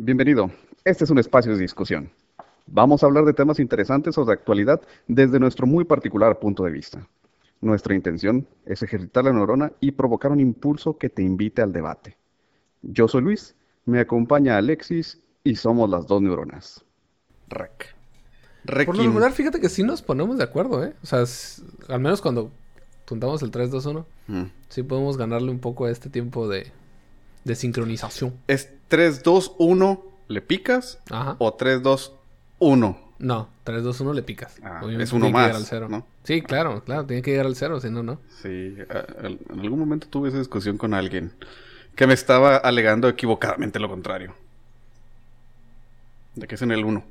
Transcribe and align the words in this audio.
Bienvenido. 0.00 0.52
Este 0.84 1.02
es 1.02 1.10
un 1.10 1.18
espacio 1.18 1.56
de 1.56 1.60
discusión. 1.60 2.12
Vamos 2.68 3.02
a 3.02 3.06
hablar 3.06 3.24
de 3.24 3.32
temas 3.32 3.58
interesantes 3.58 4.16
o 4.16 4.24
de 4.24 4.32
actualidad 4.32 4.80
desde 5.08 5.40
nuestro 5.40 5.66
muy 5.66 5.82
particular 5.82 6.38
punto 6.38 6.62
de 6.62 6.70
vista. 6.70 7.04
Nuestra 7.60 7.96
intención 7.96 8.46
es 8.64 8.80
ejercitar 8.84 9.24
la 9.24 9.32
neurona 9.32 9.72
y 9.80 9.90
provocar 9.90 10.30
un 10.30 10.38
impulso 10.38 10.98
que 10.98 11.08
te 11.08 11.22
invite 11.22 11.62
al 11.62 11.72
debate. 11.72 12.16
Yo 12.82 13.08
soy 13.08 13.22
Luis, 13.22 13.56
me 13.86 13.98
acompaña 13.98 14.56
Alexis 14.56 15.20
y 15.42 15.56
somos 15.56 15.90
las 15.90 16.06
dos 16.06 16.22
neuronas. 16.22 16.84
Rec. 17.48 17.96
Por 18.86 18.96
lo 18.96 19.02
regular, 19.02 19.32
fíjate 19.32 19.60
que 19.60 19.68
sí 19.68 19.82
nos 19.82 20.00
ponemos 20.00 20.38
de 20.38 20.44
acuerdo, 20.44 20.84
¿eh? 20.84 20.94
O 21.02 21.06
sea, 21.06 21.24
al 21.92 22.00
menos 22.00 22.22
cuando 22.22 22.52
juntamos 23.08 23.42
el 23.42 23.50
3-2-1, 23.50 24.04
mm. 24.28 24.42
sí 24.68 24.84
podemos 24.84 25.16
ganarle 25.16 25.50
un 25.50 25.58
poco 25.58 25.86
a 25.86 25.90
este 25.90 26.08
tiempo 26.08 26.46
de, 26.46 26.70
de 27.44 27.54
sincronización. 27.54 28.34
¿Es 28.46 28.70
3-2-1 28.90 30.00
le 30.28 30.42
picas? 30.42 30.98
Ajá. 31.10 31.36
¿O 31.38 31.56
3-2-1? 31.56 32.96
No, 33.18 33.48
3-2-1 33.64 34.14
le 34.14 34.22
picas. 34.22 34.56
Ah, 34.62 34.82
es 34.98 35.12
uno 35.12 35.30
más. 35.30 35.54
Al 35.54 35.64
cero. 35.64 35.88
¿no? 35.88 36.06
Sí, 36.22 36.40
claro, 36.42 36.82
claro, 36.84 37.04
tiene 37.06 37.22
que 37.22 37.32
llegar 37.32 37.46
al 37.46 37.56
cero, 37.56 37.80
si 37.80 37.90
no, 37.90 38.02
no. 38.02 38.20
Sí, 38.42 38.76
en 38.78 39.60
algún 39.60 39.78
momento 39.78 40.06
tuve 40.08 40.28
esa 40.28 40.38
discusión 40.38 40.78
con 40.78 40.94
alguien 40.94 41.32
que 41.96 42.06
me 42.06 42.14
estaba 42.14 42.56
alegando 42.56 43.08
equivocadamente 43.08 43.80
lo 43.80 43.88
contrario. 43.88 44.34
De 46.36 46.46
que 46.46 46.54
es 46.54 46.62
en 46.62 46.70
el 46.70 46.84
1. 46.84 47.02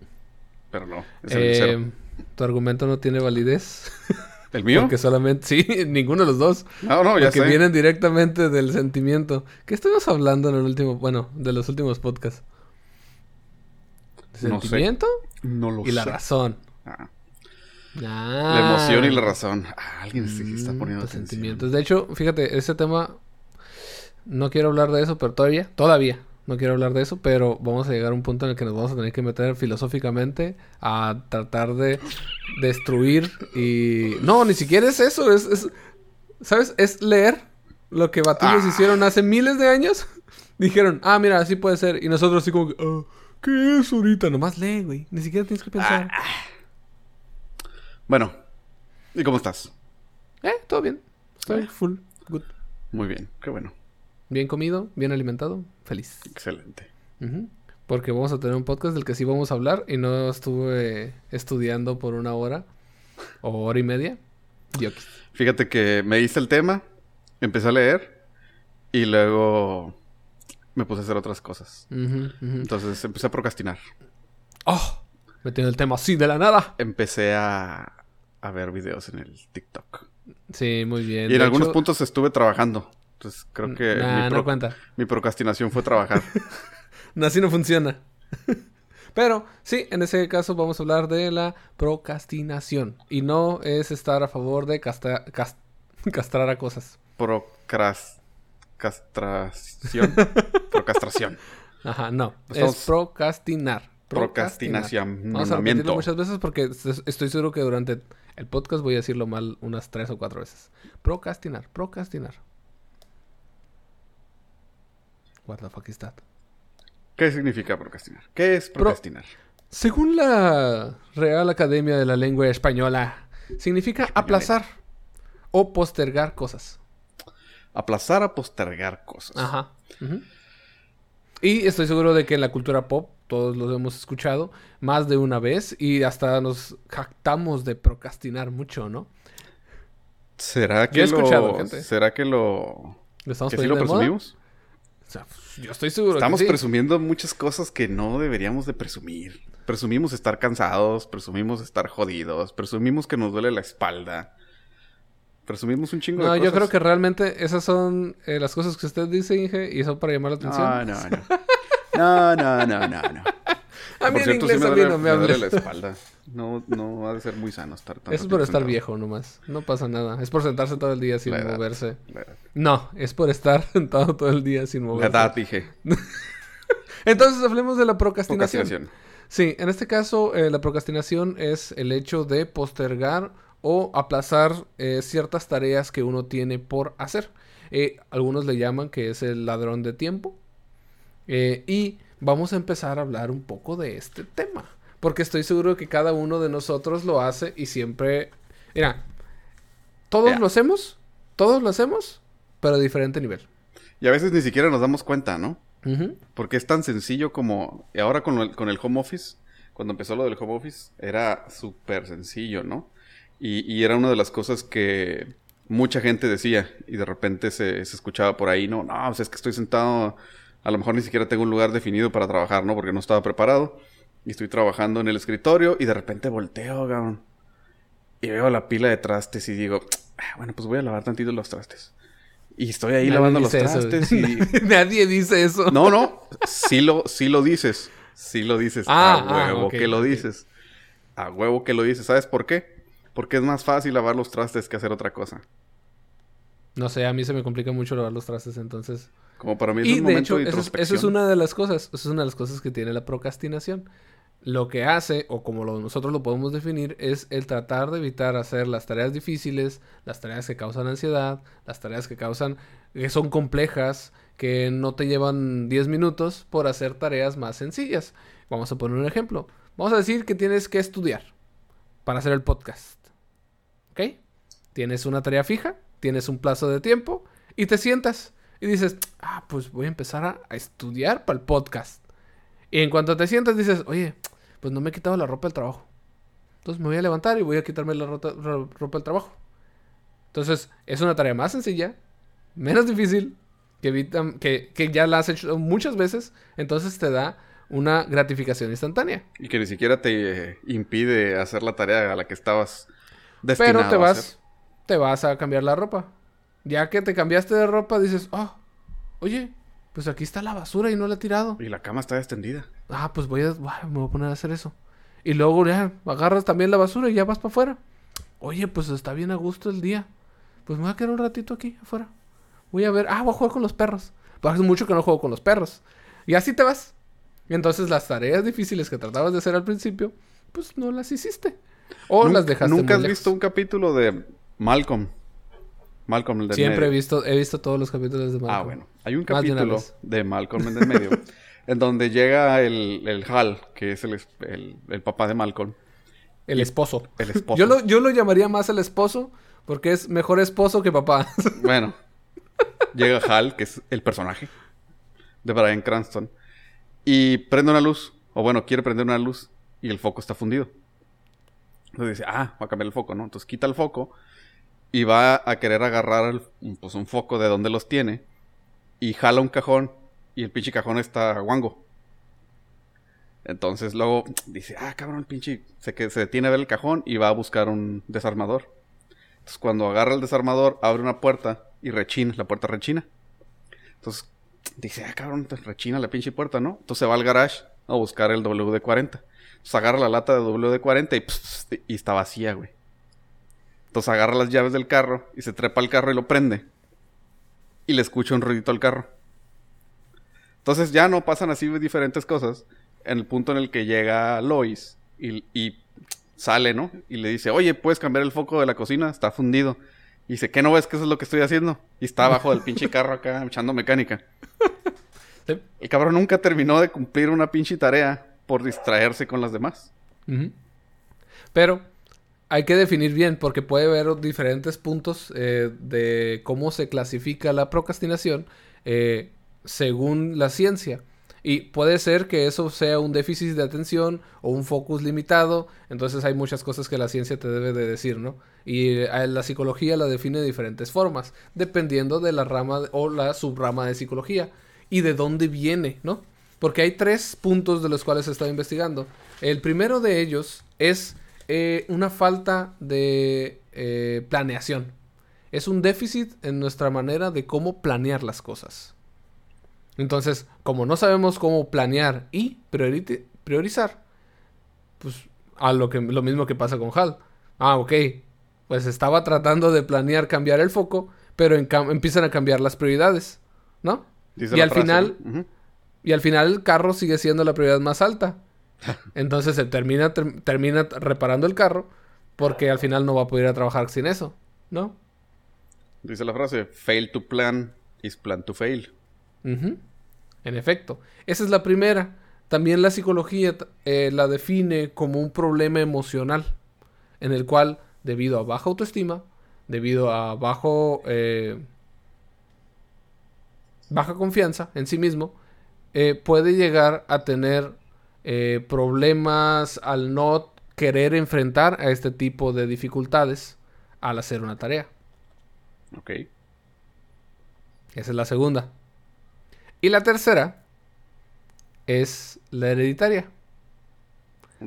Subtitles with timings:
[0.71, 1.71] Pero no, es en el 0.
[1.71, 1.91] Eh,
[2.35, 3.91] tu argumento no tiene validez.
[4.53, 4.81] ¿El mío?
[4.81, 6.65] Porque solamente, sí, ninguno de los dos.
[6.81, 9.45] No, no, ya porque vienen directamente del sentimiento.
[9.65, 12.43] ¿Qué estuvimos hablando en el último, bueno, de los últimos podcasts?
[14.33, 15.07] ¿Sentimiento?
[15.41, 15.89] No, lo sé.
[15.89, 16.57] Y la razón.
[16.85, 17.09] Ah.
[18.05, 18.51] Ah.
[18.53, 19.65] La emoción y la razón.
[19.75, 21.71] Ah, alguien está mm, poniendo sentimientos.
[21.71, 23.15] De hecho, fíjate, ese tema
[24.25, 27.87] no quiero hablar de eso, pero todavía, todavía no quiero hablar de eso, pero vamos
[27.87, 30.55] a llegar a un punto en el que nos vamos a tener que meter filosóficamente
[30.79, 31.99] a tratar de
[32.61, 34.15] destruir y...
[34.21, 35.69] No, ni siquiera es eso, es...
[36.39, 36.73] ¿Sabes?
[36.77, 37.41] Es leer
[37.89, 38.67] lo que Batillos ah.
[38.69, 40.07] hicieron hace miles de años.
[40.57, 42.01] Dijeron, ah, mira, así puede ser.
[42.01, 43.07] Y nosotros así como, oh,
[43.41, 44.29] ¿qué es ahorita?
[44.29, 45.07] Nomás lee, güey.
[45.11, 46.09] Ni siquiera tienes que pensar.
[46.13, 46.23] Ah.
[48.07, 48.31] Bueno,
[49.13, 49.73] ¿y cómo estás?
[50.43, 51.01] Eh, todo bien.
[51.37, 51.67] Estoy eh.
[51.67, 51.95] full,
[52.29, 52.43] good.
[52.93, 53.73] Muy bien, qué bueno.
[54.29, 56.19] Bien comido, bien alimentado, feliz.
[56.25, 56.87] Excelente.
[57.85, 61.13] Porque vamos a tener un podcast del que sí vamos a hablar y no estuve
[61.31, 62.65] estudiando por una hora
[63.41, 64.17] o hora y media.
[65.33, 66.83] Fíjate que me hice el tema,
[67.39, 68.25] empecé a leer
[68.91, 69.97] y luego
[70.75, 71.87] me puse a hacer otras cosas.
[71.89, 73.79] Entonces empecé a procrastinar.
[74.65, 75.03] ¡Oh!
[75.43, 76.75] Me tiene el tema así de la nada.
[76.77, 78.03] Empecé a,
[78.41, 80.05] a ver videos en el TikTok.
[80.51, 81.31] Sí, muy bien.
[81.31, 82.91] Y en algunos puntos estuve trabajando.
[83.17, 86.21] Entonces creo que mi, mi procrastinación fue trabajar.
[87.15, 87.99] no, así no funciona.
[89.15, 92.95] Pero sí, en ese caso vamos a hablar de la procrastinación.
[93.09, 94.79] Y no es estar a favor de
[96.11, 96.99] castrar a cosas.
[97.17, 98.21] Procras
[98.77, 100.13] castración.
[100.71, 101.39] Procrastración.
[101.83, 102.35] Ajá, no.
[102.53, 103.89] Es procrastinar.
[104.07, 105.33] Procrastinación.
[105.33, 106.69] Vamos a repetirlo muchas veces porque
[107.05, 108.03] estoy seguro que durante
[108.35, 110.69] el podcast voy a decirlo mal unas tres o cuatro veces.
[111.01, 112.35] Procrastinar, procrastinar.
[115.47, 116.13] What the fuck is that?
[117.15, 118.23] ¿Qué significa procrastinar?
[118.33, 119.25] ¿Qué es procrastinar?
[119.69, 124.65] según la Real Academia de la Lengua Española, significa aplazar
[125.51, 126.79] o postergar cosas.
[127.73, 129.37] Aplazar o postergar cosas.
[129.37, 129.71] Ajá.
[131.41, 135.17] Y estoy seguro de que en la cultura pop todos los hemos escuchado más de
[135.17, 139.07] una vez y hasta nos jactamos de procrastinar mucho, ¿no?
[140.37, 141.65] ¿Será que lo...
[141.67, 142.95] ¿Será que lo...
[143.25, 144.37] ¿Lo estamos que sí lo presumimos?
[145.07, 145.25] O sea,
[145.61, 146.15] yo estoy seguro.
[146.15, 149.41] Estamos presumiendo muchas cosas que no deberíamos de presumir.
[149.65, 154.35] Presumimos estar cansados, presumimos estar jodidos, presumimos que nos duele la espalda.
[155.45, 156.39] Presumimos un chingo de cosas.
[156.39, 159.81] No, yo creo que realmente esas son eh, las cosas que usted dice, Inge, y
[159.85, 160.67] son para llamar la atención.
[160.67, 161.17] No, no, no.
[161.97, 163.23] No, no, no, no, no.
[163.99, 165.95] A mí en inglés a mí no me, la espalda.
[166.33, 169.39] No, no va a ser muy sano estar tan Es por estar viejo nomás.
[169.47, 170.21] No pasa nada.
[170.21, 171.97] Es por sentarse todo el día sin moverse.
[172.53, 175.11] No, es por estar sentado todo el día sin moverse.
[175.11, 175.65] La edad, dije.
[177.05, 178.89] Entonces hablemos de la procrastinación.
[179.29, 183.31] Sí, en este caso eh, la procrastinación es el hecho de postergar
[183.61, 187.29] o aplazar eh, ciertas tareas que uno tiene por hacer.
[187.71, 190.37] Eh, algunos le llaman que es el ladrón de tiempo.
[191.27, 194.65] y vamos a empezar a hablar un poco de este tema.
[194.99, 198.31] Porque estoy seguro que cada uno de nosotros lo hace y siempre...
[198.73, 199.03] Mira,
[200.09, 200.97] todos lo hacemos,
[201.35, 202.21] todos lo hacemos,
[202.59, 203.41] pero a diferente nivel.
[203.99, 205.57] Y a veces ni siquiera nos damos cuenta, ¿no?
[206.33, 207.87] Porque es tan sencillo como...
[207.93, 209.37] Y ahora con el, con el home office,
[209.73, 212.89] cuando empezó lo del home office, era súper sencillo, ¿no?
[213.39, 215.35] Y, era una de las cosas que
[215.67, 219.35] mucha gente decía y de repente se, se escuchaba por ahí, no, no, es que
[219.35, 220.15] estoy sentado
[220.63, 222.75] a lo mejor ni siquiera tengo un lugar definido para trabajar, ¿no?
[222.75, 223.79] Porque no estaba preparado.
[224.25, 227.21] Y estoy trabajando en el escritorio y de repente volteo, cabrón.
[228.21, 229.81] Y veo la pila de trastes y digo,
[230.17, 231.93] ah, bueno, pues voy a lavar tantito los trastes.
[232.57, 234.37] Y estoy ahí lavando los trastes y...
[234.63, 235.69] Nadie dice eso.
[235.71, 236.23] No, no.
[236.45, 237.91] Sí lo, sí lo dices.
[238.15, 238.87] Sí lo dices.
[238.89, 240.47] Ah, a ah, huevo que lo dices.
[241.15, 242.07] A huevo que lo dices.
[242.07, 242.83] ¿Sabes por qué?
[243.13, 245.41] Porque es más fácil lavar los trastes que hacer otra cosa.
[246.75, 249.81] No sé, a mí se me complica mucho lavar los trastes, entonces Como para mí
[249.81, 250.83] es un momento de, introspección.
[250.83, 253.05] Eso es, una de las cosas, eso es una de las cosas que tiene la
[253.05, 253.89] procrastinación.
[254.41, 258.67] Lo que hace, o como nosotros lo podemos definir, es el tratar de evitar hacer
[258.67, 262.57] las tareas difíciles, las tareas que causan ansiedad, las tareas que causan,
[262.93, 268.13] que son complejas, que no te llevan 10 minutos por hacer tareas más sencillas.
[268.49, 269.47] Vamos a poner un ejemplo.
[269.75, 271.33] Vamos a decir que tienes que estudiar
[272.03, 272.97] para hacer el podcast.
[273.91, 274.15] ¿Ok?
[274.73, 277.25] Tienes una tarea fija, tienes un plazo de tiempo
[277.55, 282.03] y te sientas y dices, ah, pues voy a empezar a, estudiar para el podcast.
[282.71, 284.15] Y en cuanto te sientas dices, oye,
[284.59, 285.87] pues no me he quitado la ropa del trabajo.
[286.59, 289.35] Entonces me voy a levantar y voy a quitarme la ropa, ropa del trabajo.
[290.27, 291.95] Entonces es una tarea más sencilla,
[292.55, 293.37] menos difícil,
[293.81, 297.37] que, que, ya la has hecho muchas veces, entonces te da
[297.69, 299.23] una gratificación instantánea.
[299.39, 302.87] Y que ni siquiera te impide hacer la tarea a la que estabas
[303.41, 304.39] destinado Pero te vas,
[304.85, 306.16] te vas a cambiar la ropa.
[306.67, 308.53] Ya que te cambiaste de ropa, dices, oh,
[309.19, 309.53] oye,
[309.93, 311.57] pues aquí está la basura y no la he tirado.
[311.59, 312.65] Y la cama está extendida.
[312.89, 313.53] Ah, pues voy a,
[313.85, 314.73] me voy a poner a hacer eso.
[315.23, 317.77] Y luego ya agarras también la basura y ya vas para afuera.
[318.39, 320.07] Oye, pues está bien a gusto el día.
[320.65, 322.09] Pues me voy a quedar un ratito aquí afuera.
[322.71, 324.11] Voy a ver, ah, voy a jugar con los perros.
[324.41, 325.81] Pues hace mucho que no juego con los perros.
[326.25, 326.93] Y así te vas.
[327.49, 330.11] Y entonces las tareas difíciles que tratabas de hacer al principio,
[330.51, 331.57] pues no las hiciste.
[332.09, 332.75] O las dejaste.
[332.75, 334.25] ¿Nunca has visto un capítulo de
[334.57, 335.07] Malcolm?
[336.07, 338.59] Malcolm el del Siempre he visto, he visto todos los capítulos de ah, Malcolm.
[338.59, 338.87] Ah, bueno.
[339.03, 341.09] Hay un capítulo de, Malcolm en el medio
[341.67, 344.19] en donde llega el, el Hal, que es el,
[344.89, 345.73] el, papá de Malcolm.
[346.47, 347.03] El esposo.
[347.19, 347.57] El esposo.
[347.57, 349.31] Yo lo, yo lo llamaría más el esposo
[349.65, 351.27] porque es mejor esposo que papá.
[351.61, 351.93] Bueno,
[352.95, 354.47] llega Hal, que es el personaje
[355.43, 356.29] de Brian Cranston,
[357.03, 359.49] y prende una luz, o bueno, quiere prender una luz,
[359.81, 360.69] y el foco está fundido.
[361.91, 363.25] Entonces dice, ah, va a cambiar el foco, ¿no?
[363.25, 364.11] Entonces quita el foco
[364.91, 366.41] y va a querer agarrar
[366.79, 368.21] pues, un foco de donde los tiene
[368.99, 369.91] y jala un cajón
[370.35, 371.83] y el pinche cajón está guango.
[373.43, 377.03] Entonces luego dice, ah, cabrón, el pinche se, que, se detiene a ver el cajón
[377.05, 378.73] y va a buscar un desarmador.
[379.39, 383.05] Entonces cuando agarra el desarmador, abre una puerta y rechina, la puerta rechina.
[383.95, 384.29] Entonces
[384.75, 386.77] dice, ah, cabrón, rechina la pinche puerta, ¿no?
[386.81, 388.99] Entonces va al garage a buscar el WD-40.
[388.99, 391.23] Entonces agarra la lata de WD-40
[391.77, 392.76] y, y está vacía, güey.
[393.97, 396.63] Entonces agarra las llaves del carro y se trepa al carro y lo prende.
[397.87, 399.07] Y le escucha un ruidito al carro.
[400.59, 402.65] Entonces ya no pasan así diferentes cosas.
[403.05, 405.79] En el punto en el que llega Lois y, y
[406.35, 406.91] sale, ¿no?
[407.09, 409.09] Y le dice, oye, ¿puedes cambiar el foco de la cocina?
[409.09, 409.77] Está fundido.
[410.27, 411.79] Y dice, ¿qué no ves que eso es lo que estoy haciendo?
[411.99, 414.23] Y está abajo del pinche carro acá echando mecánica.
[415.79, 419.91] El cabrón nunca terminó de cumplir una pinche tarea por distraerse con las demás.
[421.51, 421.81] Pero
[422.49, 427.69] hay que definir bien porque puede haber diferentes puntos eh, de cómo se clasifica la
[427.69, 428.45] procrastinación
[428.85, 429.31] eh,
[429.65, 431.01] según la ciencia.
[431.43, 435.67] Y puede ser que eso sea un déficit de atención o un focus limitado.
[435.89, 438.37] Entonces hay muchas cosas que la ciencia te debe de decir, ¿no?
[438.65, 443.33] Y eh, la psicología la define de diferentes formas, dependiendo de la rama o la
[443.33, 444.51] subrama de psicología
[444.89, 446.21] y de dónde viene, ¿no?
[446.59, 449.05] Porque hay tres puntos de los cuales se está investigando.
[449.41, 451.15] El primero de ellos es
[451.47, 454.91] eh, una falta de eh, planeación.
[455.51, 458.95] Es un déficit en nuestra manera de cómo planear las cosas.
[459.97, 462.57] Entonces, como no sabemos cómo planear y
[463.43, 464.03] priorizar,
[464.99, 465.15] pues
[465.57, 467.17] a lo, que, lo mismo que pasa con HAL.
[467.57, 467.93] Ah, ok.
[468.67, 473.39] Pues estaba tratando de planear cambiar el foco, pero empiezan a cambiar las prioridades,
[473.81, 474.05] ¿no?
[474.35, 475.17] y al final,
[476.03, 478.37] y al final el carro sigue siendo la prioridad más alta.
[479.15, 481.89] Entonces se termina, termina reparando el carro
[482.35, 484.35] porque al final no va a poder ir a trabajar sin eso,
[484.69, 484.95] ¿no?
[486.03, 488.93] Dice la frase, fail to plan is plan to fail.
[489.43, 489.79] En
[490.43, 490.99] efecto.
[491.25, 492.15] Esa es la primera.
[492.47, 493.55] También la psicología
[493.85, 496.55] eh, la define como un problema emocional,
[497.19, 499.23] en el cual, debido a baja autoestima,
[499.67, 501.59] debido a bajo, eh,
[503.89, 505.33] baja confianza en sí mismo,
[505.93, 507.73] eh, puede llegar a tener
[508.67, 513.57] problemas al no querer enfrentar a este tipo de dificultades
[514.01, 514.87] al hacer una tarea.
[515.97, 516.11] Ok.
[517.95, 518.69] Esa es la segunda.
[519.81, 520.63] Y la tercera
[521.87, 523.29] es la hereditaria.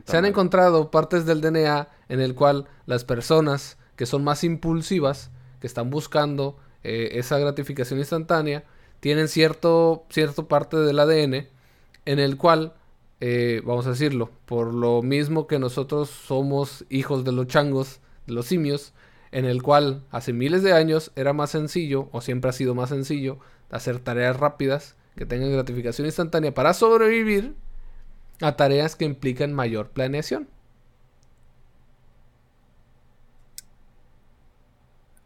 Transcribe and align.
Se 0.06 0.16
han 0.16 0.24
encontrado 0.24 0.90
partes 0.90 1.26
del 1.26 1.40
DNA 1.40 1.88
en 2.08 2.20
el 2.20 2.34
cual 2.34 2.66
las 2.86 3.04
personas 3.04 3.76
que 3.96 4.06
son 4.06 4.24
más 4.24 4.44
impulsivas, 4.44 5.30
que 5.60 5.66
están 5.66 5.90
buscando 5.90 6.58
eh, 6.82 7.10
esa 7.14 7.38
gratificación 7.38 7.98
instantánea, 7.98 8.64
tienen 9.00 9.28
cierto, 9.28 10.06
cierto 10.10 10.48
parte 10.48 10.76
del 10.76 10.98
ADN 10.98 11.48
en 12.06 12.18
el 12.18 12.36
cual, 12.36 12.74
eh, 13.20 13.60
vamos 13.64 13.86
a 13.86 13.90
decirlo, 13.90 14.30
por 14.46 14.74
lo 14.74 15.02
mismo 15.02 15.46
que 15.46 15.58
nosotros 15.58 16.08
somos 16.08 16.84
hijos 16.88 17.24
de 17.24 17.32
los 17.32 17.46
changos, 17.46 18.00
de 18.26 18.32
los 18.32 18.46
simios, 18.46 18.94
en 19.30 19.44
el 19.44 19.62
cual 19.62 20.02
hace 20.10 20.32
miles 20.32 20.62
de 20.62 20.72
años 20.72 21.12
era 21.16 21.32
más 21.32 21.50
sencillo, 21.50 22.08
o 22.12 22.20
siempre 22.20 22.48
ha 22.50 22.52
sido 22.52 22.74
más 22.74 22.88
sencillo, 22.88 23.38
hacer 23.70 24.00
tareas 24.00 24.38
rápidas 24.38 24.96
que 25.16 25.26
tengan 25.26 25.52
gratificación 25.52 26.06
instantánea 26.06 26.54
para 26.54 26.74
sobrevivir 26.74 27.54
a 28.40 28.56
tareas 28.56 28.96
que 28.96 29.04
implican 29.04 29.52
mayor 29.52 29.90
planeación. 29.90 30.48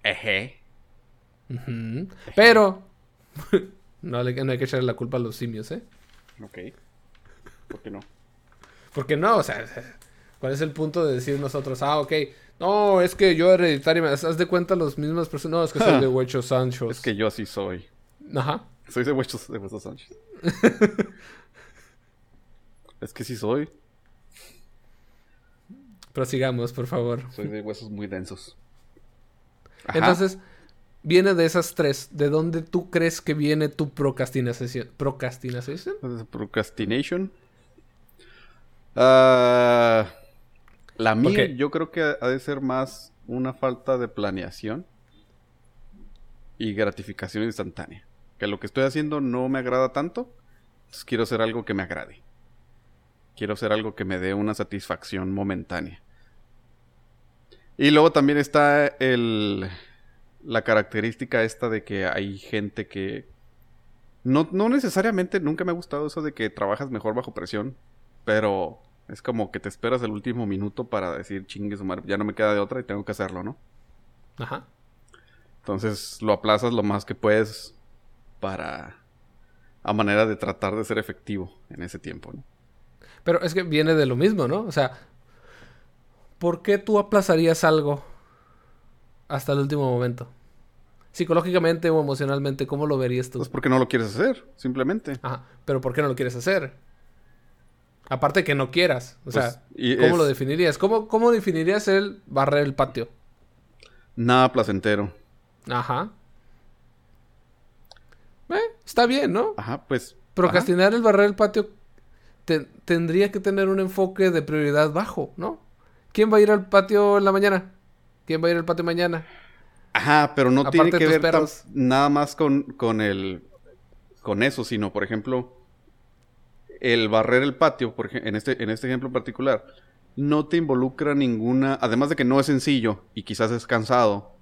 Eje. 0.02 0.58
Pero 2.34 2.82
no, 4.02 4.18
hay 4.18 4.34
que 4.34 4.64
echarle 4.64 4.86
la 4.86 4.94
culpa 4.94 5.16
a 5.16 5.20
los 5.20 5.36
simios, 5.36 5.70
¿eh? 5.70 5.82
Ok. 6.42 6.58
¿Por 7.68 7.80
qué 7.80 7.90
no? 7.90 8.00
Porque 8.94 9.16
no, 9.16 9.38
o 9.38 9.42
sea, 9.42 9.64
¿cuál 10.38 10.52
es 10.52 10.61
el 10.61 10.71
punto 10.71 11.04
de 11.04 11.14
decir 11.14 11.38
nosotros, 11.40 11.83
ah, 11.83 11.99
ok, 11.99 12.12
no, 12.61 13.00
es 13.00 13.14
que 13.14 13.35
yo 13.35 13.52
hereditario, 13.52 14.04
haz 14.06 14.38
de 14.38 14.47
cuenta 14.47 14.76
los 14.76 14.97
mismas 14.97 15.28
personas, 15.28 15.59
no, 15.59 15.64
es 15.64 15.73
que 15.73 15.78
soy 15.80 16.00
de 16.00 16.06
Huecho 16.09 16.42
Sancho. 16.42 16.90
Es 16.90 17.00
que 17.00 17.16
yo 17.16 17.26
así 17.26 17.47
soy. 17.47 17.85
Ajá. 18.35 18.64
Soy 18.88 19.04
de 19.04 19.12
Huecho, 19.12 19.40
de 19.49 19.80
Sánchez. 19.80 20.16
es 23.00 23.12
que 23.12 23.25
sí 23.25 23.37
soy. 23.37 23.68
Prosigamos, 26.12 26.73
por 26.73 26.87
favor. 26.87 27.23
Soy 27.33 27.49
de 27.49 27.61
huesos 27.61 27.90
muy 27.90 28.06
densos. 28.06 28.56
Entonces, 29.92 30.38
viene 31.02 31.35
de 31.35 31.44
esas 31.44 31.75
tres. 31.75 32.09
¿De 32.12 32.28
dónde 32.28 32.62
tú 32.62 32.90
crees 32.90 33.21
que 33.21 33.35
viene 33.35 33.68
tu 33.68 33.90
procrastinación? 33.90 34.90
¿Procrastinación? 34.97 35.97
Procrastination. 36.30 37.33
Ah, 38.96 40.06
la 40.96 41.14
mía, 41.14 41.46
yo 41.46 41.70
creo 41.70 41.90
que 41.90 42.02
ha 42.02 42.28
de 42.28 42.38
ser 42.38 42.60
más 42.60 43.12
una 43.26 43.52
falta 43.52 43.98
de 43.98 44.08
planeación 44.08 44.86
y 46.58 46.74
gratificación 46.74 47.44
instantánea. 47.44 48.06
Que 48.38 48.46
lo 48.46 48.60
que 48.60 48.66
estoy 48.66 48.84
haciendo 48.84 49.20
no 49.20 49.48
me 49.48 49.58
agrada 49.58 49.92
tanto, 49.92 50.32
entonces 50.84 51.04
quiero 51.04 51.24
hacer 51.24 51.40
algo 51.40 51.64
que 51.64 51.74
me 51.74 51.82
agrade. 51.82 52.22
Quiero 53.36 53.54
hacer 53.54 53.72
algo 53.72 53.94
que 53.94 54.04
me 54.04 54.18
dé 54.18 54.34
una 54.34 54.54
satisfacción 54.54 55.32
momentánea. 55.32 56.00
Y 57.76 57.90
luego 57.90 58.12
también 58.12 58.38
está 58.38 58.86
el, 58.86 59.68
la 60.44 60.62
característica 60.62 61.42
esta 61.42 61.68
de 61.68 61.82
que 61.82 62.06
hay 62.06 62.38
gente 62.38 62.86
que... 62.86 63.26
No, 64.22 64.48
no 64.52 64.68
necesariamente, 64.68 65.40
nunca 65.40 65.64
me 65.64 65.72
ha 65.72 65.74
gustado 65.74 66.06
eso 66.06 66.22
de 66.22 66.32
que 66.32 66.48
trabajas 66.48 66.90
mejor 66.90 67.14
bajo 67.14 67.34
presión, 67.34 67.76
pero 68.24 68.80
es 69.08 69.22
como 69.22 69.50
que 69.50 69.60
te 69.60 69.68
esperas 69.68 70.02
el 70.02 70.10
último 70.10 70.46
minuto 70.46 70.84
para 70.84 71.12
decir, 71.12 71.46
chingue 71.46 71.76
su 71.76 71.84
ya 72.06 72.16
no 72.16 72.24
me 72.24 72.34
queda 72.34 72.54
de 72.54 72.60
otra 72.60 72.80
y 72.80 72.84
tengo 72.84 73.04
que 73.04 73.12
hacerlo, 73.12 73.42
¿no? 73.42 73.56
Ajá. 74.38 74.64
Entonces 75.60 76.20
lo 76.22 76.32
aplazas 76.32 76.72
lo 76.72 76.82
más 76.82 77.04
que 77.04 77.14
puedes 77.14 77.74
para... 78.40 78.96
a 79.82 79.92
manera 79.92 80.26
de 80.26 80.36
tratar 80.36 80.74
de 80.74 80.84
ser 80.84 80.98
efectivo 80.98 81.52
en 81.70 81.82
ese 81.82 81.98
tiempo, 81.98 82.32
¿no? 82.32 82.42
Pero 83.22 83.40
es 83.42 83.54
que 83.54 83.62
viene 83.62 83.94
de 83.94 84.06
lo 84.06 84.16
mismo, 84.16 84.48
¿no? 84.48 84.62
O 84.62 84.72
sea, 84.72 84.98
¿por 86.38 86.62
qué 86.62 86.78
tú 86.78 86.98
aplazarías 86.98 87.64
algo 87.64 88.04
hasta 89.28 89.52
el 89.52 89.60
último 89.60 89.90
momento? 89.90 90.28
Psicológicamente 91.12 91.90
o 91.90 92.00
emocionalmente, 92.00 92.66
¿cómo 92.66 92.86
lo 92.86 92.98
verías 92.98 93.30
tú? 93.30 93.38
Pues 93.38 93.48
porque 93.48 93.68
no 93.68 93.78
lo 93.78 93.88
quieres 93.88 94.08
hacer, 94.08 94.44
simplemente. 94.56 95.18
Ajá, 95.22 95.44
pero 95.64 95.80
¿por 95.80 95.94
qué 95.94 96.02
no 96.02 96.08
lo 96.08 96.16
quieres 96.16 96.36
hacer? 96.36 96.76
Aparte 98.08 98.44
que 98.44 98.54
no 98.54 98.70
quieras. 98.70 99.18
O 99.25 99.30
sea, 99.30 99.62
pues, 99.75 99.96
¿cómo 99.99 100.16
lo 100.16 100.25
definirías? 100.25 100.78
¿Cómo, 100.78 101.08
¿Cómo 101.08 101.30
definirías 101.30 101.88
el 101.88 102.23
barrer 102.26 102.64
el 102.64 102.75
patio? 102.75 103.08
Nada 104.16 104.52
placentero. 104.52 105.12
Ajá. 105.68 106.11
Eh, 108.50 108.58
está 108.84 109.06
bien, 109.06 109.32
¿no? 109.32 109.54
Ajá, 109.56 109.84
pues. 109.87 110.16
Procrastinar 110.34 110.94
el 110.94 111.02
barrer 111.02 111.26
el 111.26 111.34
patio 111.34 111.70
tendría 112.84 113.32
que 113.32 113.40
tener 113.40 113.68
un 113.68 113.80
enfoque 113.80 114.30
de 114.30 114.42
prioridad 114.42 114.92
bajo, 114.92 115.32
¿no? 115.37 115.61
¿Quién 116.12 116.32
va 116.32 116.37
a 116.37 116.40
ir 116.40 116.50
al 116.50 116.68
patio 116.68 117.18
en 117.18 117.25
la 117.25 117.32
mañana? 117.32 117.73
¿Quién 118.26 118.42
va 118.42 118.49
a 118.49 118.50
ir 118.50 118.56
al 118.56 118.64
patio 118.64 118.84
mañana? 118.84 119.26
Ajá, 119.92 120.32
pero 120.34 120.50
no 120.50 120.70
tiene 120.70 120.90
que 120.90 121.06
ver 121.06 121.25
nada 121.73 122.08
más 122.08 122.37
con, 122.37 122.64
con 122.64 123.00
el 123.00 123.42
con 124.23 124.42
eso, 124.42 124.64
sino 124.64 124.92
por 124.92 125.04
ejemplo, 125.04 125.52
el 126.84 127.08
barrer 127.08 127.42
el 127.42 127.54
patio, 127.54 127.94
por 127.94 128.14
en 128.14 128.36
este, 128.36 128.62
en 128.62 128.68
este 128.68 128.86
ejemplo 128.88 129.10
particular, 129.10 129.64
no 130.16 130.46
te 130.46 130.58
involucra 130.58 131.14
ninguna, 131.14 131.78
además 131.80 132.10
de 132.10 132.16
que 132.16 132.26
no 132.26 132.38
es 132.38 132.46
sencillo 132.46 133.04
y 133.14 133.22
quizás 133.22 133.50
es 133.50 133.66
cansado 133.66 134.34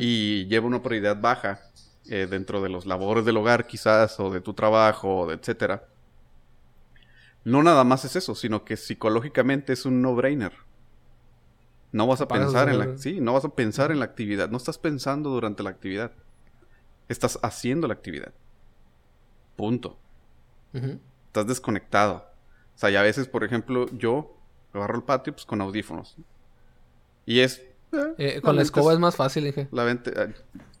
y 0.00 0.46
lleva 0.46 0.66
una 0.66 0.82
prioridad 0.82 1.20
baja 1.20 1.60
eh, 2.08 2.26
dentro 2.28 2.60
de 2.60 2.68
los 2.68 2.84
labores 2.84 3.24
del 3.24 3.36
hogar 3.36 3.66
quizás 3.66 4.18
o 4.18 4.30
de 4.30 4.40
tu 4.40 4.54
trabajo, 4.54 5.30
etcétera. 5.32 5.86
No 7.44 7.62
nada 7.64 7.82
más 7.82 8.04
es 8.04 8.14
eso, 8.14 8.34
sino 8.34 8.64
que 8.64 8.76
psicológicamente 8.76 9.72
es 9.72 9.84
un 9.84 10.00
no-brainer. 10.00 10.52
No 11.90 12.06
vas 12.06 12.20
a 12.20 12.28
pensar 12.28 12.68
en 12.68 12.78
la, 12.78 12.98
sí, 12.98 13.20
no 13.20 13.32
vas 13.32 13.44
a 13.44 13.50
pensar 13.50 13.90
en 13.90 13.98
la 13.98 14.04
actividad, 14.04 14.50
no 14.50 14.56
estás 14.56 14.78
pensando 14.78 15.30
durante 15.30 15.62
la 15.64 15.70
actividad. 15.70 16.12
Estás 17.08 17.38
haciendo 17.42 17.88
la 17.88 17.94
actividad. 17.94 18.32
Punto 19.56 19.98
estás 21.40 21.48
desconectado. 21.48 22.26
O 22.74 22.78
sea, 22.78 22.90
y 22.90 22.96
a 22.96 23.02
veces, 23.02 23.28
por 23.28 23.44
ejemplo, 23.44 23.86
yo 23.92 24.36
agarro 24.72 24.96
el 24.96 25.02
patio 25.02 25.32
pues 25.32 25.46
con 25.46 25.60
audífonos. 25.60 26.16
Y 27.26 27.40
es... 27.40 27.62
Eh, 27.92 28.14
eh, 28.18 28.40
con 28.40 28.56
la 28.56 28.62
escoba 28.62 28.92
es 28.92 28.98
más 28.98 29.16
fácil, 29.16 29.44
dije. 29.44 29.68
La 29.72 29.84
vente... 29.84 30.12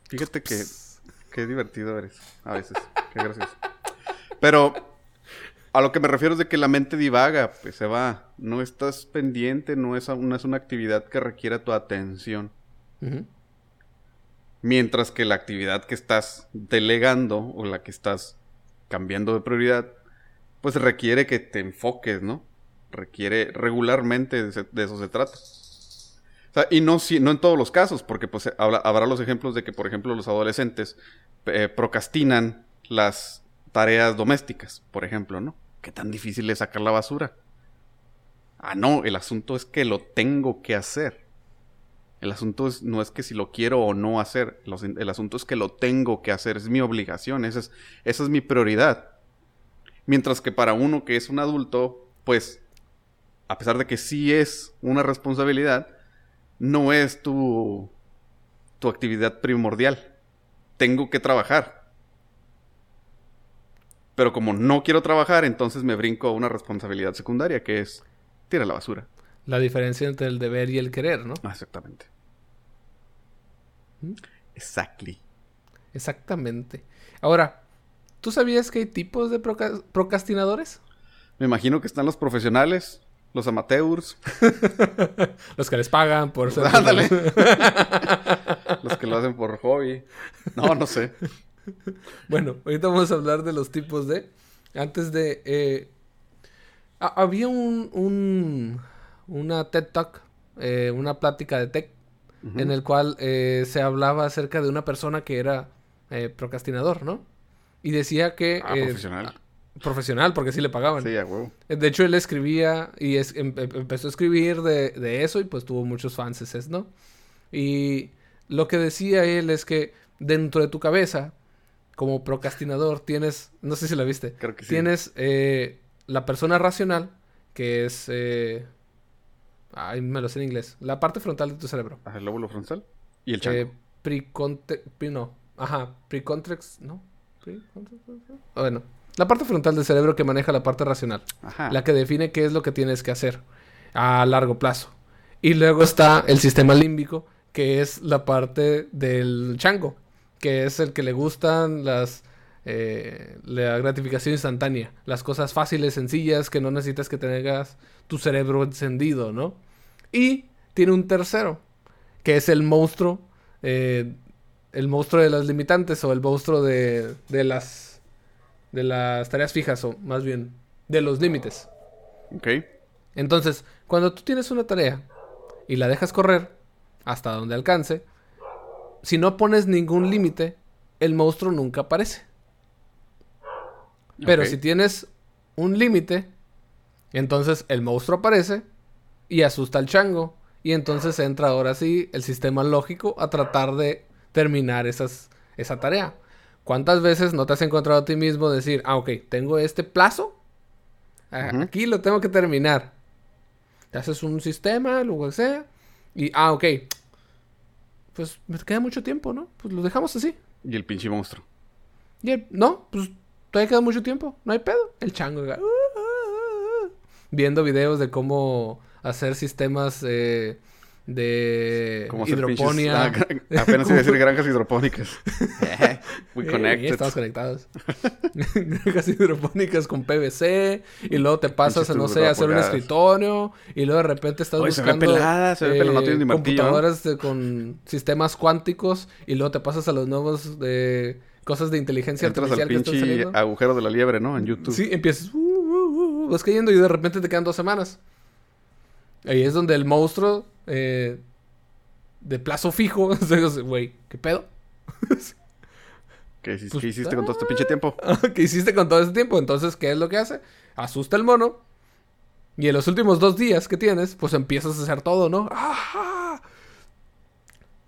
Fíjate 0.08 0.42
que... 0.42 0.62
Qué 1.32 1.46
divertido 1.46 1.98
eres. 1.98 2.18
A 2.44 2.54
veces. 2.54 2.76
Qué 3.12 3.22
gracioso. 3.22 3.54
Pero... 4.40 4.74
A 5.72 5.80
lo 5.82 5.92
que 5.92 6.00
me 6.00 6.08
refiero 6.08 6.32
es 6.32 6.38
de 6.38 6.48
que 6.48 6.56
la 6.56 6.66
mente 6.66 6.96
divaga, 6.96 7.52
pues 7.62 7.76
se 7.76 7.86
va. 7.86 8.32
No 8.38 8.62
estás 8.62 9.04
pendiente, 9.04 9.76
no 9.76 9.96
es, 9.96 10.08
una, 10.08 10.36
es 10.36 10.44
una 10.44 10.56
actividad 10.56 11.04
que 11.04 11.20
requiera 11.20 11.62
tu 11.62 11.72
atención. 11.72 12.50
Mientras 14.62 15.10
que 15.10 15.24
la 15.24 15.34
actividad 15.34 15.84
que 15.84 15.94
estás 15.94 16.48
delegando 16.52 17.52
o 17.54 17.64
la 17.64 17.82
que 17.82 17.90
estás 17.90 18.36
cambiando 18.88 19.34
de 19.34 19.40
prioridad 19.40 19.92
pues 20.60 20.74
requiere 20.74 21.26
que 21.26 21.38
te 21.38 21.60
enfoques, 21.60 22.22
¿no? 22.22 22.44
Requiere 22.90 23.50
regularmente, 23.52 24.42
de, 24.42 24.84
eso 24.84 24.98
se 24.98 25.08
trata. 25.08 25.32
O 25.32 26.54
sea, 26.54 26.66
y 26.70 26.80
no, 26.80 26.98
si, 26.98 27.20
no 27.20 27.30
en 27.30 27.38
todos 27.38 27.58
los 27.58 27.70
casos, 27.70 28.02
porque 28.02 28.28
pues 28.28 28.50
habrá, 28.58 29.06
los 29.06 29.20
ejemplos 29.20 29.54
de 29.54 29.64
que, 29.64 29.72
por 29.72 29.86
ejemplo, 29.86 30.14
los 30.14 30.28
adolescentes 30.28 30.96
eh, 31.46 31.68
procrastinan 31.68 32.66
las 32.88 33.44
tareas 33.72 34.16
domésticas, 34.16 34.82
por 34.90 35.04
ejemplo, 35.04 35.40
¿no? 35.40 35.54
¿Qué 35.82 35.92
tan 35.92 36.10
difícil 36.10 36.48
es 36.50 36.58
sacar 36.58 36.82
la 36.82 36.90
basura? 36.90 37.34
Ah, 38.58 38.74
no, 38.74 39.04
el 39.04 39.14
asunto 39.14 39.54
es 39.54 39.64
que 39.64 39.84
lo 39.84 40.00
tengo 40.00 40.62
que 40.62 40.74
hacer. 40.74 41.28
El 42.20 42.32
asunto 42.32 42.66
es, 42.66 42.82
no 42.82 43.00
es 43.00 43.12
que 43.12 43.22
si 43.22 43.34
lo 43.34 43.52
quiero 43.52 43.80
o 43.80 43.94
no 43.94 44.18
hacer, 44.18 44.60
el 44.66 45.08
asunto 45.08 45.36
es 45.36 45.44
que 45.44 45.54
lo 45.54 45.70
tengo 45.70 46.22
que 46.22 46.32
hacer, 46.32 46.56
es 46.56 46.68
mi 46.68 46.80
obligación, 46.80 47.44
esa 47.44 47.60
es, 47.60 47.70
esa 48.04 48.24
es 48.24 48.28
mi 48.28 48.40
prioridad. 48.40 49.17
Mientras 50.08 50.40
que 50.40 50.52
para 50.52 50.72
uno 50.72 51.04
que 51.04 51.16
es 51.16 51.28
un 51.28 51.38
adulto, 51.38 52.10
pues, 52.24 52.62
a 53.46 53.58
pesar 53.58 53.76
de 53.76 53.86
que 53.86 53.98
sí 53.98 54.32
es 54.32 54.74
una 54.80 55.02
responsabilidad, 55.02 55.86
no 56.58 56.94
es 56.94 57.22
tu, 57.22 57.90
tu 58.78 58.88
actividad 58.88 59.42
primordial. 59.42 60.16
Tengo 60.78 61.10
que 61.10 61.20
trabajar. 61.20 61.90
Pero 64.14 64.32
como 64.32 64.54
no 64.54 64.82
quiero 64.82 65.02
trabajar, 65.02 65.44
entonces 65.44 65.84
me 65.84 65.94
brinco 65.94 66.28
a 66.28 66.32
una 66.32 66.48
responsabilidad 66.48 67.12
secundaria, 67.12 67.62
que 67.62 67.80
es 67.80 68.02
tirar 68.48 68.66
la 68.66 68.72
basura. 68.72 69.06
La 69.44 69.58
diferencia 69.58 70.08
entre 70.08 70.28
el 70.28 70.38
deber 70.38 70.70
y 70.70 70.78
el 70.78 70.90
querer, 70.90 71.26
¿no? 71.26 71.34
Ah, 71.42 71.50
exactamente. 71.50 72.06
¿Mm? 74.00 74.14
Exactly. 74.54 75.20
Exactamente. 75.92 76.82
Ahora, 77.20 77.67
¿Tú 78.20 78.32
sabías 78.32 78.70
que 78.70 78.80
hay 78.80 78.86
tipos 78.86 79.30
de 79.30 79.38
procrastinadores? 79.38 80.80
Me 81.38 81.46
imagino 81.46 81.80
que 81.80 81.86
están 81.86 82.04
los 82.04 82.16
profesionales, 82.16 83.00
los 83.32 83.46
amateurs. 83.46 84.16
los 85.56 85.70
que 85.70 85.76
les 85.76 85.88
pagan 85.88 86.32
por 86.32 86.50
ser. 86.52 86.66
Ándale. 86.66 87.08
los 88.82 88.96
que 88.96 89.06
lo 89.06 89.18
hacen 89.18 89.34
por 89.34 89.58
hobby. 89.58 90.02
No, 90.56 90.74
no 90.74 90.86
sé. 90.86 91.12
Bueno, 92.28 92.56
ahorita 92.64 92.88
vamos 92.88 93.12
a 93.12 93.14
hablar 93.14 93.44
de 93.44 93.52
los 93.52 93.70
tipos 93.70 94.08
de. 94.08 94.28
Antes 94.74 95.12
de. 95.12 95.42
Eh, 95.44 95.88
había 96.98 97.46
un, 97.46 97.90
un, 97.92 98.80
Una 99.28 99.70
TED 99.70 99.86
Talk, 99.92 100.20
eh, 100.58 100.90
una 100.92 101.20
plática 101.20 101.58
de 101.60 101.68
tech, 101.68 101.90
en 102.56 102.72
el 102.72 102.82
cual 102.82 103.16
eh, 103.20 103.64
se 103.66 103.80
hablaba 103.80 104.24
acerca 104.24 104.60
de 104.60 104.68
una 104.68 104.84
persona 104.84 105.22
que 105.22 105.38
era 105.38 105.68
procrastinador, 106.36 107.04
¿no? 107.04 107.20
Y 107.82 107.90
decía 107.90 108.34
que... 108.34 108.60
Ah, 108.64 108.74
profesional. 108.74 109.34
Ah, 109.34 109.40
profesional, 109.80 110.32
porque 110.32 110.52
sí 110.52 110.60
le 110.60 110.68
pagaban. 110.68 111.02
Sí, 111.02 111.16
a 111.16 111.24
huevo. 111.24 111.52
De 111.68 111.86
hecho, 111.86 112.04
él 112.04 112.14
escribía 112.14 112.90
y 112.98 113.16
es, 113.16 113.34
em, 113.36 113.54
em, 113.56 113.68
empezó 113.74 114.08
a 114.08 114.10
escribir 114.10 114.62
de, 114.62 115.22
eso 115.22 115.40
y 115.40 115.44
pues 115.44 115.64
tuvo 115.64 115.84
muchos 115.84 116.14
fans, 116.14 116.68
¿no? 116.68 116.86
Y 117.52 118.10
lo 118.48 118.68
que 118.68 118.78
decía 118.78 119.24
él 119.24 119.50
es 119.50 119.64
que 119.64 119.94
dentro 120.18 120.60
de 120.60 120.68
tu 120.68 120.80
cabeza 120.80 121.32
como 121.96 122.22
procrastinador 122.24 123.00
tienes, 123.00 123.50
no 123.60 123.74
sé 123.74 123.88
si 123.88 123.96
la 123.96 124.04
viste, 124.04 124.34
Creo 124.34 124.54
que 124.54 124.64
sí. 124.64 124.70
tienes 124.70 125.12
eh, 125.16 125.80
la 126.06 126.26
persona 126.26 126.58
racional, 126.58 127.10
que 127.54 127.84
es... 127.84 128.06
Eh, 128.08 128.66
ay, 129.72 130.00
me 130.00 130.20
lo 130.20 130.28
sé 130.28 130.38
en 130.38 130.44
inglés. 130.44 130.76
La 130.80 131.00
parte 131.00 131.18
frontal 131.18 131.50
de 131.50 131.56
tu 131.56 131.66
cerebro. 131.66 131.98
el 132.14 132.24
lóbulo 132.24 132.48
frontal. 132.48 132.84
Y 133.24 133.34
el 133.34 133.40
chango. 133.40 133.58
Eh, 133.58 133.70
preconte... 134.02 134.84
No. 135.10 135.34
Ajá. 135.56 135.96
Precontrex... 136.08 136.80
¿No? 136.80 137.02
Bueno. 138.54 138.82
La 139.16 139.26
parte 139.26 139.44
frontal 139.44 139.74
del 139.74 139.84
cerebro 139.84 140.14
que 140.14 140.22
maneja 140.22 140.52
la 140.52 140.62
parte 140.62 140.84
racional. 140.84 141.22
Ajá. 141.42 141.72
La 141.72 141.82
que 141.82 141.92
define 141.92 142.30
qué 142.30 142.44
es 142.44 142.52
lo 142.52 142.62
que 142.62 142.70
tienes 142.70 143.02
que 143.02 143.10
hacer 143.10 143.40
a 143.92 144.24
largo 144.26 144.60
plazo. 144.60 144.90
Y 145.42 145.54
luego 145.54 145.82
está 145.82 146.24
el 146.26 146.38
sistema 146.38 146.74
límbico, 146.74 147.26
que 147.52 147.80
es 147.80 148.00
la 148.02 148.24
parte 148.24 148.88
del 148.92 149.56
chango, 149.58 149.96
que 150.38 150.64
es 150.64 150.78
el 150.78 150.92
que 150.92 151.02
le 151.02 151.12
gustan 151.12 151.84
las 151.84 152.22
eh, 152.70 153.38
la 153.44 153.78
gratificación 153.78 154.34
instantánea, 154.34 154.92
las 155.06 155.22
cosas 155.22 155.54
fáciles, 155.54 155.94
sencillas, 155.94 156.50
que 156.50 156.60
no 156.60 156.70
necesitas 156.70 157.08
que 157.08 157.16
tengas 157.16 157.78
tu 158.08 158.18
cerebro 158.18 158.62
encendido, 158.62 159.32
¿no? 159.32 159.54
Y 160.12 160.46
tiene 160.74 160.92
un 160.92 161.08
tercero, 161.08 161.60
que 162.22 162.36
es 162.36 162.50
el 162.50 162.62
monstruo, 162.62 163.20
eh, 163.62 164.14
el 164.72 164.88
monstruo 164.88 165.22
de 165.22 165.30
las 165.30 165.46
limitantes 165.46 166.02
o 166.04 166.12
el 166.12 166.20
monstruo 166.20 166.62
de, 166.62 167.14
de 167.28 167.44
las 167.44 168.00
de 168.72 168.84
las 168.84 169.28
tareas 169.28 169.52
fijas 169.52 169.82
o 169.84 169.96
más 170.02 170.24
bien 170.24 170.52
de 170.88 171.00
los 171.00 171.20
límites. 171.20 171.68
Ok. 172.34 172.48
Entonces, 173.14 173.64
cuando 173.86 174.12
tú 174.12 174.22
tienes 174.22 174.50
una 174.50 174.64
tarea 174.64 175.02
y 175.66 175.76
la 175.76 175.88
dejas 175.88 176.12
correr 176.12 176.50
hasta 177.04 177.32
donde 177.32 177.54
alcance, 177.54 178.04
si 179.02 179.18
no 179.18 179.36
pones 179.36 179.66
ningún 179.66 180.10
límite, 180.10 180.56
el 181.00 181.14
monstruo 181.14 181.52
nunca 181.52 181.82
aparece. 181.82 182.22
Pero 184.24 184.44
si 184.44 184.56
tienes 184.56 185.06
un 185.54 185.78
límite, 185.78 186.26
entonces 187.12 187.64
el 187.68 187.82
monstruo 187.82 188.18
aparece 188.18 188.62
y 189.28 189.42
asusta 189.42 189.78
al 189.78 189.86
chango. 189.86 190.34
Y 190.64 190.72
entonces 190.72 191.18
entra 191.20 191.48
ahora 191.48 191.74
sí 191.74 192.10
el 192.12 192.24
sistema 192.24 192.64
lógico 192.64 193.14
a 193.18 193.30
tratar 193.30 193.76
de 193.76 194.04
terminar 194.32 194.86
esas, 194.86 195.30
esa 195.56 195.80
tarea. 195.80 196.14
¿Cuántas 196.64 197.00
veces 197.02 197.32
no 197.32 197.46
te 197.46 197.54
has 197.54 197.62
encontrado 197.62 198.00
a 198.00 198.04
ti 198.04 198.14
mismo 198.16 198.50
decir, 198.50 198.82
ah, 198.84 198.96
ok, 198.96 199.10
tengo 199.28 199.58
este 199.58 199.84
plazo? 199.84 200.34
a- 201.30 201.48
Ujú. 201.52 201.62
Aquí 201.62 201.86
lo 201.86 202.00
tengo 202.00 202.20
que 202.20 202.28
terminar. 202.28 202.92
Te 203.90 203.98
haces 203.98 204.22
un 204.22 204.40
sistema, 204.40 205.02
lo 205.04 205.18
que 205.20 205.32
sea. 205.32 205.66
Y, 206.14 206.30
ah, 206.34 206.52
ok. 206.52 206.64
Pues 208.14 208.38
me 208.46 208.58
queda 208.58 208.80
mucho 208.80 209.02
tiempo, 209.02 209.32
¿no? 209.32 209.48
Pues 209.58 209.72
lo 209.72 209.82
dejamos 209.82 210.14
así. 210.16 210.34
Y 210.64 210.74
el 210.76 210.84
pinche 210.84 211.08
monstruo. 211.08 211.44
Y 212.22 212.32
el- 212.32 212.46
no, 212.50 212.86
pues 212.90 213.10
todavía 213.50 213.68
queda 213.68 213.80
mucho 213.80 214.02
tiempo. 214.02 214.36
No 214.44 214.52
hay 214.52 214.58
pedo. 214.58 214.94
El 215.00 215.12
chango. 215.12 215.42
acá, 215.42 215.58
"Uh, 215.60 215.64
uh, 215.64 216.86
uh", 216.86 216.90
viendo 217.30 217.62
videos 217.62 217.98
de 217.98 218.10
cómo 218.10 218.80
hacer 219.02 219.34
sistemas 219.36 220.02
eh, 220.06 220.58
de 221.08 222.06
Como 222.10 222.26
hidroponía. 222.26 223.10
pinches- 223.10 223.40
ah, 223.56 223.62
apenas 223.62 223.86
iba 223.88 223.94
a 223.94 224.02
decir 224.02 224.18
granjas 224.18 224.46
hidropónicas. 224.46 225.08
We 226.34 226.44
Eh, 226.44 226.50
connected. 226.50 226.92
estamos 226.92 227.14
conectados. 227.14 227.66
Granjas 228.54 229.08
hidropónicas 229.08 229.88
con 229.88 230.04
PVC. 230.04 230.82
Y 231.08 231.16
luego 231.16 231.38
te 231.38 231.48
pasas 231.48 231.88
a, 231.88 231.94
no 231.94 232.08
sé, 232.08 232.26
a 232.26 232.30
hacer 232.30 232.50
un 232.50 232.58
escritorio. 232.58 233.52
Y 233.74 233.86
luego 233.86 234.02
de 234.02 234.08
repente 234.08 234.42
estás 234.42 234.60
Oye, 234.60 234.70
se 234.70 234.82
ve 234.82 234.92
buscando. 234.92 235.14
pelada, 235.14 235.54
se 235.56 235.66
ve 235.66 235.78
pelada, 235.78 236.00
no 236.02 236.14
ni 236.16 236.26
computadoras 236.26 237.02
de- 237.02 237.16
con 237.16 237.80
sistemas 237.86 238.36
cuánticos. 238.36 239.08
Y 239.26 239.34
luego 239.36 239.50
te 239.50 239.60
pasas 239.60 239.88
a 239.88 239.92
los 239.92 240.06
nuevos 240.08 240.58
de 240.58 241.20
cosas 241.44 241.70
de 241.70 241.78
inteligencia 241.78 242.28
Entras 242.28 242.52
al 242.52 242.60
artificial 242.60 242.84
que 242.92 242.98
están 242.98 243.08
pinche 243.24 243.38
agujero 243.38 243.74
de 243.74 243.80
la 243.80 243.88
liebre, 243.88 244.20
¿no? 244.20 244.36
En 244.36 244.44
YouTube. 244.44 244.74
Sí, 244.74 244.90
empiezas. 244.92 245.32
uh, 245.32 245.38
uh, 245.38 246.26
uh, 246.26 246.28
vas 246.30 246.44
cayendo 246.44 246.70
y 246.70 246.74
de 246.76 246.86
repente 246.86 247.22
te 247.22 247.28
quedan 247.30 247.44
dos 247.44 247.56
semanas. 247.56 247.98
Ahí 249.24 249.42
es 249.42 249.54
donde 249.54 249.74
el 249.74 249.84
monstruo 249.84 250.46
eh, 250.66 251.18
de 252.20 252.38
plazo 252.38 252.72
fijo. 252.72 253.10
Güey, 253.64 253.94
¿qué 254.08 254.18
pedo? 254.18 254.46
¿Qué, 256.42 256.54
hiciste- 256.54 256.70
Pues, 256.70 256.82
qué 256.82 256.88
hiciste 256.88 257.14
con 257.16 257.24
todo 257.24 257.32
este 257.32 257.46
pinche 257.46 257.64
tiempo? 257.64 257.96
¿Qué 258.34 258.42
hiciste 258.42 258.74
con 258.74 258.88
todo 258.88 259.00
ese 259.02 259.12
tiempo? 259.12 259.38
Entonces, 259.38 259.76
¿qué 259.76 259.90
es 259.92 259.98
lo 259.98 260.08
que 260.08 260.18
hace? 260.18 260.40
Asusta 260.76 261.16
el 261.16 261.24
mono. 261.24 261.60
Y 262.56 262.68
en 262.68 262.74
los 262.74 262.88
últimos 262.88 263.18
dos 263.20 263.36
días 263.36 263.68
que 263.68 263.76
tienes, 263.76 264.16
pues 264.16 264.32
empiezas 264.34 264.78
a 264.78 264.82
hacer 264.82 265.02
todo, 265.02 265.28
¿no? 265.28 265.48
¡Ah! 265.52 266.40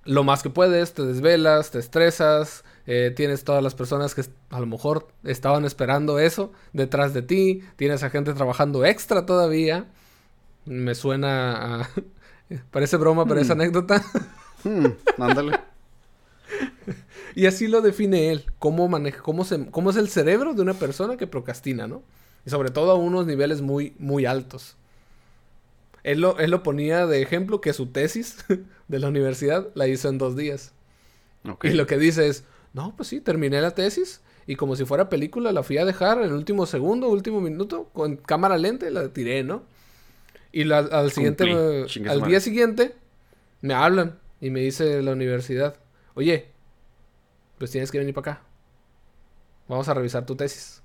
Lo 0.04 0.24
más 0.24 0.42
que 0.42 0.50
puedes, 0.50 0.94
te 0.94 1.02
desvelas, 1.04 1.70
te 1.70 1.78
estresas, 1.78 2.64
eh, 2.86 3.12
tienes 3.14 3.44
todas 3.44 3.62
las 3.62 3.74
personas 3.74 4.14
que 4.14 4.22
a 4.50 4.60
lo 4.60 4.66
mejor 4.66 5.08
estaban 5.24 5.64
esperando 5.64 6.18
eso 6.18 6.52
detrás 6.72 7.12
de 7.14 7.22
ti, 7.22 7.62
tienes 7.76 8.02
a 8.02 8.10
gente 8.10 8.32
trabajando 8.32 8.84
extra 8.84 9.26
todavía. 9.26 9.86
Me 10.70 10.94
suena 10.94 11.82
a... 11.82 11.90
Parece 12.70 12.96
broma, 12.96 13.26
pero 13.26 13.40
es 13.40 13.48
Hmm. 13.48 13.52
anécdota. 13.52 14.04
Hmm, 14.64 14.86
ándale. 15.18 15.58
Y 17.36 17.46
así 17.46 17.68
lo 17.68 17.80
define 17.80 18.32
él, 18.32 18.44
cómo 18.58 18.88
maneja, 18.88 19.22
cómo, 19.22 19.44
se, 19.44 19.70
cómo 19.70 19.90
es 19.90 19.96
el 19.96 20.08
cerebro 20.08 20.52
de 20.52 20.62
una 20.62 20.74
persona 20.74 21.16
que 21.16 21.28
procrastina, 21.28 21.86
¿no? 21.86 22.02
Y 22.44 22.50
sobre 22.50 22.70
todo 22.70 22.90
a 22.90 22.94
unos 22.96 23.24
niveles 23.24 23.62
muy, 23.62 23.94
muy 24.00 24.26
altos. 24.26 24.76
Él 26.02 26.20
lo, 26.20 26.38
él 26.38 26.50
lo 26.50 26.64
ponía 26.64 27.06
de 27.06 27.22
ejemplo 27.22 27.60
que 27.60 27.72
su 27.72 27.86
tesis 27.86 28.38
de 28.88 28.98
la 28.98 29.08
universidad 29.08 29.68
la 29.74 29.86
hizo 29.86 30.08
en 30.08 30.18
dos 30.18 30.34
días. 30.36 30.72
Y 31.62 31.70
lo 31.70 31.86
que 31.86 31.98
dice 31.98 32.26
es, 32.26 32.44
no, 32.74 32.94
pues 32.96 33.08
sí, 33.08 33.20
terminé 33.20 33.60
la 33.60 33.70
tesis 33.76 34.20
y 34.46 34.56
como 34.56 34.74
si 34.74 34.84
fuera 34.84 35.08
película 35.08 35.52
la 35.52 35.62
fui 35.62 35.78
a 35.78 35.84
dejar 35.84 36.18
en 36.18 36.24
el 36.24 36.32
último 36.32 36.66
segundo, 36.66 37.08
último 37.08 37.40
minuto, 37.40 37.88
con 37.92 38.16
cámara 38.16 38.58
lente, 38.58 38.90
la 38.90 39.08
tiré, 39.12 39.44
¿no? 39.44 39.62
Y 40.52 40.64
la- 40.64 40.78
al 40.78 41.12
siguiente, 41.12 41.44
Cumplí. 41.46 42.08
al 42.08 42.22
día 42.22 42.40
siguiente, 42.40 42.94
me 43.60 43.74
hablan 43.74 44.18
y 44.40 44.50
me 44.50 44.60
dice 44.60 45.00
la 45.02 45.12
universidad, 45.12 45.76
oye, 46.14 46.48
pues 47.58 47.70
tienes 47.70 47.90
que 47.90 47.98
venir 47.98 48.14
para 48.14 48.32
acá. 48.32 48.42
Vamos 49.68 49.88
a 49.88 49.94
revisar 49.94 50.26
tu 50.26 50.34
tesis. 50.34 50.82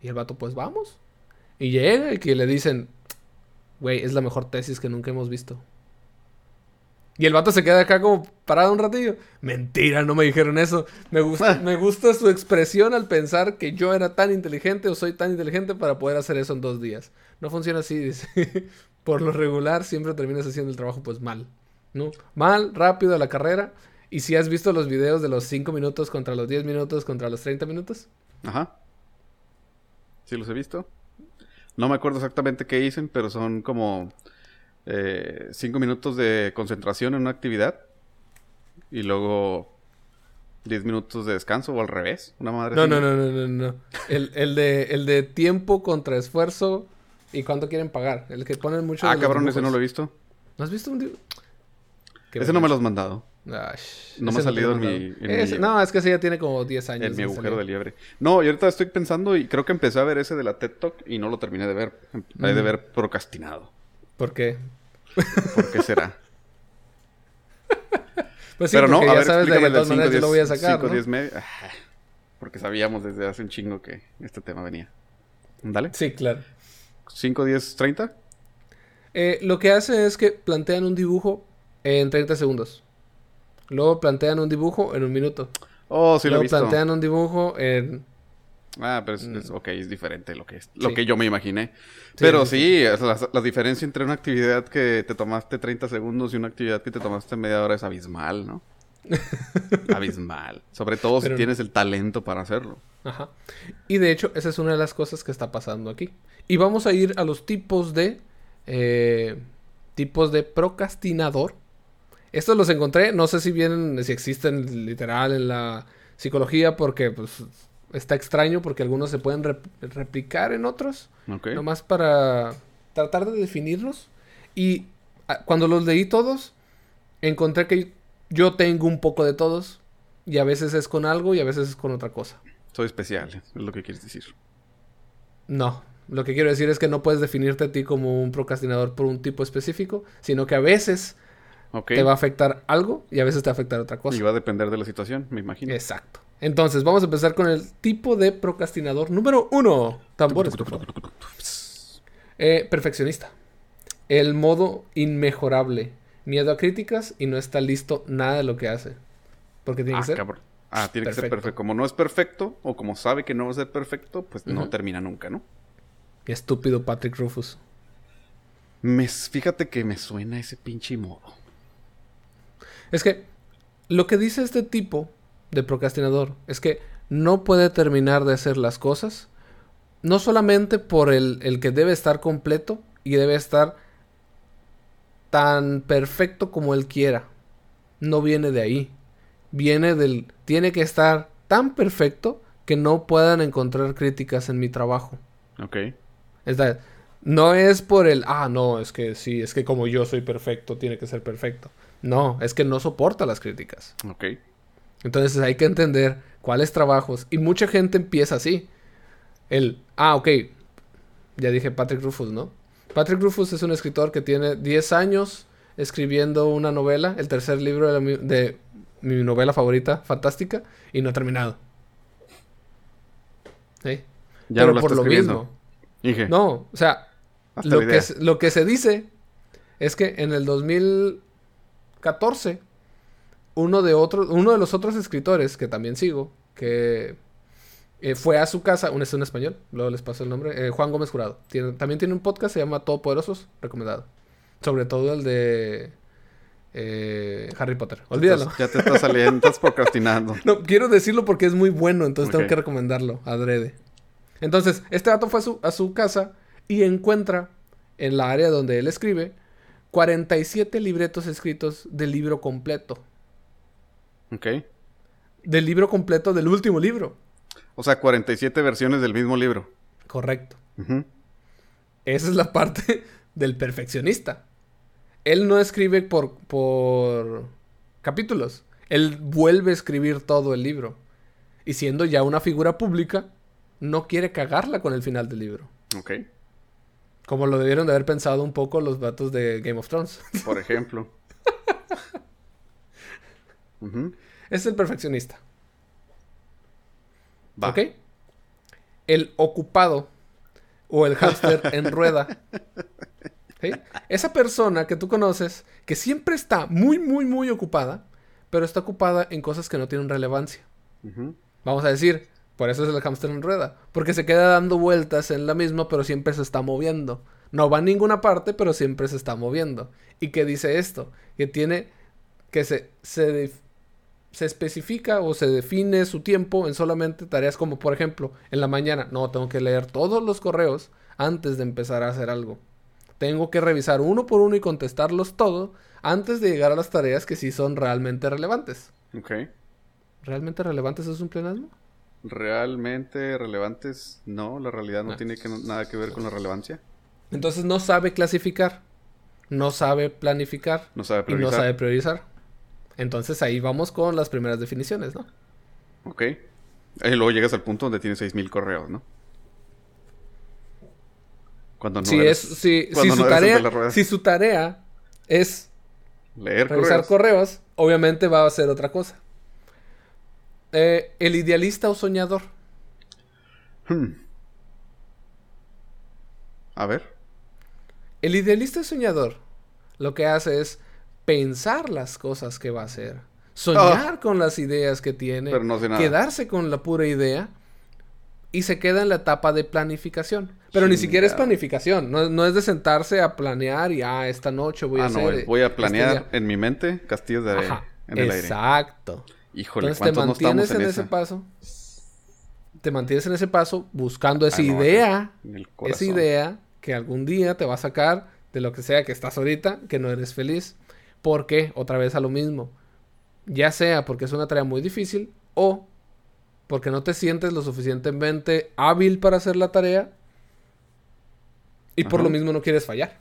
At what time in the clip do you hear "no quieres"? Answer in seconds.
422.52-422.86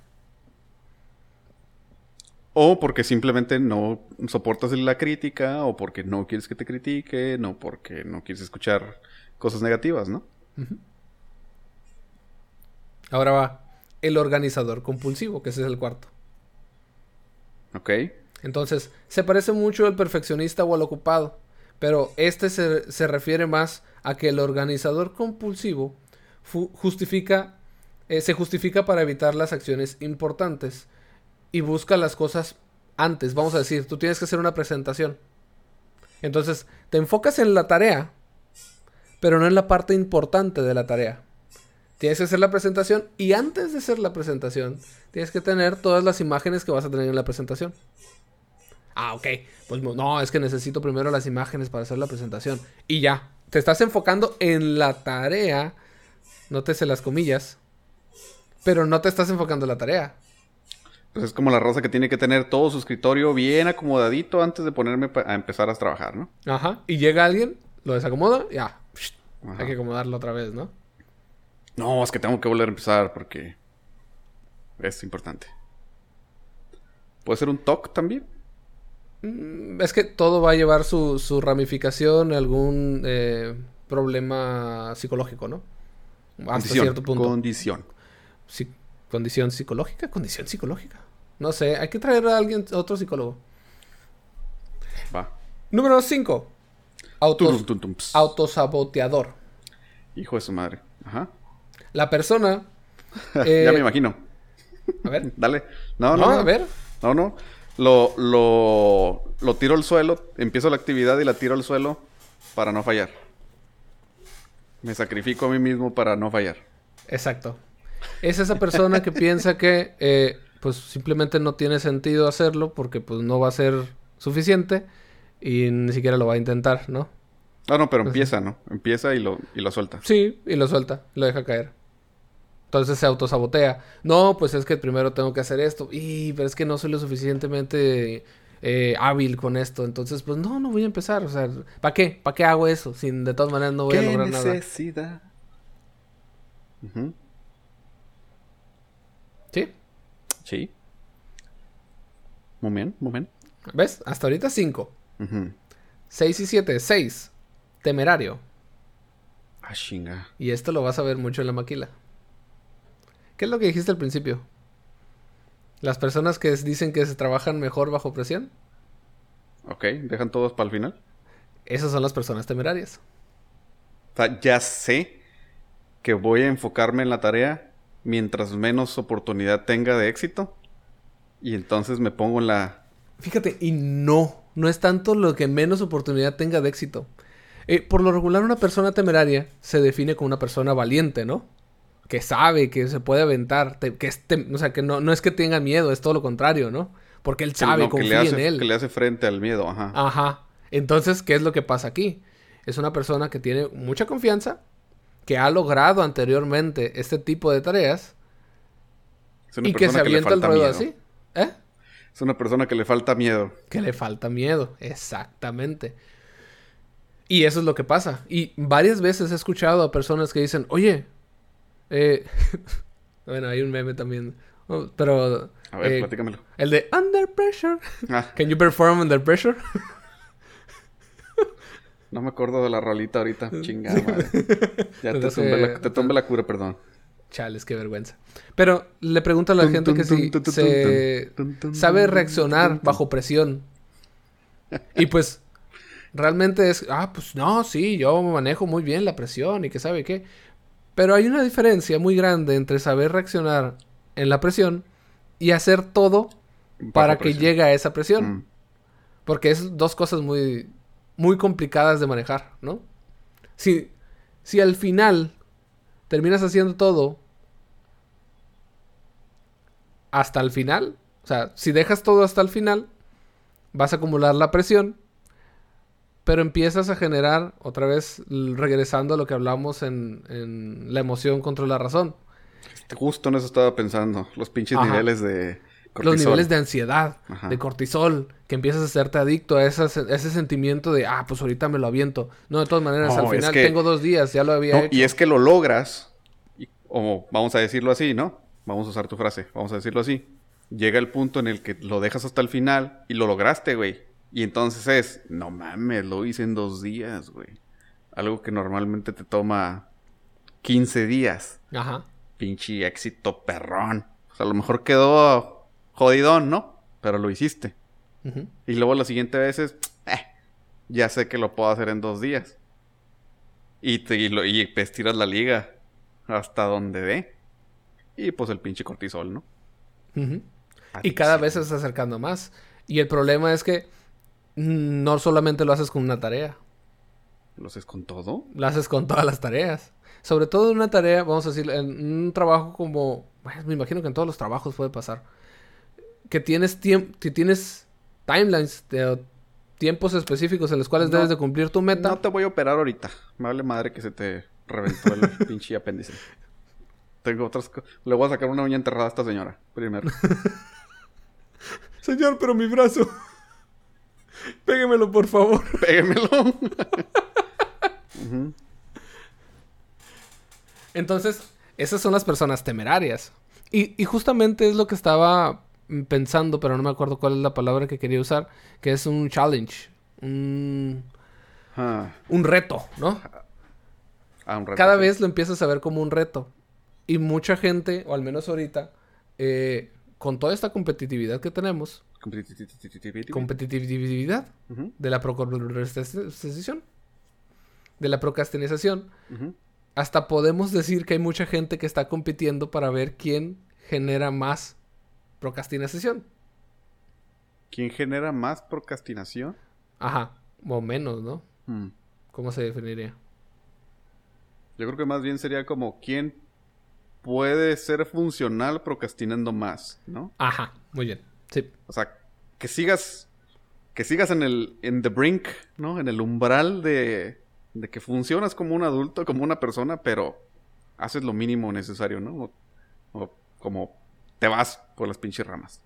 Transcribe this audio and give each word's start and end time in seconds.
O 2.53 2.79
porque 2.79 3.03
simplemente 3.03 3.59
no 3.59 3.99
soportas 4.27 4.71
la 4.73 4.99
crítica, 4.99 5.65
o 5.65 5.75
porque 5.75 6.03
no 6.03 6.27
quieres 6.27 6.47
que 6.47 6.53
te 6.53 6.63
critiquen, 6.63 7.43
o 7.43 7.57
porque 7.57 8.03
no 8.03 8.23
quieres 8.23 8.43
escuchar 8.43 9.01
cosas 9.39 9.63
negativas, 9.63 10.09
¿no? 10.09 10.21
Ahora 13.09 13.31
va 13.31 13.61
el 14.03 14.15
organizador 14.17 14.83
compulsivo, 14.83 15.41
que 15.41 15.49
ese 15.49 15.61
es 15.61 15.67
el 15.67 15.79
cuarto. 15.79 16.09
Entonces, 18.41 18.91
se 19.07 19.23
parece 19.23 19.51
mucho 19.51 19.87
al 19.87 19.95
perfeccionista 19.95 20.63
o 20.63 20.75
al 20.75 20.81
ocupado, 20.81 21.39
pero 21.79 22.11
este 22.17 22.49
se, 22.49 22.91
se 22.91 23.07
refiere 23.07 23.47
más 23.47 23.83
a 24.03 24.15
que 24.15 24.29
el 24.29 24.39
organizador 24.39 25.13
compulsivo 25.13 25.95
justifica, 26.45 27.55
eh, 28.07 28.21
se 28.21 28.33
justifica 28.33 28.85
para 28.85 29.01
evitar 29.01 29.35
las 29.35 29.51
acciones 29.51 29.97
importantes 29.99 30.87
y 31.51 31.61
busca 31.61 31.97
las 31.97 32.15
cosas 32.15 32.55
antes. 32.97 33.33
Vamos 33.33 33.55
a 33.55 33.59
decir, 33.59 33.87
tú 33.87 33.97
tienes 33.97 34.19
que 34.19 34.25
hacer 34.25 34.39
una 34.39 34.53
presentación. 34.53 35.17
Entonces, 36.21 36.65
te 36.89 36.97
enfocas 36.97 37.39
en 37.39 37.53
la 37.53 37.67
tarea, 37.67 38.11
pero 39.19 39.39
no 39.39 39.47
en 39.47 39.55
la 39.55 39.67
parte 39.67 39.93
importante 39.93 40.61
de 40.61 40.73
la 40.73 40.85
tarea. 40.85 41.24
Tienes 41.97 42.17
que 42.17 42.25
hacer 42.25 42.39
la 42.39 42.51
presentación 42.51 43.05
y 43.17 43.33
antes 43.33 43.71
de 43.71 43.79
hacer 43.79 43.99
la 43.99 44.11
presentación, 44.11 44.79
tienes 45.11 45.31
que 45.31 45.39
tener 45.39 45.77
todas 45.77 46.03
las 46.03 46.19
imágenes 46.19 46.65
que 46.65 46.71
vas 46.71 46.83
a 46.83 46.91
tener 46.91 47.07
en 47.07 47.15
la 47.15 47.23
presentación. 47.23 47.73
Ah, 48.95 49.13
ok. 49.13 49.27
Pues 49.67 49.81
no, 49.81 50.21
es 50.21 50.31
que 50.31 50.39
necesito 50.39 50.81
primero 50.81 51.09
las 51.09 51.25
imágenes 51.25 51.69
para 51.69 51.83
hacer 51.83 51.97
la 51.97 52.07
presentación. 52.07 52.59
Y 52.87 52.99
ya, 52.99 53.29
te 53.49 53.59
estás 53.59 53.79
enfocando 53.81 54.35
en 54.39 54.77
la 54.77 55.03
tarea, 55.03 55.73
nótese 56.49 56.85
las 56.85 57.01
comillas, 57.01 57.57
pero 58.63 58.85
no 58.85 58.99
te 59.01 59.09
estás 59.09 59.29
enfocando 59.29 59.65
en 59.65 59.69
la 59.69 59.77
tarea. 59.77 60.15
Pues 61.13 61.25
es 61.25 61.33
como 61.33 61.49
la 61.49 61.61
rosa 61.61 61.81
que 61.81 61.87
tiene 61.87 62.09
que 62.09 62.17
tener 62.17 62.49
todo 62.49 62.69
su 62.69 62.77
escritorio 62.77 63.33
bien 63.33 63.69
acomodadito 63.69 64.43
antes 64.43 64.65
de 64.65 64.73
ponerme 64.73 65.09
a 65.25 65.33
empezar 65.33 65.69
a 65.69 65.75
trabajar, 65.75 66.17
¿no? 66.17 66.29
Ajá. 66.45 66.81
Y 66.87 66.97
llega 66.97 67.23
alguien, 67.23 67.57
lo 67.85 67.93
desacomoda, 67.93 68.45
ya. 68.51 68.79
Hay 69.57 69.65
que 69.65 69.73
acomodarlo 69.73 70.17
otra 70.17 70.33
vez, 70.33 70.51
¿no? 70.51 70.71
No, 71.77 72.03
es 72.03 72.11
que 72.11 72.19
tengo 72.19 72.39
que 72.39 72.47
volver 72.47 72.69
a 72.69 72.71
empezar 72.71 73.13
porque 73.13 73.55
es 74.79 75.03
importante. 75.03 75.47
¿Puede 77.23 77.37
ser 77.37 77.49
un 77.49 77.57
TOC 77.57 77.93
también? 77.93 78.25
Mm, 79.21 79.81
es 79.81 79.91
que 79.93 80.03
todo 80.03 80.41
va 80.41 80.51
a 80.51 80.55
llevar 80.55 80.83
su, 80.83 81.19
su 81.19 81.41
ramificación 81.41 82.33
algún 82.33 83.01
eh, 83.05 83.55
problema 83.87 84.93
psicológico, 84.95 85.47
¿no? 85.47 85.63
Hasta 86.47 86.69
cierto 86.69 87.01
punto. 87.01 87.23
Condición. 87.23 87.83
Sí, 88.47 88.71
condición 89.09 89.51
psicológica, 89.51 90.09
condición 90.09 90.47
psicológica. 90.47 90.99
No 91.39 91.51
sé, 91.51 91.77
hay 91.77 91.89
que 91.89 91.99
traer 91.99 92.27
a 92.27 92.37
alguien, 92.37 92.65
otro 92.73 92.95
psicólogo. 92.95 93.37
Va. 95.13 95.31
Número 95.71 96.01
5. 96.01 96.47
autosaboteador. 98.13 99.33
Hijo 100.15 100.35
de 100.35 100.41
su 100.41 100.51
madre. 100.51 100.79
Ajá. 101.03 101.29
La 101.95 102.09
persona. 102.09 102.61
ya 103.33 103.41
me 103.43 103.77
eh, 103.77 103.79
imagino. 103.79 104.13
A 105.05 105.09
ver. 105.09 105.31
Dale. 105.37 105.63
No, 105.97 106.17
no, 106.17 106.25
no. 106.25 106.39
A 106.39 106.43
ver. 106.43 106.65
No, 107.01 107.13
no. 107.13 107.37
Lo, 107.77 108.13
lo, 108.17 109.23
lo 109.39 109.55
tiro 109.55 109.75
al 109.75 109.83
suelo, 109.83 110.31
empiezo 110.37 110.69
la 110.69 110.75
actividad 110.75 111.17
y 111.19 111.23
la 111.23 111.35
tiro 111.35 111.53
al 111.53 111.63
suelo 111.63 111.99
para 112.53 112.73
no 112.73 112.83
fallar. 112.83 113.09
Me 114.81 114.93
sacrifico 114.93 115.45
a 115.45 115.49
mí 115.49 115.59
mismo 115.59 115.95
para 115.95 116.17
no 116.17 116.29
fallar. 116.29 116.57
Exacto. 117.07 117.57
Es 118.21 118.39
esa 118.39 118.59
persona 118.59 119.01
que 119.01 119.11
piensa 119.13 119.57
que 119.57 119.93
eh, 119.99 120.37
pues 120.59 120.75
simplemente 120.75 121.39
no 121.39 121.55
tiene 121.55 121.79
sentido 121.79 122.27
hacerlo 122.27 122.73
porque 122.73 122.99
pues 122.99 123.21
no 123.21 123.39
va 123.39 123.47
a 123.47 123.51
ser 123.51 123.73
suficiente 124.17 124.85
y 125.39 125.71
ni 125.71 125.93
siquiera 125.93 126.17
lo 126.17 126.25
va 126.25 126.33
a 126.33 126.37
intentar, 126.37 126.89
¿no? 126.89 127.07
Ah, 127.67 127.77
no, 127.77 127.89
pero 127.89 128.03
empieza, 128.03 128.41
¿no? 128.41 128.57
Empieza 128.69 129.15
y 129.15 129.19
lo, 129.19 129.39
y 129.55 129.61
lo 129.61 129.71
suelta. 129.71 129.99
Sí, 130.03 130.41
y 130.45 130.55
lo 130.55 130.67
suelta, 130.67 131.03
lo 131.15 131.25
deja 131.25 131.43
caer. 131.43 131.71
Entonces 132.75 132.99
se 132.99 133.05
autosabotea. 133.05 133.81
No, 134.03 134.35
pues 134.37 134.53
es 134.53 134.65
que 134.65 134.75
primero 134.75 135.13
tengo 135.13 135.31
que 135.31 135.39
hacer 135.39 135.61
esto. 135.61 135.87
Y, 135.93 136.33
pero 136.33 136.45
es 136.45 136.55
que 136.55 136.65
no 136.65 136.77
soy 136.77 136.91
lo 136.91 136.99
suficientemente 136.99 138.25
eh, 138.61 138.95
hábil 138.99 139.37
con 139.37 139.55
esto. 139.55 139.85
Entonces, 139.85 140.23
pues 140.23 140.37
no, 140.37 140.59
no 140.59 140.71
voy 140.71 140.83
a 140.83 140.85
empezar. 140.85 141.23
O 141.23 141.29
sea, 141.29 141.49
¿para 141.79 141.93
qué? 141.93 142.19
¿Para 142.21 142.35
qué 142.35 142.43
hago 142.43 142.67
eso? 142.67 142.93
Sin 142.93 143.23
de 143.23 143.33
todas 143.33 143.49
maneras 143.49 143.73
no 143.73 143.85
voy 143.85 143.95
a 143.95 144.01
lograr 144.01 144.27
nada. 144.27 144.53
necesidad? 144.53 145.21
¿Sí? 149.53 149.73
Sí. 150.43 150.69
Muy 152.59 152.71
bien, 152.71 152.93
muy 152.99 153.13
bien. 153.13 153.29
¿Ves? 153.73 154.03
Hasta 154.05 154.27
ahorita 154.27 154.49
5. 154.49 154.91
6 156.09 156.39
y 156.41 156.45
7. 156.45 156.79
6. 156.81 157.31
Temerario. 157.81 158.37
Ah, 159.61 159.73
chinga. 159.73 160.27
Y 160.37 160.51
esto 160.51 160.73
lo 160.73 160.83
vas 160.83 160.99
a 160.99 161.03
ver 161.03 161.17
mucho 161.17 161.39
en 161.39 161.47
la 161.47 161.53
maquila. 161.53 161.89
¿Qué 163.37 163.45
es 163.45 163.51
lo 163.51 163.59
que 163.59 163.67
dijiste 163.67 163.91
al 163.91 163.97
principio? 163.97 164.41
Las 165.81 165.97
personas 165.97 166.39
que 166.39 166.55
dicen 166.55 166.93
que 166.93 167.05
se 167.05 167.15
trabajan 167.15 167.59
mejor 167.59 167.91
bajo 167.91 168.13
presión. 168.13 168.49
Ok, 169.67 169.83
dejan 170.03 170.31
todos 170.31 170.53
para 170.53 170.65
el 170.65 170.71
final. 170.71 171.01
Esas 171.65 171.91
son 171.91 172.01
las 172.01 172.13
personas 172.13 172.45
temerarias. 172.45 172.99
O 174.13 174.17
sea, 174.17 174.39
ya 174.39 174.59
sé 174.59 175.19
que 176.01 176.13
voy 176.13 176.43
a 176.43 176.47
enfocarme 176.47 177.03
en 177.03 177.09
la 177.09 177.19
tarea 177.19 177.71
mientras 178.03 178.53
menos 178.55 178.97
oportunidad 178.97 179.65
tenga 179.65 179.97
de 179.97 180.07
éxito. 180.07 180.55
Y 181.41 181.55
entonces 181.55 181.99
me 181.99 182.11
pongo 182.11 182.39
en 182.39 182.47
la... 182.47 182.85
Fíjate, 183.19 183.57
y 183.59 183.71
no, 183.71 184.43
no 184.55 184.69
es 184.69 184.79
tanto 184.79 185.15
lo 185.15 185.35
que 185.35 185.47
menos 185.47 185.81
oportunidad 185.81 186.35
tenga 186.35 186.61
de 186.61 186.69
éxito. 186.69 187.07
Eh, 187.67 187.81
por 187.81 188.01
lo 188.01 188.11
regular 188.11 188.43
una 188.43 188.55
persona 188.55 188.91
temeraria 188.93 189.49
se 189.61 189.81
define 189.81 190.15
como 190.15 190.27
una 190.27 190.39
persona 190.39 190.73
valiente, 190.73 191.25
¿no? 191.25 191.45
Que 192.07 192.21
sabe, 192.21 192.69
que 192.69 192.87
se 192.87 192.99
puede 192.99 193.23
aventar, 193.23 193.79
que 193.79 194.09
o 194.53 194.57
sea, 194.57 194.73
que 194.73 194.81
no, 194.81 195.01
no 195.01 195.11
es 195.11 195.21
que 195.21 195.31
tenga 195.31 195.59
miedo, 195.59 195.91
es 195.91 196.01
todo 196.01 196.13
lo 196.13 196.21
contrario, 196.21 196.69
¿no? 196.71 196.93
Porque 197.23 197.43
él 197.43 197.55
sabe, 197.55 197.89
confía 197.89 198.21
en 198.21 198.39
él. 198.39 198.59
Que 198.59 198.65
le 198.65 198.73
hace 198.75 198.89
frente 198.89 199.25
al 199.25 199.41
miedo, 199.41 199.67
ajá. 199.67 199.91
Ajá. 199.95 200.43
Entonces, 200.69 201.23
¿qué 201.23 201.33
es 201.33 201.41
lo 201.41 201.51
que 201.51 201.63
pasa 201.63 201.87
aquí? 201.87 202.21
Es 202.65 202.77
una 202.77 202.93
persona 202.93 203.29
que 203.29 203.39
tiene 203.39 203.67
mucha 203.69 204.05
confianza, 204.05 204.61
que 205.25 205.37
ha 205.37 205.49
logrado 205.49 206.03
anteriormente 206.03 206.99
este 206.99 207.17
tipo 207.17 207.51
de 207.51 207.61
tareas 207.61 208.15
y 209.63 209.73
que 209.73 209.89
se 209.89 209.99
avienta 209.99 210.33
el 210.33 210.41
ruedo 210.41 210.65
así. 210.65 210.93
¿Eh? 211.33 211.51
Es 212.13 212.21
una 212.21 212.37
persona 212.37 212.67
que 212.67 212.75
le 212.75 212.85
falta 212.85 213.15
miedo. 213.15 213.51
Que 213.69 213.81
le 213.81 213.93
falta 213.93 214.29
miedo, 214.29 214.75
exactamente. 214.79 215.95
Y 217.27 217.45
eso 217.45 217.59
es 217.59 217.65
lo 217.65 217.75
que 217.75 217.83
pasa. 217.83 218.23
Y 218.29 218.53
varias 218.55 219.01
veces 219.01 219.31
he 219.31 219.35
escuchado 219.35 219.81
a 219.83 219.91
personas 219.91 220.31
que 220.31 220.39
dicen, 220.39 220.65
oye, 220.69 221.05
eh... 221.89 222.25
bueno, 223.25 223.47
hay 223.47 223.61
un 223.61 223.71
meme 223.71 223.93
también. 223.93 224.35
Oh, 224.67 224.89
pero... 224.95 225.49
A 225.71 225.77
ver, 225.77 225.91
eh, 225.91 225.99
platícamelo. 225.99 226.39
El 226.57 226.69
de 226.69 226.89
Under 226.91 227.27
Pressure. 227.33 227.77
Ah. 228.09 228.31
Can 228.35 228.49
you 228.49 228.57
perform 228.57 228.99
under 228.99 229.23
pressure? 229.23 229.55
No 232.11 232.21
me 232.21 232.29
acuerdo 232.29 232.63
de 232.63 232.69
la 232.69 232.79
rolita 232.79 233.19
ahorita. 233.19 233.51
Chingada 233.59 234.01
madre. 234.01 234.29
Ya 235.03 235.11
te, 235.19 235.89
tomé 235.89 236.13
la, 236.13 236.25
cura, 236.25 236.47
perdón. 236.47 236.77
Chales, 237.29 237.65
qué 237.65 237.75
vergüenza. 237.75 238.15
Pero 238.55 238.87
le 239.01 239.21
pregunto 239.21 239.51
a 239.51 239.55
la 239.55 239.67
gente 239.67 239.93
que 239.93 240.05
si 240.05 240.31
se 240.49 241.33
sabe 241.73 242.07
reaccionar 242.07 242.79
bajo 242.81 243.09
presión. 243.09 243.63
Y 244.95 245.07
pues 245.07 245.41
realmente 246.13 246.69
es, 246.69 246.85
ah, 246.89 247.11
pues 247.13 247.35
no, 247.35 247.63
sí, 247.65 247.97
yo 247.97 248.21
manejo 248.23 248.65
muy 248.65 248.81
bien 248.81 249.03
la 249.03 249.17
presión 249.17 249.65
y 249.65 249.69
que 249.69 249.79
sabe 249.79 250.05
qué. 250.05 250.23
Pero 250.95 251.13
hay 251.13 251.27
una 251.27 251.43
diferencia 251.43 251.99
muy 251.99 252.15
grande 252.15 252.55
entre 252.55 252.79
saber 252.79 253.11
reaccionar 253.11 253.77
en 254.15 254.29
la 254.29 254.39
presión 254.39 254.83
y 255.39 255.51
hacer 255.51 255.83
todo 255.83 256.29
para 256.93 257.17
que 257.17 257.33
llegue 257.33 257.61
a 257.61 257.73
esa 257.73 257.93
presión. 257.93 258.25
Mm. 258.25 258.45
Porque 259.25 259.51
es 259.51 259.77
dos 259.77 259.95
cosas 259.95 260.21
muy 260.21 260.69
muy 261.17 261.37
complicadas 261.37 261.99
de 261.99 262.07
manejar, 262.07 262.51
¿no? 262.61 262.79
Si, 263.55 263.91
si 264.43 264.59
al 264.59 264.75
final 264.75 265.33
terminas 266.07 266.43
haciendo 266.43 266.75
todo 266.75 267.17
hasta 270.11 270.41
el 270.41 270.51
final, 270.51 270.97
o 271.23 271.27
sea, 271.27 271.51
si 271.55 271.71
dejas 271.71 272.03
todo 272.03 272.23
hasta 272.23 272.41
el 272.41 272.49
final, 272.49 272.87
vas 273.73 273.93
a 273.93 273.97
acumular 273.97 274.35
la 274.35 274.51
presión, 274.51 274.97
pero 276.25 276.41
empiezas 276.41 276.89
a 276.89 276.95
generar, 276.95 277.53
otra 277.59 277.85
vez 277.85 278.21
regresando 278.27 279.13
a 279.13 279.17
lo 279.17 279.27
que 279.27 279.35
hablamos 279.35 279.83
en, 279.83 280.23
la 280.89 280.99
emoción 280.99 281.39
contra 281.39 281.65
la 281.67 281.77
razón. 281.77 282.15
Justo 282.93 283.29
en 283.29 283.35
eso 283.35 283.45
estaba 283.45 283.75
pensando, 283.75 284.27
los 284.35 284.49
pinches 284.49 284.79
niveles 284.81 285.21
de 285.21 285.61
los 286.03 286.17
niveles 286.17 286.49
de 286.49 286.55
ansiedad, 286.55 287.17
de 287.47 287.57
cortisol, 287.57 288.27
que 288.47 288.55
empiezas 288.55 288.81
a 288.81 288.85
hacerte 288.85 289.17
adicto 289.17 289.55
a, 289.55 289.65
ese 289.65 290.29
sentimiento 290.29 290.91
de, 290.91 291.05
ah, 291.05 291.23
pues 291.27 291.41
ahorita 291.41 291.69
me 291.69 291.79
lo 291.79 291.87
aviento. 291.87 292.29
No, 292.49 292.59
de 292.59 292.65
todas 292.65 292.83
maneras, 292.83 293.15
al 293.15 293.29
final 293.29 293.53
tengo 293.53 293.81
dos 293.81 294.01
días, 294.01 294.33
ya 294.33 294.43
lo 294.43 294.51
había 294.51 294.85
hecho. 294.85 294.95
Y 294.95 295.03
es 295.03 295.13
que 295.13 295.25
lo 295.25 295.37
logras, 295.37 296.11
o 296.89 297.27
vamos 297.31 297.55
a 297.55 297.59
decirlo 297.59 297.91
así, 297.91 298.13
¿no? 298.13 298.41
Vamos 298.65 298.87
a 298.87 298.89
usar 298.89 299.07
tu 299.07 299.15
frase, 299.15 299.47
vamos 299.53 299.71
a 299.71 299.75
decirlo 299.75 300.01
así. 300.01 300.27
Llega 300.69 300.97
el 300.97 301.11
punto 301.11 301.39
en 301.39 301.47
el 301.47 301.61
que 301.61 301.75
lo 301.75 302.01
dejas 302.01 302.25
hasta 302.25 302.41
el 302.41 302.49
final 302.49 303.03
y 303.07 303.13
lo 303.13 303.27
lograste, 303.27 303.75
güey. 303.75 304.01
Y 304.35 304.43
entonces 304.43 304.85
es, 304.87 305.21
no 305.29 305.49
mames, 305.49 306.03
lo 306.03 306.25
hice 306.25 306.43
en 306.43 306.55
dos 306.55 306.81
días, 306.81 307.29
güey. 307.29 307.47
Algo 308.11 308.41
que 308.41 308.51
normalmente 308.51 309.13
te 309.13 309.23
toma 309.23 309.87
15 310.61 311.07
días. 311.07 311.61
Ajá. 311.73 312.03
Pinche 312.35 312.85
éxito 312.85 313.45
perrón. 313.45 314.05
O 314.33 314.35
sea, 314.35 314.45
a 314.45 314.49
lo 314.49 314.53
mejor 314.53 314.83
quedó 314.83 315.69
jodidón, 315.93 316.49
¿no? 316.49 316.81
Pero 316.99 317.17
lo 317.17 317.29
hiciste. 317.29 317.75
Y 318.67 318.73
luego 318.73 318.93
la 318.93 319.05
siguiente 319.05 319.37
vez 319.37 319.57
es, 319.57 319.77
eh, 320.05 320.27
ya 320.89 321.07
sé 321.07 321.29
que 321.29 321.37
lo 321.37 321.55
puedo 321.55 321.69
hacer 321.69 321.87
en 321.87 322.01
dos 322.01 322.19
días. 322.19 322.57
Y, 323.81 323.99
te, 323.99 324.17
y, 324.17 324.27
lo, 324.27 324.43
y 324.43 324.67
pues 324.67 324.91
tiras 324.91 325.15
la 325.15 325.25
liga 325.25 325.69
hasta 326.27 326.65
donde 326.65 326.99
dé. 326.99 327.35
Y 328.17 328.33
pues 328.33 328.49
el 328.49 328.59
pinche 328.59 328.83
cortisol, 328.83 329.33
¿no? 329.33 329.43
Y 331.03 331.13
cada 331.13 331.37
vez 331.37 331.53
se 331.53 331.61
está 331.61 331.77
acercando 331.77 332.19
más. 332.19 332.51
Y 332.85 332.99
el 332.99 333.07
problema 333.07 333.53
es 333.53 333.63
que 333.63 333.94
no 334.55 335.19
solamente 335.19 335.65
lo 335.65 335.73
haces 335.73 335.91
con 335.91 336.03
una 336.03 336.19
tarea. 336.19 336.57
¿Lo 337.57 337.67
haces 337.67 337.85
con 337.85 338.03
todo? 338.03 338.45
Lo 338.53 338.67
haces 338.67 338.89
con 338.89 339.07
todas 339.07 339.25
las 339.25 339.39
tareas. 339.39 339.93
Sobre 340.21 340.47
todo 340.47 340.71
en 340.71 340.77
una 340.77 340.89
tarea, 340.89 341.23
vamos 341.23 341.45
a 341.45 341.49
decir, 341.49 341.69
en 341.69 342.25
un 342.25 342.33
trabajo 342.33 342.73
como... 342.73 343.25
me 343.65 343.73
imagino 343.73 344.01
que 344.01 344.07
en 344.07 344.13
todos 344.13 344.27
los 344.27 344.37
trabajos 344.37 344.75
puede 344.75 344.89
pasar 344.89 345.23
que 346.29 346.39
tienes 346.39 346.79
tiempo, 346.79 347.17
que 347.19 347.31
tienes 347.31 347.87
timelines 348.25 348.83
de 348.89 349.23
tiempos 349.77 350.13
específicos 350.13 350.71
en 350.71 350.79
los 350.79 350.89
cuales 350.89 351.11
debes 351.11 351.29
de 351.29 351.37
cumplir 351.37 351.69
tu 351.69 351.81
meta. 351.81 352.09
No 352.09 352.19
te 352.19 352.29
voy 352.29 352.43
a 352.43 352.47
operar 352.47 352.77
ahorita. 352.77 353.09
Me 353.37 353.47
vale 353.47 353.63
madre 353.63 353.91
que 353.91 354.01
se 354.01 354.11
te 354.11 354.45
reventó 354.67 355.13
el 355.13 355.29
pinche 355.47 355.75
apéndice. 355.75 356.13
Tengo 357.21 357.45
otras 357.45 357.69
cosas. 357.69 357.89
Le 358.05 358.15
voy 358.15 358.27
a 358.27 358.29
sacar 358.29 358.49
una 358.49 358.63
uña 358.63 358.75
enterrada 358.75 359.05
a 359.05 359.09
esta 359.09 359.23
señora 359.23 359.59
primero. 359.73 360.09
Señor, 362.01 362.37
pero 362.39 362.53
mi 362.53 362.67
brazo. 362.67 363.09
Péguemelo, 364.65 365.11
por 365.11 365.27
favor. 365.27 365.63
Péguemelo. 365.79 366.29
Entonces, 370.93 371.49
esas 371.77 372.01
son 372.01 372.13
las 372.13 372.23
personas 372.23 372.63
temerarias. 372.63 373.31
Y, 373.71 374.01
y, 374.01 374.05
justamente 374.05 374.69
es 374.69 374.75
lo 374.75 374.87
que 374.87 374.95
estaba 374.95 375.61
pensando, 376.07 376.59
pero 376.59 376.77
no 376.77 376.83
me 376.83 376.89
acuerdo 376.89 377.17
cuál 377.17 377.33
es 377.33 377.39
la 377.39 377.53
palabra 377.53 377.87
que 377.87 377.99
quería 377.99 378.19
usar, 378.19 378.47
que 378.81 378.91
es 378.91 379.05
un 379.05 379.29
challenge, 379.29 379.89
un, 380.21 381.03
ah. 381.75 382.11
un 382.29 382.43
reto, 382.43 382.85
¿no? 382.97 383.19
Ah, 384.45 384.63
Cada 384.75 384.95
vez 384.95 385.19
lo 385.19 385.25
empiezas 385.25 385.61
a 385.61 385.67
ver 385.67 385.81
como 385.81 386.01
un 386.01 386.11
reto. 386.11 386.47
Y 387.07 387.17
mucha 387.17 387.57
gente, 387.57 388.03
o 388.07 388.13
al 388.13 388.21
menos 388.21 388.49
ahorita, 388.49 388.91
eh, 389.37 389.91
con 390.25 390.39
toda 390.39 390.55
esta 390.55 390.71
competitividad 390.71 391.39
que 391.39 391.51
tenemos, 391.51 392.03
competitividad 393.31 394.47
de 394.97 395.09
la 395.11 395.19
procrastinación, 395.19 396.81
de 397.99 398.09
la 398.09 398.19
procrastinización, 398.19 399.11
hasta 399.93 400.27
podemos 400.27 400.71
decir 400.71 401.05
que 401.05 401.13
hay 401.13 401.19
mucha 401.19 401.45
gente 401.45 401.77
que 401.77 401.85
está 401.85 402.09
compitiendo 402.09 402.71
para 402.71 402.89
ver 402.89 403.17
quién 403.17 403.59
genera 403.87 404.31
más 404.31 404.77
procrastinación. 405.39 406.23
¿Quién 407.69 407.91
genera 407.91 408.31
más 408.31 408.63
procrastinación? 408.63 409.55
Ajá, 409.99 410.31
o 410.67 410.81
menos, 410.81 411.21
¿no? 411.21 411.43
Hmm. 411.67 411.89
¿Cómo 412.31 412.51
se 412.51 412.63
definiría? 412.63 413.13
Yo 414.79 414.87
creo 414.87 414.97
que 414.97 415.05
más 415.05 415.21
bien 415.21 415.37
sería 415.37 415.67
como 415.67 415.99
quién 416.01 416.33
puede 417.25 417.75
ser 417.75 418.05
funcional 418.05 418.83
procrastinando 418.83 419.51
más, 419.51 419.99
¿no? 420.05 420.31
Ajá, 420.37 420.75
muy 420.91 421.07
bien. 421.07 421.21
Sí. 421.49 421.67
O 421.87 421.91
sea, 421.91 422.19
que 422.59 422.67
sigas 422.67 423.27
que 423.95 424.03
sigas 424.03 424.29
en 424.29 424.43
el 424.43 424.77
en 424.83 425.01
the 425.01 425.09
brink, 425.09 425.47
¿no? 425.77 425.99
En 425.99 426.07
el 426.07 426.21
umbral 426.21 426.83
de 426.83 427.41
de 427.73 427.89
que 427.89 427.99
funcionas 427.99 428.53
como 428.53 428.75
un 428.75 428.83
adulto, 428.83 429.25
como 429.25 429.43
una 429.43 429.59
persona, 429.59 430.03
pero 430.03 430.37
haces 430.97 431.23
lo 431.23 431.33
mínimo 431.33 431.71
necesario, 431.71 432.19
¿no? 432.19 432.51
o 433.13 433.35
como 433.57 433.97
te 434.37 434.47
vas 434.47 434.79
por 434.95 435.07
las 435.07 435.17
pinches 435.17 435.47
ramas. 435.47 435.81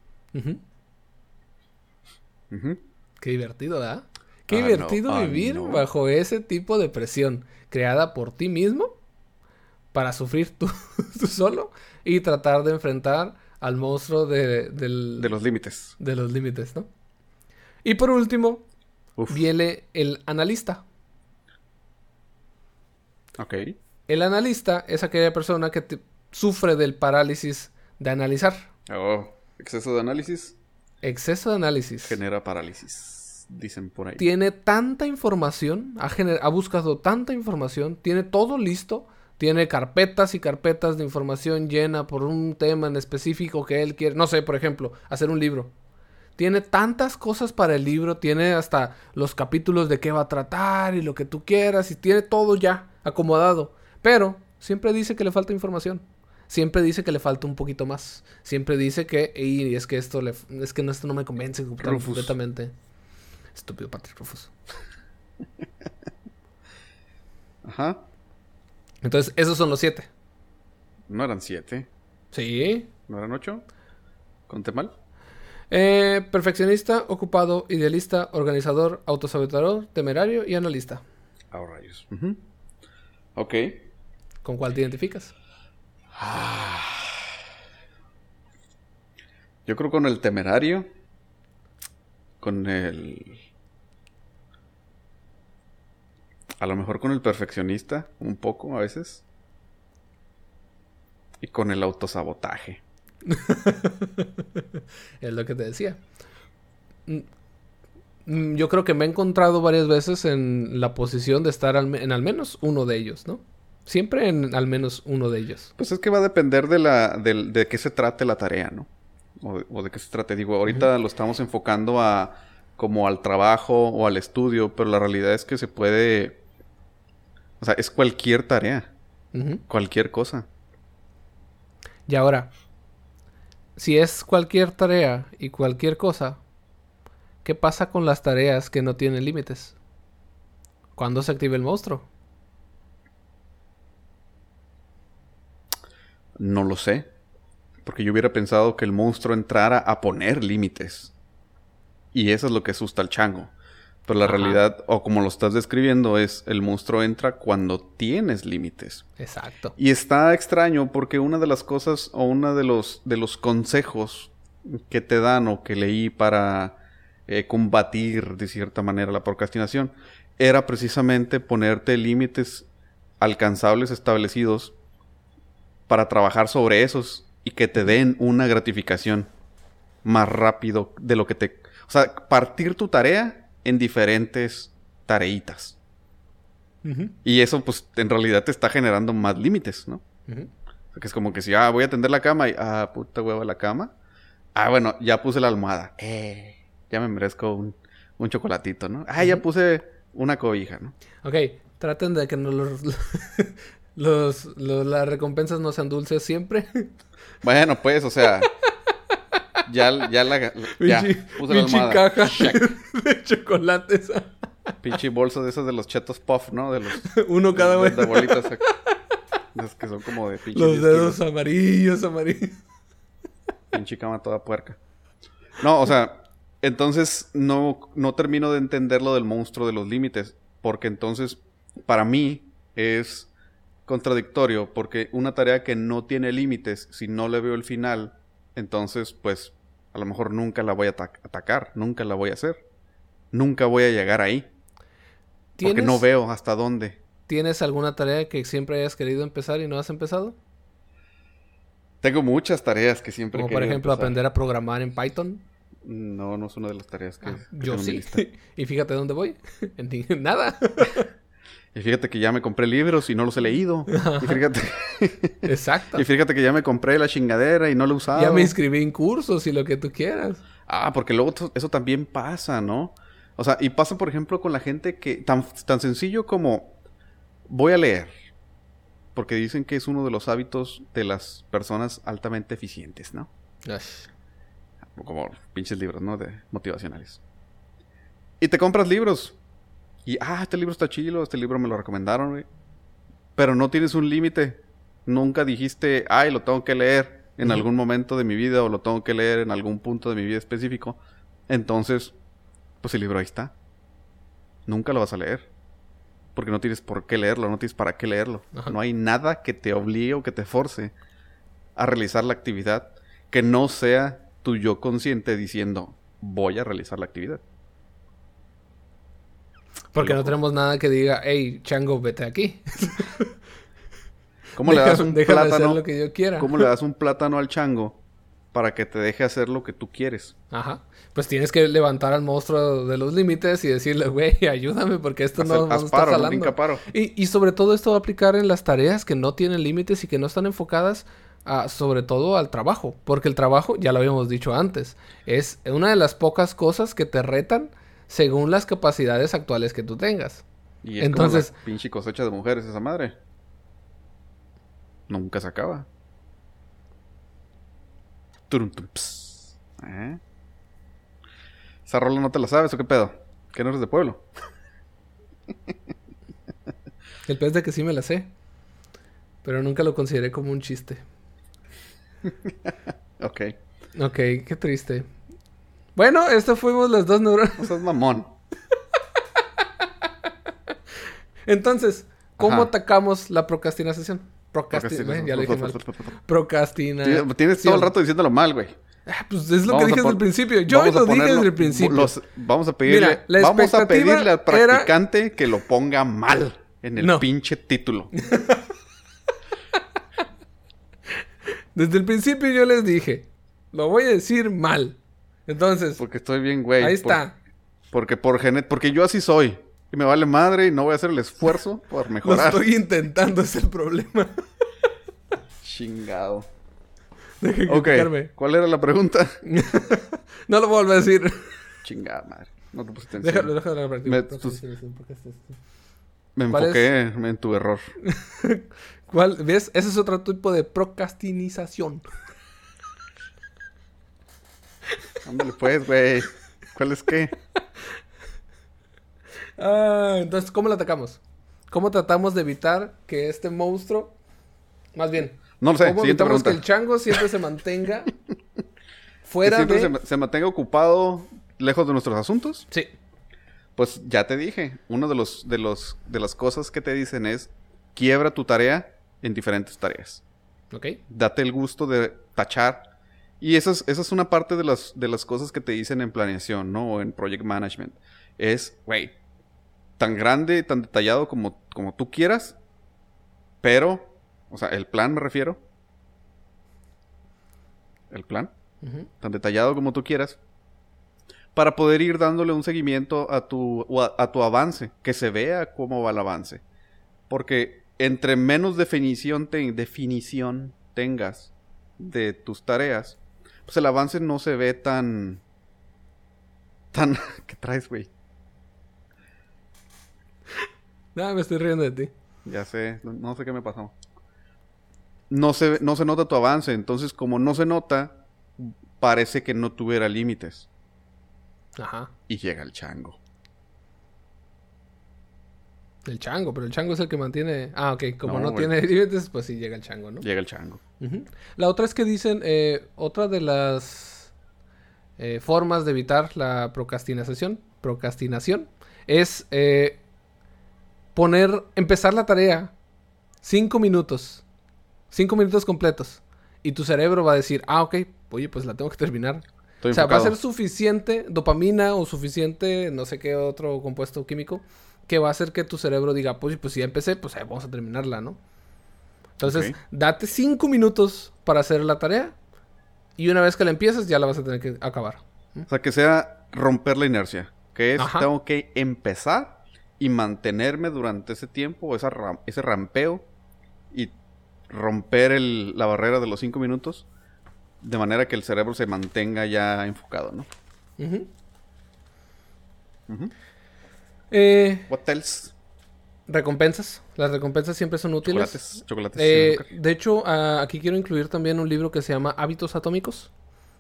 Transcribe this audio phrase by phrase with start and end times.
[3.22, 4.04] Qué divertido, ¿verdad?
[4.46, 8.99] Qué ah, divertido vivir bajo ese tipo de presión creada por ti mismo
[9.92, 10.68] para sufrir tú,
[11.28, 11.72] solo
[12.04, 15.96] y tratar de enfrentar al monstruo de, de los límites.
[16.00, 16.88] De los límites, ¿no?
[17.84, 18.66] Y por último,
[19.34, 20.86] viene el analista.
[23.38, 23.56] Ok.
[24.08, 26.00] El analista es aquella persona que
[26.32, 28.72] sufre del parálisis de analizar.
[28.92, 30.56] Oh, exceso de análisis.
[31.02, 32.06] Exceso de análisis.
[32.06, 34.18] Genera parálisis, dicen por ahí.
[34.18, 36.10] Tiene tanta información, ha,
[36.42, 39.08] ha buscado tanta información, tiene todo listo,
[39.40, 44.14] tiene carpetas y carpetas de información llena por un tema en específico que él quiere,
[44.16, 45.72] no sé, por ejemplo, hacer un libro.
[46.36, 50.94] Tiene tantas cosas para el libro, tiene hasta los capítulos de qué va a tratar
[50.94, 53.74] y lo que tú quieras, y tiene todo ya acomodado.
[54.02, 56.02] Pero siempre dice que le falta información
[56.50, 58.26] siempre dice que le falta un poquito más.
[58.44, 62.72] Siempre dice que, y es que esto le, es que esto no me convence completamente.
[63.56, 64.50] Estúpido Patrick Rufus.
[67.64, 68.09] Ajá.
[69.02, 70.04] Entonces, esos son los siete.
[71.08, 71.88] No eran siete.
[72.32, 72.88] Sí.
[73.08, 73.64] ¿No eran ocho?
[74.48, 74.92] ¿Conté mal?
[75.72, 81.02] Eh, perfeccionista, ocupado, idealista, organizador, autosabotador, temerario y analista.
[81.52, 82.08] Ah, rayos.
[83.36, 83.54] Ok.
[84.44, 85.36] ¿Con cuál te identificas?
[89.68, 90.88] Yo creo con el temerario.
[92.40, 93.38] Con el.
[96.60, 99.24] A lo mejor con el perfeccionista, un poco a veces.
[101.42, 102.82] Y con el autosabotaje.
[105.22, 105.98] es lo que te decía.
[107.06, 107.20] Mm,
[108.26, 112.12] mm, yo creo que me he encontrado varias veces en la posición de estar en
[112.12, 113.40] al menos uno de ellos, ¿no?
[113.86, 115.74] Siempre en al menos uno de ellos.
[115.78, 118.86] Pues es que va a depender de la de, qué se trate la tarea, ¿no?
[119.42, 120.36] O, de qué se trate.
[120.36, 122.36] Digo, ahorita lo estamos enfocando a
[122.76, 126.40] como al trabajo o al estudio, pero la realidad es que se puede...
[127.62, 128.92] O sea, es cualquier tarea.
[129.68, 130.48] Cualquier cosa.
[132.08, 132.50] Y ahora,
[133.76, 136.38] si es cualquier tarea y cualquier cosa,
[137.44, 139.76] ¿qué pasa con las tareas que no tienen límites?
[140.96, 142.04] ¿Cuándo se activa el monstruo?
[146.38, 147.08] No lo sé.
[147.84, 151.14] Porque yo hubiera pensado que el monstruo entrara a poner límites.
[152.12, 153.50] Y eso es lo que asusta al chango.
[154.10, 159.06] Pero la realidad, o como lo estás describiendo, es el monstruo entra cuando tienes límites.
[159.20, 159.76] Exacto.
[159.78, 164.32] Y está extraño porque una de las cosas o uno de los, de los consejos
[164.90, 166.78] que te dan o que leí para
[167.28, 169.92] eh, combatir de cierta manera la procrastinación
[170.40, 172.66] era precisamente ponerte límites
[173.20, 174.74] alcanzables establecidos
[175.88, 179.28] para trabajar sobre esos y que te den una gratificación
[180.04, 181.62] más rápido de lo que te...
[181.88, 184.74] O sea, partir tu tarea en diferentes
[185.06, 185.78] tareitas.
[187.24, 190.02] Y eso, pues, en realidad te está generando más límites, ¿no?
[191.00, 193.46] que es como que si, ah, voy a tender la cama y, ah, puta hueva
[193.46, 193.94] la cama.
[194.54, 195.94] Ah, bueno, ya puse la almohada.
[195.98, 196.56] Eh,
[196.92, 197.76] ya me merezco un,
[198.18, 199.06] un chocolatito, ¿no?
[199.08, 199.82] Ah, ya puse
[200.14, 200.94] una cobija, ¿no?
[201.24, 201.36] Ok,
[201.78, 202.82] traten de que no los,
[203.96, 206.68] los, las recompensas no sean dulces siempre.
[207.44, 208.42] Bueno, pues, o sea.
[209.72, 210.54] ya, ya la.
[210.80, 211.04] Ya,
[211.38, 212.12] puse la almohada.
[212.12, 212.52] caja
[213.04, 214.12] de chocolates.
[214.82, 216.72] Pinche bolsa de esas de los chetos puff, ¿no?
[216.72, 216.94] De los.
[217.28, 217.96] Uno cada vez.
[217.96, 218.46] De, bolitas.
[219.56, 220.60] Los que son como de pinche.
[220.60, 222.52] Los dedos amarillos, amarillos.
[223.72, 224.78] Pinche cama toda puerca.
[225.64, 226.24] No, o sea,
[226.62, 230.36] entonces no, no termino de entender lo del monstruo de los límites.
[230.62, 231.38] Porque entonces,
[231.86, 232.44] para mí,
[232.76, 233.28] es
[233.86, 238.14] contradictorio porque una tarea que no tiene límites, si no le veo el final,
[238.56, 239.52] entonces pues
[239.94, 242.66] a lo mejor nunca la voy a atacar, nunca la voy a hacer,
[243.32, 244.48] nunca voy a llegar ahí.
[245.58, 246.98] Porque no veo hasta dónde.
[247.28, 250.34] ¿Tienes alguna tarea que siempre hayas querido empezar y no has empezado?
[252.02, 255.42] Tengo muchas tareas que siempre Como por ejemplo aprender a programar en Python.
[255.84, 257.30] No, no es una de las tareas que...
[257.30, 258.02] Ah, yo sí.
[258.56, 259.36] y fíjate dónde voy.
[260.18, 260.58] nada.
[261.80, 263.86] Y fíjate que ya me compré libros y no los he leído.
[264.22, 264.60] Y fíjate.
[265.42, 266.02] Exacto.
[266.02, 268.22] Y fíjate que ya me compré la chingadera y no lo he usado.
[268.22, 270.40] Ya me inscribí en cursos y lo que tú quieras.
[270.68, 272.94] Ah, porque luego eso también pasa, ¿no?
[273.38, 275.16] O sea, y pasa, por ejemplo, con la gente que.
[275.16, 276.74] Tan, tan sencillo como.
[277.48, 278.10] Voy a leer.
[279.14, 283.30] Porque dicen que es uno de los hábitos de las personas altamente eficientes, ¿no?
[285.06, 286.18] Como pinches libros, ¿no?
[286.18, 287.22] De motivacionales.
[288.42, 289.39] Y te compras libros.
[290.06, 292.46] Y, ah, este libro está chido, este libro me lo recomendaron, güey.
[293.36, 294.62] Pero no tienes un límite.
[295.06, 298.82] Nunca dijiste, ay, lo tengo que leer en algún momento de mi vida o lo
[298.82, 300.98] tengo que leer en algún punto de mi vida específico.
[301.48, 302.14] Entonces,
[302.82, 303.54] pues el libro ahí está.
[304.66, 305.50] Nunca lo vas a leer.
[306.34, 308.42] Porque no tienes por qué leerlo, no tienes para qué leerlo.
[308.72, 310.92] No hay nada que te obligue o que te force
[311.76, 312.90] a realizar la actividad
[313.30, 317.40] que no sea tu yo consciente diciendo, voy a realizar la actividad.
[319.94, 322.62] Porque no tenemos nada que diga, hey, chango, vete aquí.
[324.56, 325.74] ¿Cómo le das un plátano?
[325.74, 326.40] lo que yo quiera.
[326.40, 327.96] ¿Cómo le das un plátano al chango
[328.52, 330.36] para que te deje hacer lo que tú quieres?
[330.52, 330.82] Ajá.
[331.14, 335.44] Pues tienes que levantar al monstruo de los límites y decirle, güey, ayúdame porque esto
[335.44, 336.78] no, no está jalando.
[336.94, 340.04] Y, y sobre todo esto va a aplicar en las tareas que no tienen límites
[340.04, 341.06] y que no están enfocadas
[341.46, 342.96] a, sobre todo al trabajo.
[343.06, 347.06] Porque el trabajo, ya lo habíamos dicho antes, es una de las pocas cosas que
[347.06, 347.70] te retan
[348.10, 350.44] según las capacidades actuales que tú tengas.
[350.84, 353.14] Y Entonces, pinche cosecha de mujeres esa madre.
[355.08, 355.86] Nunca se acaba.
[359.86, 360.18] ¿Eh?
[361.86, 363.14] Esa rola no te la sabes o qué pedo?
[363.54, 364.24] ¿Que no eres de pueblo?
[367.28, 368.26] El pez de que sí me la sé.
[369.44, 370.98] Pero nunca lo consideré como un chiste.
[373.22, 373.42] ok.
[374.00, 375.04] Ok, qué triste.
[376.00, 377.60] Bueno, esto fuimos las dos neuronas.
[377.60, 378.26] Eso es mamón.
[381.46, 382.06] Entonces,
[382.38, 384.22] ¿cómo atacamos la procrastinación?
[384.54, 385.28] Procrastinación.
[385.28, 385.74] Ya lo dije mal.
[387.36, 388.68] Tienes todo el rato diciéndolo mal, güey.
[389.08, 390.62] Ah, pues es lo que dije desde el principio.
[390.62, 392.08] Yo lo dije desde el principio.
[392.38, 397.58] vamos a pedirle, vamos a pedirle al practicante que lo ponga mal en el pinche
[397.58, 398.10] título.
[401.76, 403.26] desde el principio yo les dije,
[403.74, 404.96] lo voy a decir mal.
[405.50, 405.98] Entonces.
[405.98, 406.84] Porque estoy bien, güey.
[406.84, 407.36] Ahí está.
[407.90, 409.58] porque por genet, porque yo así soy.
[409.92, 412.54] Y me vale madre y no voy a hacer el esfuerzo por mejorar.
[412.54, 414.28] Lo estoy intentando, es el problema.
[415.64, 416.46] Chingado.
[417.42, 417.90] Deja ok,
[418.36, 419.28] ¿cuál era la pregunta?
[420.48, 421.22] no lo vuelvo a decir.
[421.84, 422.48] Chingada madre.
[422.72, 424.64] No te pusiste Déjalo, déjalo la Me, pues,
[426.36, 427.80] me enfoqué en tu error.
[429.08, 429.38] ¿Cuál?
[429.38, 429.72] ¿Ves?
[429.74, 432.04] Ese es otro tipo de procrastinización.
[435.28, 436.22] Ándale pues, güey.
[436.76, 437.30] ¿Cuál es qué?
[439.58, 441.20] ah, entonces, ¿cómo lo atacamos?
[441.70, 444.12] ¿Cómo tratamos de evitar que este monstruo,
[444.96, 448.04] más bien, no lo sé, ¿cómo evitamos que el chango siempre se mantenga
[449.24, 451.26] fuera que siempre se, mantenga ocupado
[451.58, 452.68] lejos de nuestros asuntos?
[452.70, 452.88] Sí.
[453.76, 457.26] Pues ya te dije, una de los de los de las cosas que te dicen
[457.26, 457.50] es
[457.94, 460.24] quiebra tu tarea en diferentes tareas.
[460.74, 460.88] Ok.
[461.10, 462.89] Date el gusto de tachar.
[463.40, 466.02] Y esa es, esa es una parte de las, de las cosas que te dicen
[466.02, 466.94] en planeación, ¿no?
[466.94, 467.94] O en project management.
[468.38, 469.12] Es, güey,
[469.98, 472.58] tan grande, tan detallado como, como tú quieras,
[473.62, 474.06] pero,
[474.50, 475.58] o sea, el plan me refiero.
[478.12, 478.50] El plan.
[479.20, 480.40] Tan detallado como tú quieras.
[481.54, 483.86] Para poder ir dándole un seguimiento a tu,
[484.18, 486.62] a tu avance, que se vea cómo va el avance.
[487.28, 491.54] Porque entre menos definición, definición tengas
[491.98, 493.19] de tus tareas,
[493.70, 495.40] pues el avance no se ve tan...
[496.92, 497.16] tan...
[497.46, 498.10] ¿Qué traes, güey?
[501.14, 502.12] Nada, me estoy riendo de ti.
[502.46, 503.92] Ya sé, no, sé qué me pasó.
[505.30, 508.26] No se, no se nota tu avance, entonces como no se nota,
[509.00, 510.68] parece que no tuviera límites.
[511.80, 512.10] Ajá.
[512.28, 513.20] Y llega el chango.
[516.10, 517.72] El chango, pero el chango es el que mantiene.
[517.76, 518.18] Ah, ok.
[518.18, 520.22] Como no, tiene límites, pues sí llega el chango, ¿no?
[520.22, 520.80] Llega el chango.
[521.56, 522.42] La otra es que dicen.
[522.44, 524.34] Eh, otra de las
[525.20, 527.60] eh, formas de evitar la procrastinación.
[527.82, 528.68] Procrastinación.
[529.06, 530.00] Es eh,
[531.14, 531.64] poner.
[531.76, 532.72] Empezar la tarea.
[533.40, 534.44] Cinco minutos.
[535.12, 536.24] Cinco minutos completos.
[536.64, 537.98] Y tu cerebro va a decir, ah, ok,
[538.32, 539.42] oye, pues la tengo que terminar.
[539.84, 544.62] o sea, va a ser suficiente dopamina o suficiente, no sé qué otro compuesto químico
[545.10, 547.66] que va a hacer que tu cerebro diga, pues, pues si ya empecé, pues vamos
[547.66, 548.38] a terminarla, ¿no?
[549.32, 552.32] Entonces, date cinco minutos para hacer la tarea
[553.18, 555.18] y una vez que la empieces ya la vas a tener que acabar.
[555.56, 559.64] O sea, que sea romper la inercia, que es, tengo que empezar
[559.98, 562.12] y mantenerme durante ese tiempo, esa
[562.46, 563.24] ese rampeo
[563.94, 564.12] y
[564.70, 567.08] romper la barrera de los cinco minutos
[567.82, 570.46] de manera que el cerebro se mantenga ya enfocado, ¿no?
[574.32, 575.02] Eh, What
[576.30, 577.02] Recompensas.
[577.16, 578.52] Las recompensas siempre son útiles.
[578.52, 578.84] Chocolates.
[578.86, 583.32] Chocolates eh, de hecho, aquí quiero incluir también un libro que se llama Hábitos Atómicos.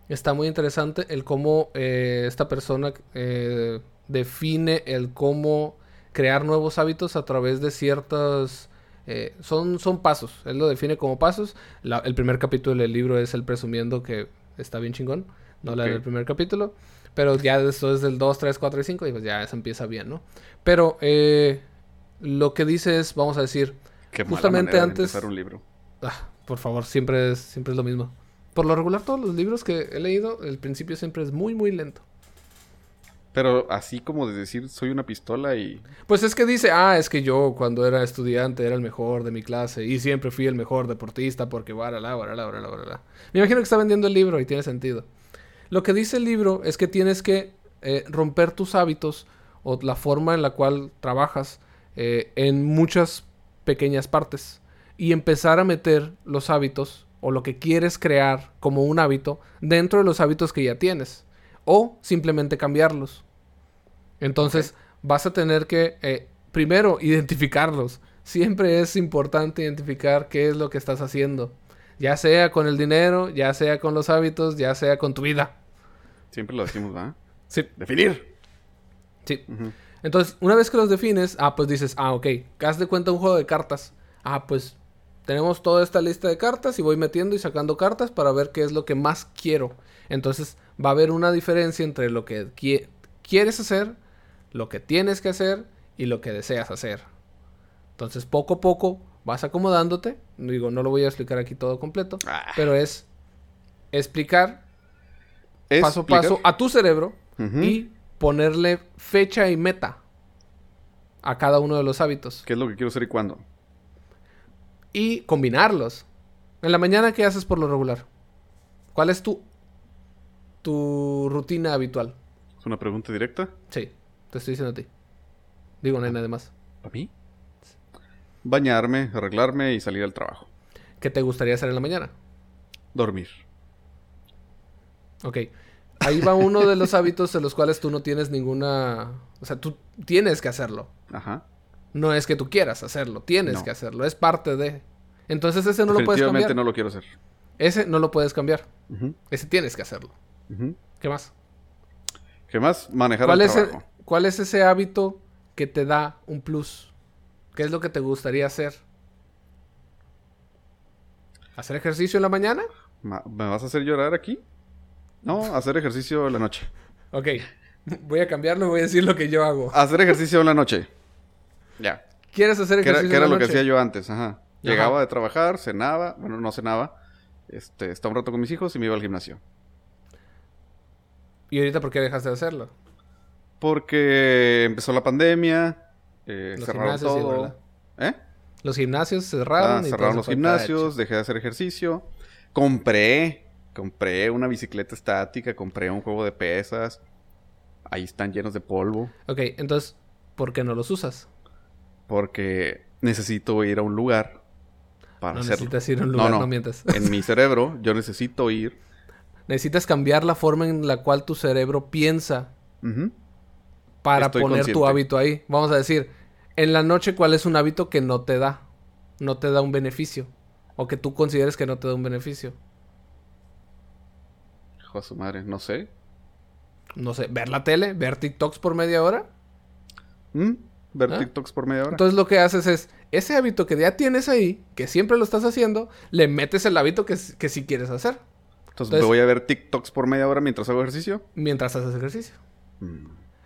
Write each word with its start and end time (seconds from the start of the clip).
Está 0.09 0.33
muy 0.33 0.47
interesante 0.47 1.05
el 1.09 1.23
cómo 1.23 1.69
eh, 1.75 2.25
esta 2.27 2.47
persona 2.47 2.93
eh, 3.13 3.79
define 4.07 4.81
el 4.87 5.13
cómo 5.13 5.77
crear 6.11 6.43
nuevos 6.43 6.79
hábitos 6.79 7.15
a 7.15 7.23
través 7.23 7.61
de 7.61 7.69
ciertos... 7.69 8.69
son, 9.41 9.77
son 9.77 10.01
pasos. 10.01 10.41
Él 10.45 10.57
lo 10.57 10.67
define 10.67 10.97
como 10.97 11.19
pasos. 11.19 11.55
el 11.83 12.15
primer 12.15 12.39
capítulo 12.39 12.81
del 12.81 12.91
libro 12.91 13.19
es 13.19 13.35
el 13.35 13.43
presumiendo 13.43 14.01
que 14.01 14.27
está 14.57 14.79
bien 14.79 14.93
chingón. 14.93 15.27
No 15.61 15.75
la 15.75 15.83
del 15.83 16.01
primer 16.01 16.25
capítulo. 16.25 16.73
Pero 17.19 17.35
ya 17.35 17.61
después 17.61 17.99
del 17.99 18.17
2, 18.17 18.37
3, 18.37 18.57
4 18.57 18.79
y 18.79 18.83
5, 18.85 19.05
pues 19.11 19.23
ya 19.25 19.45
se 19.45 19.53
empieza 19.53 19.85
bien, 19.87 20.07
¿no? 20.07 20.21
Pero 20.63 20.97
eh, 21.01 21.59
lo 22.21 22.53
que 22.53 22.63
dice 22.63 22.97
es, 22.97 23.13
vamos 23.13 23.37
a 23.37 23.41
decir, 23.41 23.75
justamente 24.29 24.79
antes... 24.79 25.13
un 25.15 25.35
libro. 25.35 25.61
Ah, 26.01 26.29
por 26.45 26.59
favor, 26.59 26.85
siempre 26.85 27.33
es, 27.33 27.39
siempre 27.39 27.73
es 27.73 27.75
lo 27.75 27.83
mismo. 27.83 28.15
Por 28.53 28.65
lo 28.65 28.73
regular, 28.73 29.01
todos 29.01 29.19
los 29.19 29.35
libros 29.35 29.65
que 29.65 29.89
he 29.91 29.99
leído, 29.99 30.41
el 30.43 30.59
principio 30.59 30.95
siempre 30.95 31.21
es 31.21 31.33
muy, 31.33 31.55
muy 31.55 31.73
lento. 31.73 32.01
Pero 33.33 33.69
así 33.69 33.99
como 33.99 34.25
de 34.25 34.37
decir, 34.37 34.69
soy 34.69 34.89
una 34.89 35.05
pistola 35.05 35.57
y... 35.57 35.81
Pues 36.07 36.23
es 36.23 36.35
que 36.35 36.45
dice, 36.45 36.71
ah, 36.71 36.97
es 36.97 37.09
que 37.09 37.21
yo 37.21 37.53
cuando 37.57 37.85
era 37.85 38.01
estudiante 38.01 38.65
era 38.65 38.75
el 38.75 38.81
mejor 38.81 39.25
de 39.25 39.31
mi 39.31 39.43
clase 39.43 39.83
y 39.83 39.99
siempre 39.99 40.31
fui 40.31 40.47
el 40.47 40.55
mejor 40.55 40.87
deportista 40.87 41.49
porque... 41.49 41.73
Barala, 41.73 42.15
barala, 42.15 42.45
barala, 42.45 42.69
barala. 42.69 43.01
Me 43.33 43.41
imagino 43.41 43.57
que 43.57 43.63
está 43.63 43.75
vendiendo 43.75 44.07
el 44.07 44.13
libro 44.13 44.39
y 44.39 44.45
tiene 44.45 44.63
sentido. 44.63 45.03
Lo 45.69 45.83
que 45.83 45.93
dice 45.93 46.17
el 46.17 46.23
libro 46.23 46.61
es 46.63 46.77
que 46.77 46.87
tienes 46.87 47.21
que 47.21 47.53
eh, 47.81 48.03
romper 48.07 48.51
tus 48.51 48.75
hábitos 48.75 49.27
o 49.63 49.79
la 49.81 49.95
forma 49.95 50.33
en 50.33 50.41
la 50.41 50.51
cual 50.51 50.91
trabajas 50.99 51.59
eh, 51.95 52.31
en 52.35 52.65
muchas 52.65 53.23
pequeñas 53.65 54.07
partes 54.07 54.61
y 54.97 55.11
empezar 55.11 55.59
a 55.59 55.63
meter 55.63 56.11
los 56.25 56.49
hábitos 56.49 57.05
o 57.21 57.31
lo 57.31 57.43
que 57.43 57.59
quieres 57.59 57.99
crear 57.99 58.51
como 58.59 58.83
un 58.83 58.99
hábito 58.99 59.39
dentro 59.61 59.99
de 59.99 60.05
los 60.05 60.19
hábitos 60.19 60.53
que 60.53 60.63
ya 60.63 60.75
tienes 60.75 61.25
o 61.65 61.97
simplemente 62.01 62.57
cambiarlos. 62.57 63.23
Entonces 64.19 64.73
vas 65.01 65.25
a 65.25 65.33
tener 65.33 65.67
que 65.67 65.97
eh, 66.01 66.27
primero 66.51 66.97
identificarlos. 66.99 67.99
Siempre 68.23 68.79
es 68.79 68.95
importante 68.95 69.61
identificar 69.61 70.29
qué 70.29 70.49
es 70.49 70.57
lo 70.57 70.69
que 70.69 70.77
estás 70.77 71.01
haciendo. 71.01 71.53
Ya 71.99 72.15
sea 72.17 72.51
con 72.51 72.67
el 72.67 72.77
dinero, 72.77 73.29
ya 73.29 73.53
sea 73.53 73.79
con 73.79 73.93
los 73.93 74.09
hábitos, 74.09 74.57
ya 74.57 74.73
sea 74.73 74.97
con 74.97 75.13
tu 75.13 75.21
vida. 75.21 75.58
Siempre 76.31 76.55
lo 76.55 76.63
decimos, 76.63 76.93
¿verdad? 76.93 77.15
Sí. 77.47 77.67
Definir. 77.75 78.35
Sí. 79.25 79.45
Entonces, 80.03 80.37
una 80.39 80.55
vez 80.55 80.69
que 80.69 80.77
los 80.77 80.89
defines, 80.89 81.35
ah, 81.39 81.55
pues 81.55 81.67
dices, 81.67 81.93
ah, 81.97 82.13
ok, 82.13 82.27
haz 82.59 82.79
de 82.79 82.87
cuenta 82.87 83.11
un 83.11 83.19
juego 83.19 83.35
de 83.35 83.45
cartas. 83.45 83.93
Ah, 84.23 84.47
pues 84.47 84.77
tenemos 85.25 85.61
toda 85.61 85.83
esta 85.83 86.01
lista 86.01 86.27
de 86.27 86.37
cartas 86.37 86.79
y 86.79 86.81
voy 86.81 86.97
metiendo 86.97 87.35
y 87.35 87.39
sacando 87.39 87.77
cartas 87.77 88.11
para 88.11 88.31
ver 88.31 88.51
qué 88.51 88.63
es 88.63 88.71
lo 88.71 88.85
que 88.85 88.95
más 88.95 89.25
quiero. 89.25 89.75
Entonces, 90.07 90.57
va 90.83 90.89
a 90.89 90.93
haber 90.93 91.11
una 91.11 91.31
diferencia 91.31 91.83
entre 91.83 92.09
lo 92.09 92.25
que 92.25 92.49
quieres 93.21 93.59
hacer, 93.59 93.95
lo 94.51 94.69
que 94.69 94.79
tienes 94.79 95.21
que 95.21 95.29
hacer 95.29 95.65
y 95.97 96.05
lo 96.05 96.21
que 96.21 96.31
deseas 96.31 96.71
hacer. 96.71 97.01
Entonces, 97.91 98.25
poco 98.25 98.55
a 98.55 98.61
poco 98.61 99.01
vas 99.25 99.43
acomodándote. 99.43 100.17
Digo, 100.37 100.71
no 100.71 100.81
lo 100.81 100.89
voy 100.89 101.03
a 101.03 101.07
explicar 101.07 101.37
aquí 101.37 101.53
todo 101.53 101.79
completo, 101.79 102.17
ah. 102.25 102.53
pero 102.55 102.73
es 102.73 103.05
explicar 103.91 104.63
paso 105.81 106.01
a 106.01 106.05
paso 106.05 106.39
a 106.43 106.57
tu 106.57 106.69
cerebro 106.69 107.13
y 107.37 107.89
ponerle 108.17 108.79
fecha 108.97 109.49
y 109.49 109.57
meta 109.57 109.99
a 111.21 111.37
cada 111.37 111.59
uno 111.59 111.75
de 111.77 111.83
los 111.83 112.01
hábitos. 112.01 112.43
¿Qué 112.45 112.53
es 112.53 112.59
lo 112.59 112.67
que 112.67 112.75
quiero 112.75 112.89
hacer 112.89 113.03
y 113.03 113.07
cuándo? 113.07 113.39
Y 114.91 115.21
combinarlos. 115.21 116.05
En 116.61 116.71
la 116.71 116.77
mañana, 116.77 117.13
¿qué 117.13 117.25
haces 117.25 117.45
por 117.45 117.59
lo 117.59 117.67
regular? 117.67 118.05
¿Cuál 118.93 119.09
es 119.09 119.23
tu, 119.23 119.41
tu 120.61 121.29
rutina 121.29 121.73
habitual? 121.73 122.15
¿Es 122.59 122.65
una 122.65 122.77
pregunta 122.77 123.13
directa? 123.13 123.49
Sí, 123.69 123.91
te 124.31 124.37
estoy 124.37 124.53
diciendo 124.53 124.71
a 124.71 124.73
ti. 124.73 124.85
Digo, 125.81 125.99
no 125.99 126.05
hay 126.05 126.11
nada 126.11 126.27
más. 126.27 126.51
¿A 126.83 126.89
mí? 126.89 127.09
bañarme, 128.43 129.11
arreglarme 129.13 129.73
y 129.73 129.79
salir 129.79 130.03
al 130.03 130.13
trabajo. 130.13 130.47
¿Qué 130.99 131.09
te 131.09 131.21
gustaría 131.21 131.53
hacer 131.53 131.69
en 131.69 131.75
la 131.75 131.81
mañana? 131.81 132.09
Dormir. 132.93 133.27
Ok. 135.23 135.37
Ahí 135.99 136.21
va 136.21 136.33
uno 136.33 136.65
de 136.65 136.75
los 136.75 136.93
hábitos 136.93 137.35
en 137.35 137.43
los 137.43 137.53
cuales 137.55 137.79
tú 137.79 137.91
no 137.91 138.01
tienes 138.01 138.29
ninguna... 138.29 139.11
O 139.41 139.45
sea, 139.45 139.59
tú 139.59 139.75
tienes 140.05 140.41
que 140.41 140.47
hacerlo. 140.47 140.87
Ajá. 141.11 141.45
No 141.93 142.13
es 142.13 142.25
que 142.27 142.35
tú 142.35 142.49
quieras 142.49 142.83
hacerlo, 142.83 143.21
tienes 143.21 143.61
que 143.63 143.71
hacerlo, 143.71 144.05
es 144.05 144.15
parte 144.15 144.55
de... 144.55 144.81
Entonces 145.27 145.65
ese 145.65 145.85
no 145.85 145.93
lo 145.93 146.03
puedes 146.05 146.21
cambiar. 146.21 146.55
no 146.55 146.63
lo 146.63 146.73
quiero 146.73 146.89
hacer. 146.89 147.03
Ese 147.57 147.85
no 147.85 147.99
lo 147.99 148.11
puedes 148.11 148.33
cambiar. 148.33 148.65
Ese 149.29 149.47
tienes 149.47 149.75
que 149.75 149.81
hacerlo. 149.81 150.11
¿Qué 150.99 151.09
más? 151.09 151.33
¿Qué 152.47 152.59
más? 152.59 152.89
Manejar 152.93 153.27
¿Cuál 153.27 153.41
el 153.41 153.47
es 153.47 153.53
trabajo. 153.53 153.83
¿Cuál 154.05 154.25
es 154.25 154.39
ese 154.39 154.63
hábito 154.63 155.19
que 155.55 155.67
te 155.67 155.85
da 155.85 156.17
un 156.25 156.41
plus? 156.41 156.91
¿Qué 157.55 157.63
es 157.63 157.71
lo 157.71 157.79
que 157.79 157.89
te 157.89 157.99
gustaría 157.99 158.45
hacer? 158.45 158.73
¿Hacer 161.55 161.75
ejercicio 161.75 162.17
en 162.17 162.21
la 162.23 162.29
mañana? 162.29 162.63
Ma- 163.03 163.23
¿Me 163.29 163.47
vas 163.47 163.63
a 163.63 163.65
hacer 163.67 163.83
llorar 163.83 164.13
aquí? 164.13 164.39
No, 165.21 165.55
hacer 165.55 165.77
ejercicio 165.77 166.27
en 166.27 166.33
la 166.33 166.39
noche. 166.39 166.67
Ok. 167.11 167.27
Voy 168.01 168.19
a 168.19 168.27
cambiarlo 168.27 168.65
y 168.65 168.69
voy 168.69 168.79
a 168.81 168.83
decir 168.83 169.03
lo 169.03 169.15
que 169.15 169.29
yo 169.29 169.43
hago. 169.43 169.71
Hacer 169.73 170.01
ejercicio 170.01 170.39
en 170.39 170.45
la 170.45 170.53
noche. 170.53 170.87
Ya. 171.79 172.05
¿Quieres 172.33 172.59
hacer 172.59 172.79
ejercicio 172.79 173.09
que 173.09 173.15
era 173.15 173.25
en 173.25 173.31
la 173.31 173.35
lo 173.35 173.39
que 173.39 173.45
noche? 173.45 173.57
hacía 173.57 173.67
yo 173.67 173.79
antes, 173.79 174.09
ajá. 174.09 174.41
Llegaba 174.61 174.99
de 174.99 175.07
trabajar, 175.07 175.57
cenaba, 175.57 176.15
bueno, 176.19 176.39
no 176.39 176.51
cenaba. 176.51 177.01
Este, 177.47 177.89
estaba 177.91 178.11
un 178.11 178.17
rato 178.17 178.31
con 178.31 178.39
mis 178.39 178.51
hijos 178.51 178.75
y 178.75 178.79
me 178.79 178.85
iba 178.85 178.95
al 178.95 179.01
gimnasio. 179.01 179.39
¿Y 181.49 181.59
ahorita 181.59 181.79
por 181.79 181.89
qué 181.89 181.99
dejaste 181.99 182.29
de 182.29 182.33
hacerlo? 182.33 182.69
Porque 183.59 184.65
empezó 184.65 184.93
la 184.93 185.03
pandemia, 185.03 185.89
eh, 186.27 186.55
Los 186.57 186.65
cerraron 186.65 186.97
gimnasios, 186.97 187.11
todo. 187.13 187.59
¿Eh? 187.97 188.13
Los 188.63 188.75
gimnasios 188.75 189.25
cerraron. 189.25 189.83
Ah, 189.83 189.87
y 189.87 189.89
cerraron 189.89 190.17
los 190.17 190.27
gimnasios, 190.27 190.95
dejé 190.95 191.15
de 191.15 191.21
hacer 191.21 191.37
ejercicio. 191.37 192.03
Compré, 192.53 193.47
compré 193.79 194.29
una 194.29 194.47
bicicleta 194.47 194.93
estática, 194.93 195.55
compré 195.55 195.89
un 195.89 196.01
juego 196.01 196.25
de 196.25 196.31
pesas. 196.33 197.01
Ahí 197.89 198.03
están 198.03 198.33
llenos 198.33 198.53
de 198.53 198.61
polvo. 198.61 199.09
Ok, 199.27 199.39
entonces, 199.57 199.95
¿por 200.35 200.51
qué 200.53 200.63
no 200.65 200.75
los 200.75 200.91
usas? 200.91 201.29
Porque 202.07 202.85
necesito 203.01 203.63
ir 203.63 203.79
a 203.79 203.83
un 203.83 203.95
lugar 203.95 204.43
para 205.19 205.35
No 205.35 205.39
hacerlo. 205.41 205.69
necesitas 205.69 205.89
ir 205.89 206.01
a 206.01 206.03
un 206.05 206.11
No, 206.17 206.17
lugar, 206.17 206.31
no. 206.31 206.39
no, 206.39 206.47
mientas. 206.47 206.83
En 206.93 207.09
mi 207.09 207.21
cerebro, 207.23 207.77
yo 207.81 207.93
necesito 207.93 208.51
ir. 208.51 208.77
Necesitas 209.47 209.85
cambiar 209.85 210.23
la 210.23 210.35
forma 210.35 210.67
en 210.67 210.87
la 210.87 211.03
cual 211.03 211.25
tu 211.25 211.35
cerebro 211.35 211.89
piensa 211.89 212.49
para 214.01 214.27
Estoy 214.27 214.41
poner 214.41 214.71
tu 214.71 214.85
hábito 214.85 215.17
ahí. 215.17 215.43
Vamos 215.47 215.71
a 215.71 215.77
decir, 215.77 216.09
en 216.55 216.73
la 216.73 216.83
noche, 216.83 217.15
¿cuál 217.15 217.33
es 217.33 217.45
un 217.45 217.55
hábito 217.55 217.89
que 217.89 218.01
no 218.01 218.21
te 218.21 218.37
da? 218.39 218.61
No 219.19 219.37
te 219.37 219.51
da 219.51 219.61
un 219.61 219.71
beneficio. 219.71 220.27
O 220.75 220.87
que 220.87 220.97
tú 220.97 221.13
consideres 221.13 221.57
que 221.57 221.65
no 221.65 221.77
te 221.79 221.87
da 221.87 221.93
un 221.95 222.03
beneficio. 222.03 222.53
Hijo 224.89 224.99
de 225.01 225.03
su 225.07 225.15
madre, 225.15 225.43
no 225.43 225.59
sé. 225.59 225.87
No 226.95 227.13
sé, 227.13 227.27
ver 227.29 227.47
la 227.49 227.63
tele, 227.63 227.93
ver 227.93 228.15
TikToks 228.15 228.57
por 228.57 228.73
media 228.73 229.03
hora. 229.03 229.29
¿Mm? 230.33 230.53
Ver 230.93 231.13
¿Ah? 231.13 231.19
TikToks 231.19 231.51
por 231.53 231.67
media 231.67 231.83
hora. 231.83 231.91
Entonces 231.91 232.15
lo 232.15 232.25
que 232.25 232.39
haces 232.39 232.65
es, 232.65 232.89
ese 233.11 233.35
hábito 233.35 233.67
que 233.67 233.77
ya 233.77 233.95
tienes 233.95 234.27
ahí, 234.27 234.63
que 234.73 234.87
siempre 234.87 235.17
lo 235.17 235.23
estás 235.23 235.43
haciendo, 235.43 235.89
le 236.09 236.27
metes 236.27 236.65
el 236.65 236.75
hábito 236.75 237.05
que, 237.05 237.15
que 237.37 237.49
sí 237.49 237.65
quieres 237.67 237.91
hacer. 237.91 238.17
Entonces, 238.69 238.95
entonces- 238.95 239.01
me 239.01 239.05
voy 239.07 239.19
a 239.19 239.25
ver 239.25 239.45
TikToks 239.45 239.91
por 239.91 240.07
media 240.07 240.27
hora 240.27 240.41
mientras 240.41 240.67
hago 240.69 240.81
ejercicio. 240.81 241.21
Mientras 241.35 241.75
haces 241.75 241.93
ejercicio. 241.93 242.33
Mm. 242.79 243.05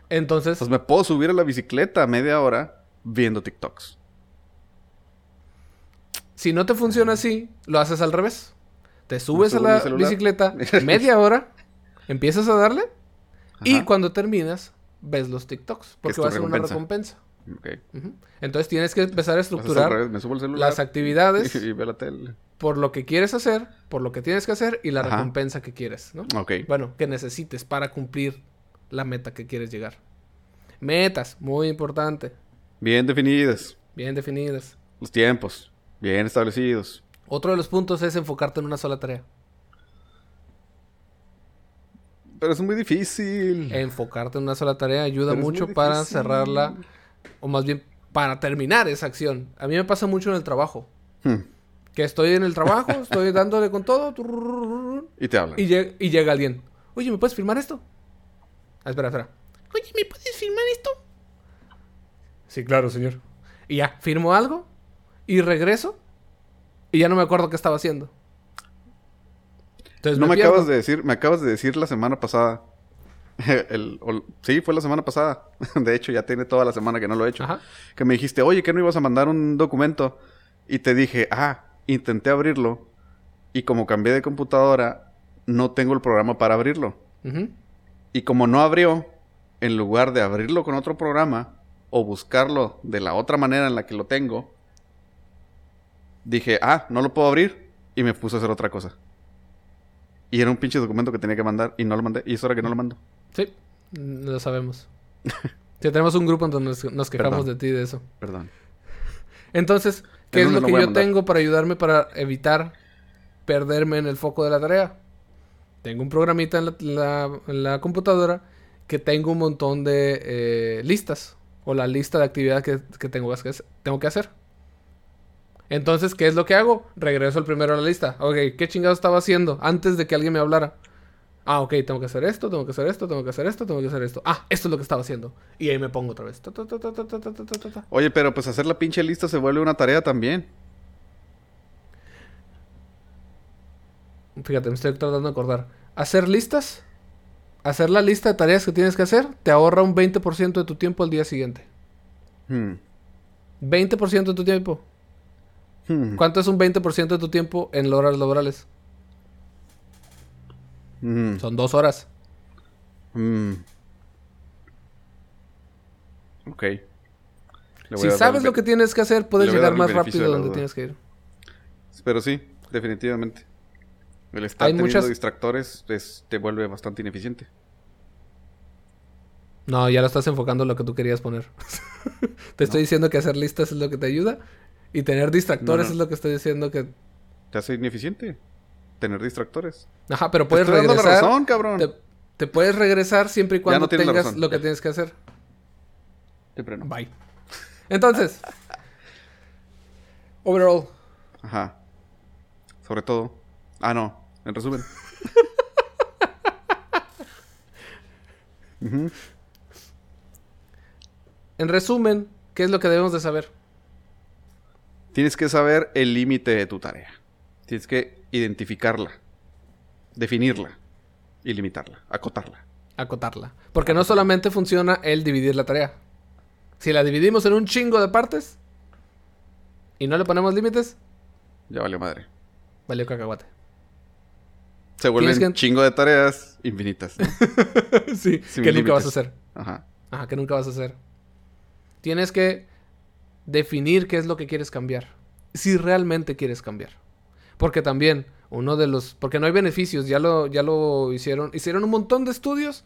Entonces, 0.09 0.53
Entonces 0.53 0.69
me 0.69 0.79
puedo 0.79 1.03
subir 1.03 1.29
a 1.29 1.33
la 1.33 1.43
bicicleta 1.43 2.07
media 2.07 2.39
hora 2.39 2.85
viendo 3.03 3.43
TikToks. 3.43 3.97
si 6.35 6.53
no 6.53 6.65
te 6.65 6.73
funciona 6.73 7.13
así, 7.13 7.49
lo 7.65 7.79
haces 7.79 8.01
al 8.01 8.11
revés. 8.13 8.53
Te 9.07 9.19
subes 9.19 9.53
a 9.53 9.59
la 9.59 9.79
bicicleta 9.79 10.55
media 10.83 11.19
hora, 11.19 11.51
empiezas 12.07 12.47
a 12.47 12.55
darle 12.55 12.83
y 13.63 13.81
cuando 13.83 14.11
terminas, 14.11 14.73
ves 15.01 15.29
los 15.29 15.47
TikToks. 15.47 15.97
Porque 16.01 16.21
va 16.21 16.29
a 16.29 16.31
ser 16.31 16.41
una 16.41 16.57
recompensa. 16.57 17.17
Entonces 18.41 18.67
tienes 18.69 18.95
que 18.95 19.01
empezar 19.01 19.37
a 19.37 19.41
estructurar 19.41 19.91
revés, 19.91 20.09
me 20.09 20.19
subo 20.19 20.33
al 20.33 20.39
celular 20.39 20.69
las 20.69 20.79
actividades 20.79 21.53
y, 21.61 21.73
veo 21.73 21.85
la 21.85 21.97
tele. 21.97 22.35
por 22.57 22.77
lo 22.77 22.91
que 22.91 23.03
quieres 23.05 23.33
hacer, 23.33 23.67
por 23.89 24.01
lo 24.01 24.11
que 24.11 24.21
tienes 24.21 24.45
que 24.45 24.53
hacer 24.53 24.79
y 24.83 24.91
la 24.91 25.01
Ajá. 25.01 25.17
recompensa 25.17 25.61
que 25.61 25.73
quieres, 25.73 26.15
¿no? 26.15 26.25
Bueno, 26.67 26.95
que 26.97 27.07
necesites 27.07 27.65
para 27.65 27.91
cumplir 27.91 28.41
la 28.89 29.03
meta 29.03 29.33
que 29.33 29.45
quieres 29.45 29.71
llegar. 29.71 29.97
Metas, 30.79 31.37
muy 31.39 31.67
importante, 31.67 32.33
Bien 32.79 33.05
definidas. 33.05 33.77
bien 33.95 34.15
definidas. 34.15 34.77
Los 34.99 35.11
tiempos. 35.11 35.71
Bien 35.99 36.25
establecidos. 36.25 37.02
Otro 37.27 37.51
de 37.51 37.57
los 37.57 37.67
puntos 37.67 38.01
es 38.01 38.15
enfocarte 38.15 38.59
en 38.59 38.65
una 38.65 38.77
sola 38.77 38.99
tarea. 38.99 39.23
Pero 42.39 42.51
es 42.53 42.61
muy 42.61 42.75
difícil. 42.75 43.73
Enfocarte 43.73 44.37
en 44.37 44.43
una 44.43 44.55
sola 44.55 44.77
tarea 44.77 45.03
ayuda 45.03 45.33
mucho 45.33 45.67
para 45.69 46.03
cerrarla, 46.03 46.75
o 47.39 47.47
más 47.47 47.63
bien 47.65 47.83
para 48.11 48.39
terminar 48.39 48.87
esa 48.87 49.05
acción. 49.05 49.47
A 49.57 49.67
mí 49.67 49.75
me 49.75 49.83
pasa 49.85 50.07
mucho 50.07 50.29
en 50.29 50.35
el 50.35 50.43
trabajo. 50.43 50.87
Hmm. 51.23 51.37
Que 51.93 52.03
estoy 52.03 52.33
en 52.33 52.43
el 52.43 52.53
trabajo, 52.53 52.91
estoy 52.91 53.31
dándole 53.31 53.69
con 53.71 53.83
todo, 53.83 54.13
Y 55.19 55.27
te 55.27 55.37
hablan. 55.37 55.59
y, 55.59 55.67
lleg- 55.67 55.95
y 55.99 56.09
llega 56.09 56.31
alguien. 56.33 56.61
Oye, 56.95 57.09
¿me 57.11 57.17
puedes 57.17 57.35
firmar 57.35 57.57
esto? 57.57 57.79
Ah, 58.83 58.89
espera, 58.89 59.07
espera. 59.07 59.29
Oye, 59.73 59.91
¿me 59.95 60.05
puedes 60.05 60.35
firmar 60.35 60.63
esto? 60.73 60.89
Sí, 62.47 62.65
claro, 62.65 62.89
señor. 62.89 63.19
Y 63.67 63.77
ya, 63.77 63.97
firmo 64.01 64.33
algo 64.33 64.65
y 65.27 65.41
regreso 65.41 65.97
y 66.93 66.99
ya 66.99 67.09
no 67.09 67.15
me 67.15 67.23
acuerdo 67.23 67.49
qué 67.49 67.55
estaba 67.55 67.75
haciendo. 67.75 68.09
Entonces 69.95 70.19
no 70.19 70.27
me, 70.27 70.35
acabas 70.35 70.67
de 70.67 70.75
decir, 70.75 71.03
me 71.03 71.13
acabas 71.13 71.41
de 71.41 71.49
decir 71.49 71.75
la 71.75 71.87
semana 71.87 72.19
pasada. 72.19 72.61
El- 73.69 73.99
sí, 74.43 74.61
fue 74.61 74.75
la 74.75 74.81
semana 74.81 75.03
pasada. 75.03 75.49
De 75.75 75.95
hecho, 75.95 76.11
ya 76.11 76.23
tiene 76.23 76.45
toda 76.45 76.63
la 76.63 76.71
semana 76.71 76.99
que 76.99 77.07
no 77.07 77.15
lo 77.15 77.25
he 77.25 77.29
hecho. 77.29 77.45
Ajá. 77.45 77.61
Que 77.95 78.05
me 78.05 78.13
dijiste, 78.13 78.43
oye, 78.43 78.61
que 78.61 78.73
no 78.73 78.79
ibas 78.79 78.95
a 78.95 78.99
mandar 78.99 79.27
un 79.27 79.57
documento. 79.57 80.19
Y 80.67 80.79
te 80.79 80.93
dije, 80.93 81.27
ah, 81.31 81.65
intenté 81.87 82.29
abrirlo. 82.29 82.87
Y 83.53 83.63
como 83.63 83.87
cambié 83.87 84.13
de 84.13 84.21
computadora, 84.21 85.13
no 85.47 85.71
tengo 85.71 85.93
el 85.93 86.01
programa 86.01 86.37
para 86.37 86.53
abrirlo. 86.53 86.95
Y 88.11 88.21
como 88.21 88.45
no 88.45 88.61
abrió, 88.61 89.07
en 89.61 89.77
lugar 89.77 90.13
de 90.13 90.21
abrirlo 90.21 90.63
con 90.63 90.75
otro 90.75 90.97
programa 90.97 91.55
o 91.89 92.03
buscarlo 92.03 92.79
de 92.83 92.99
la 92.99 93.13
otra 93.13 93.37
manera 93.37 93.65
en 93.67 93.75
la 93.75 93.85
que 93.85 93.95
lo 93.95 94.05
tengo, 94.05 94.52
dije, 96.25 96.59
ah, 96.61 96.85
no 96.89 97.01
lo 97.01 97.13
puedo 97.13 97.27
abrir. 97.27 97.69
Y 97.95 98.03
me 98.03 98.13
puse 98.13 98.35
a 98.35 98.39
hacer 98.39 98.49
otra 98.49 98.69
cosa. 98.69 98.95
Y 100.31 100.41
era 100.41 100.49
un 100.49 100.57
pinche 100.57 100.79
documento 100.79 101.11
que 101.11 101.19
tenía 101.19 101.35
que 101.35 101.43
mandar 101.43 101.75
y 101.77 101.85
no 101.85 101.95
lo 101.95 102.01
mandé. 102.01 102.23
Y 102.25 102.33
es 102.33 102.43
hora 102.43 102.55
que 102.55 102.61
no 102.63 102.69
lo 102.69 102.75
mando. 102.75 102.97
Sí, 103.33 103.53
mm, 103.91 104.25
lo 104.25 104.39
sabemos. 104.39 104.87
Sí, 105.79 105.91
tenemos 105.91 106.15
un 106.15 106.25
grupo 106.25 106.45
en 106.45 106.51
donde 106.51 106.69
nos, 106.69 106.81
nos 106.93 107.09
quejamos 107.09 107.39
Perdón. 107.39 107.45
de 107.47 107.55
ti 107.55 107.67
de 107.69 107.83
eso. 107.83 108.01
Perdón. 108.17 108.49
Entonces, 109.51 110.05
¿qué 110.31 110.43
es 110.43 110.49
lo 110.49 110.61
que 110.61 110.71
yo 110.71 110.93
tengo 110.93 111.25
para 111.25 111.39
ayudarme 111.39 111.75
para 111.75 112.07
evitar 112.15 112.71
perderme 113.45 113.97
en 113.97 114.07
el 114.07 114.15
foco 114.15 114.45
de 114.45 114.49
la 114.49 114.61
tarea? 114.61 114.95
Tengo 115.81 116.01
un 116.01 116.07
programita 116.07 116.57
en 116.57 116.65
la, 116.67 116.75
la- 116.79 117.39
en 117.47 117.63
la 117.63 117.81
computadora 117.81 118.43
que 118.87 118.97
tengo 118.97 119.33
un 119.33 119.39
montón 119.39 119.83
de 119.83 120.21
eh, 120.23 120.81
listas 120.85 121.35
o 121.65 121.73
la 121.73 121.85
lista 121.85 122.17
de 122.17 122.23
actividades 122.23 122.63
que, 122.63 122.79
que 122.97 123.09
tengo, 123.09 123.27
que 123.35 123.49
hacer- 123.49 123.65
tengo 123.83 123.99
que 123.99 124.07
hacer. 124.07 124.29
Entonces, 125.73 126.13
¿qué 126.13 126.27
es 126.27 126.35
lo 126.35 126.45
que 126.45 126.53
hago? 126.53 126.85
Regreso 126.95 127.39
el 127.39 127.45
primero 127.45 127.73
a 127.73 127.77
la 127.77 127.81
lista. 127.81 128.15
Ok, 128.19 128.35
¿qué 128.55 128.67
chingado 128.67 128.93
estaba 128.93 129.17
haciendo 129.17 129.57
antes 129.59 129.97
de 129.97 130.05
que 130.05 130.13
alguien 130.13 130.31
me 130.31 130.37
hablara? 130.37 130.75
Ah, 131.45 131.61
ok, 131.61 131.73
tengo 131.87 131.99
que 131.99 132.05
hacer 132.05 132.23
esto, 132.25 132.47
tengo 132.47 132.63
que 132.63 132.73
hacer 132.73 132.85
esto, 132.85 133.07
tengo 133.07 133.23
que 133.23 133.31
hacer 133.31 133.47
esto, 133.47 133.65
tengo 133.65 133.81
que 133.81 133.87
hacer 133.87 134.03
esto. 134.03 134.21
Ah, 134.23 134.45
esto 134.51 134.67
es 134.67 134.69
lo 134.69 134.77
que 134.77 134.83
estaba 134.83 135.01
haciendo. 135.01 135.33
Y 135.57 135.71
ahí 135.71 135.79
me 135.79 135.89
pongo 135.89 136.11
otra 136.11 136.25
vez. 136.25 136.39
Oye, 137.89 138.11
pero 138.11 138.35
pues 138.35 138.45
hacer 138.45 138.67
la 138.67 138.77
pinche 138.77 139.01
lista 139.01 139.27
se 139.27 139.39
vuelve 139.39 139.61
una 139.61 139.73
tarea 139.73 140.03
también. 140.03 140.45
Fíjate, 144.43 144.69
me 144.69 144.75
estoy 144.75 144.91
tratando 144.91 145.21
de 145.23 145.29
acordar. 145.29 145.69
Hacer 145.95 146.29
listas, 146.29 146.83
hacer 147.63 147.89
la 147.89 148.03
lista 148.03 148.29
de 148.29 148.35
tareas 148.35 148.63
que 148.63 148.73
tienes 148.73 148.95
que 148.95 149.01
hacer, 149.01 149.25
te 149.41 149.49
ahorra 149.49 149.81
un 149.81 149.95
20% 149.95 150.53
de 150.53 150.65
tu 150.65 150.75
tiempo 150.75 151.03
al 151.03 151.09
día 151.09 151.25
siguiente. 151.25 151.65
Hmm. 152.47 152.73
20% 153.59 154.23
de 154.23 154.33
tu 154.35 154.43
tiempo. 154.43 154.79
Hmm. 155.87 156.15
¿Cuánto 156.15 156.39
es 156.39 156.47
un 156.47 156.57
20% 156.57 157.07
de 157.07 157.17
tu 157.17 157.29
tiempo 157.29 157.69
en 157.73 157.91
horas 157.93 158.17
laborales? 158.17 158.67
Son 161.01 161.55
dos 161.57 161.73
horas. 161.73 162.07
Ok. 166.45 166.63
Si 167.95 168.11
sabes 168.11 168.43
lo 168.43 168.53
que 168.53 168.63
tienes 168.63 168.93
que 168.93 169.01
hacer, 169.01 169.27
puedes 169.29 169.51
llegar 169.53 169.75
más 169.75 169.93
rápido 169.93 170.29
donde 170.29 170.45
duda. 170.47 170.53
tienes 170.53 170.73
que 170.73 170.83
ir. 170.85 170.95
Pero 172.03 172.21
sí, 172.21 172.41
definitivamente. 172.71 173.45
El 174.31 174.45
estar 174.45 174.65
Hay 174.65 174.71
teniendo 174.73 174.87
muchas- 174.87 175.07
distractores 175.07 175.83
pues, 175.85 176.25
te 176.27 176.37
vuelve 176.37 176.65
bastante 176.67 177.01
ineficiente. 177.01 177.47
No, 179.67 179.89
ya 179.89 180.01
lo 180.01 180.07
estás 180.07 180.27
enfocando 180.27 180.63
en 180.63 180.67
lo 180.69 180.75
que 180.75 180.83
tú 180.83 180.95
querías 180.95 181.21
poner. 181.21 181.45
te 182.55 182.63
estoy 182.63 182.81
diciendo 182.81 183.09
que 183.09 183.17
hacer 183.17 183.37
listas 183.37 183.71
es 183.71 183.77
lo 183.77 183.89
que 183.89 183.97
te 183.97 184.07
ayuda. 184.07 184.39
Y 184.93 185.03
tener 185.03 185.31
distractores 185.31 185.85
No, 185.85 185.89
no. 185.89 185.93
es 185.93 185.97
lo 185.97 186.07
que 186.07 186.13
estoy 186.13 186.31
diciendo 186.33 186.69
que... 186.71 186.87
Te 187.51 187.57
hace 187.57 187.73
ineficiente 187.73 188.37
tener 188.99 189.21
distractores. 189.21 189.87
Ajá, 190.09 190.31
pero 190.31 190.45
Te 190.45 190.49
puedes 190.49 190.67
estoy 190.67 190.77
dando 190.77 190.95
la 190.95 191.01
regresar. 191.01 191.23
razón, 191.23 191.45
cabrón. 191.45 191.77
Te, 191.79 191.89
te 192.37 192.47
puedes 192.47 192.75
regresar 192.75 193.27
siempre 193.29 193.57
y 193.57 193.61
cuando 193.61 193.81
no 193.81 193.87
tengas 193.89 194.35
lo 194.37 194.49
que 194.49 194.59
tienes 194.59 194.79
que 194.79 194.89
hacer. 194.89 195.13
Siempre 196.53 196.77
no. 196.77 196.85
Bye. 196.85 197.09
Entonces, 197.89 198.39
overall, 200.43 200.87
Ajá. 201.41 201.75
Sobre 202.87 203.01
todo. 203.01 203.33
Ah, 203.81 203.93
no. 203.93 204.17
En 204.45 204.55
resumen. 204.55 204.81
En 211.57 211.69
resumen, 211.69 212.27
¿qué 212.53 212.63
es 212.63 212.69
lo 212.71 212.79
que 212.79 212.89
debemos 212.89 213.13
de 213.13 213.19
saber? 213.19 213.49
Tienes 215.13 215.37
que 215.37 215.47
saber 215.47 215.91
el 215.93 216.13
límite 216.13 216.55
de 216.55 216.65
tu 216.65 216.79
tarea. 216.79 217.09
Tienes 217.65 217.87
que 217.87 218.23
identificarla, 218.31 219.11
definirla 220.15 220.77
y 221.43 221.53
limitarla, 221.53 222.03
acotarla. 222.09 222.65
Acotarla. 222.97 223.53
Porque 223.71 223.93
no 223.93 224.03
solamente 224.03 224.51
funciona 224.51 224.99
el 225.03 225.23
dividir 225.23 225.55
la 225.55 225.65
tarea. 225.65 225.93
Si 226.79 226.91
la 226.91 227.03
dividimos 227.03 227.45
en 227.45 227.53
un 227.53 227.65
chingo 227.65 228.01
de 228.01 228.09
partes 228.09 228.57
y 229.99 230.07
no 230.07 230.17
le 230.17 230.25
ponemos 230.25 230.53
límites, 230.53 230.97
ya 231.69 231.81
valió 231.81 231.99
madre. 231.99 232.25
Valió 232.87 233.05
cacahuate. 233.05 233.45
Se 234.97 235.09
vuelven 235.09 235.43
un 235.45 235.53
chingo 235.53 235.81
de 235.81 235.91
tareas 235.91 236.59
infinitas. 236.63 237.15
sí, 238.15 238.39
que 238.39 238.71
nunca 238.71 238.93
vas 238.93 239.05
a 239.05 239.09
hacer. 239.09 239.33
Ajá. 239.53 239.85
Ajá, 240.11 240.27
que 240.27 240.35
nunca 240.35 240.55
vas 240.55 240.67
a 240.67 240.71
hacer. 240.71 240.95
Tienes 242.01 242.31
que 242.31 242.67
definir 243.45 244.07
qué 244.07 244.17
es 244.17 244.25
lo 244.25 244.37
que 244.37 244.47
quieres 244.47 244.71
cambiar. 244.71 245.07
Si 245.53 245.77
realmente 245.77 246.35
quieres 246.35 246.61
cambiar. 246.61 246.91
Porque 247.57 247.81
también 247.81 248.25
uno 248.49 248.75
de 248.75 248.87
los... 248.87 249.15
Porque 249.15 249.39
no 249.39 249.45
hay 249.45 249.51
beneficios, 249.51 250.07
ya 250.07 250.19
lo, 250.19 250.47
ya 250.47 250.63
lo 250.63 251.13
hicieron. 251.13 251.51
Hicieron 251.53 251.83
un 251.83 251.89
montón 251.89 252.25
de 252.25 252.31
estudios 252.31 252.83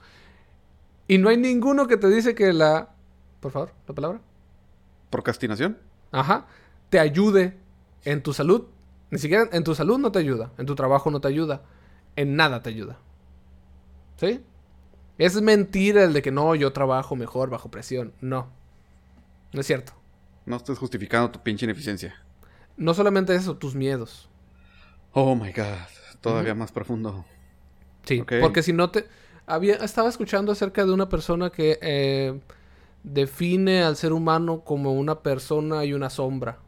y 1.08 1.18
no 1.18 1.30
hay 1.30 1.38
ninguno 1.38 1.88
que 1.88 1.98
te 1.98 2.10
dice 2.10 2.36
que 2.36 2.54
la... 2.54 2.90
Por 3.40 3.52
favor, 3.52 3.72
la 3.88 3.96
palabra. 3.96 4.22
Procrastinación. 5.10 5.78
Ajá. 6.12 6.48
Te 6.90 7.00
ayude 7.00 7.58
en 8.04 8.22
tu 8.22 8.34
salud. 8.34 8.66
Ni 9.10 9.20
siquiera 9.20 9.48
en 9.52 9.64
tu 9.64 9.74
salud 9.74 9.98
no 10.00 10.12
te 10.12 10.20
ayuda. 10.20 10.52
En 10.58 10.66
tu 10.66 10.76
trabajo 10.76 11.12
no 11.12 11.22
te 11.22 11.28
ayuda. 11.30 11.62
En 12.16 12.36
nada 12.36 12.62
te 12.62 12.70
ayuda. 12.70 12.98
¿Sí? 14.18 14.44
Es 15.18 15.42
mentira 15.42 16.04
el 16.04 16.14
de 16.14 16.22
que 16.22 16.32
no, 16.32 16.56
yo 16.56 16.74
trabajo 16.74 17.16
mejor 17.16 17.50
bajo 17.50 17.72
presión. 17.72 18.14
No. 18.20 18.50
No 19.54 19.62
es 19.62 19.68
cierto. 19.68 19.94
No 20.48 20.56
estés 20.56 20.80
justificando 20.80 21.30
tu 21.30 21.44
pinche 21.44 21.66
ineficiencia. 21.66 22.16
No 22.78 22.94
solamente 22.94 23.36
eso, 23.36 23.58
tus 23.58 23.76
miedos. 23.76 24.30
Oh 25.12 25.36
my 25.36 25.52
god, 25.52 25.90
todavía 26.22 26.56
más 26.56 26.72
profundo. 26.72 27.26
Sí, 28.06 28.24
porque 28.42 28.64
si 28.64 28.72
no 28.72 28.90
te... 28.90 29.06
Había, 29.46 29.76
estaba 29.76 30.08
escuchando 30.08 30.54
acerca 30.54 30.86
de 30.86 30.94
una 30.94 31.10
persona 31.10 31.50
que 31.50 31.78
eh, 31.82 32.40
define 33.04 33.84
al 33.84 33.98
ser 33.98 34.14
humano 34.14 34.62
como 34.62 34.94
una 34.94 35.20
persona 35.20 35.84
y 35.84 35.92
una 35.92 36.10
sombra. 36.10 36.60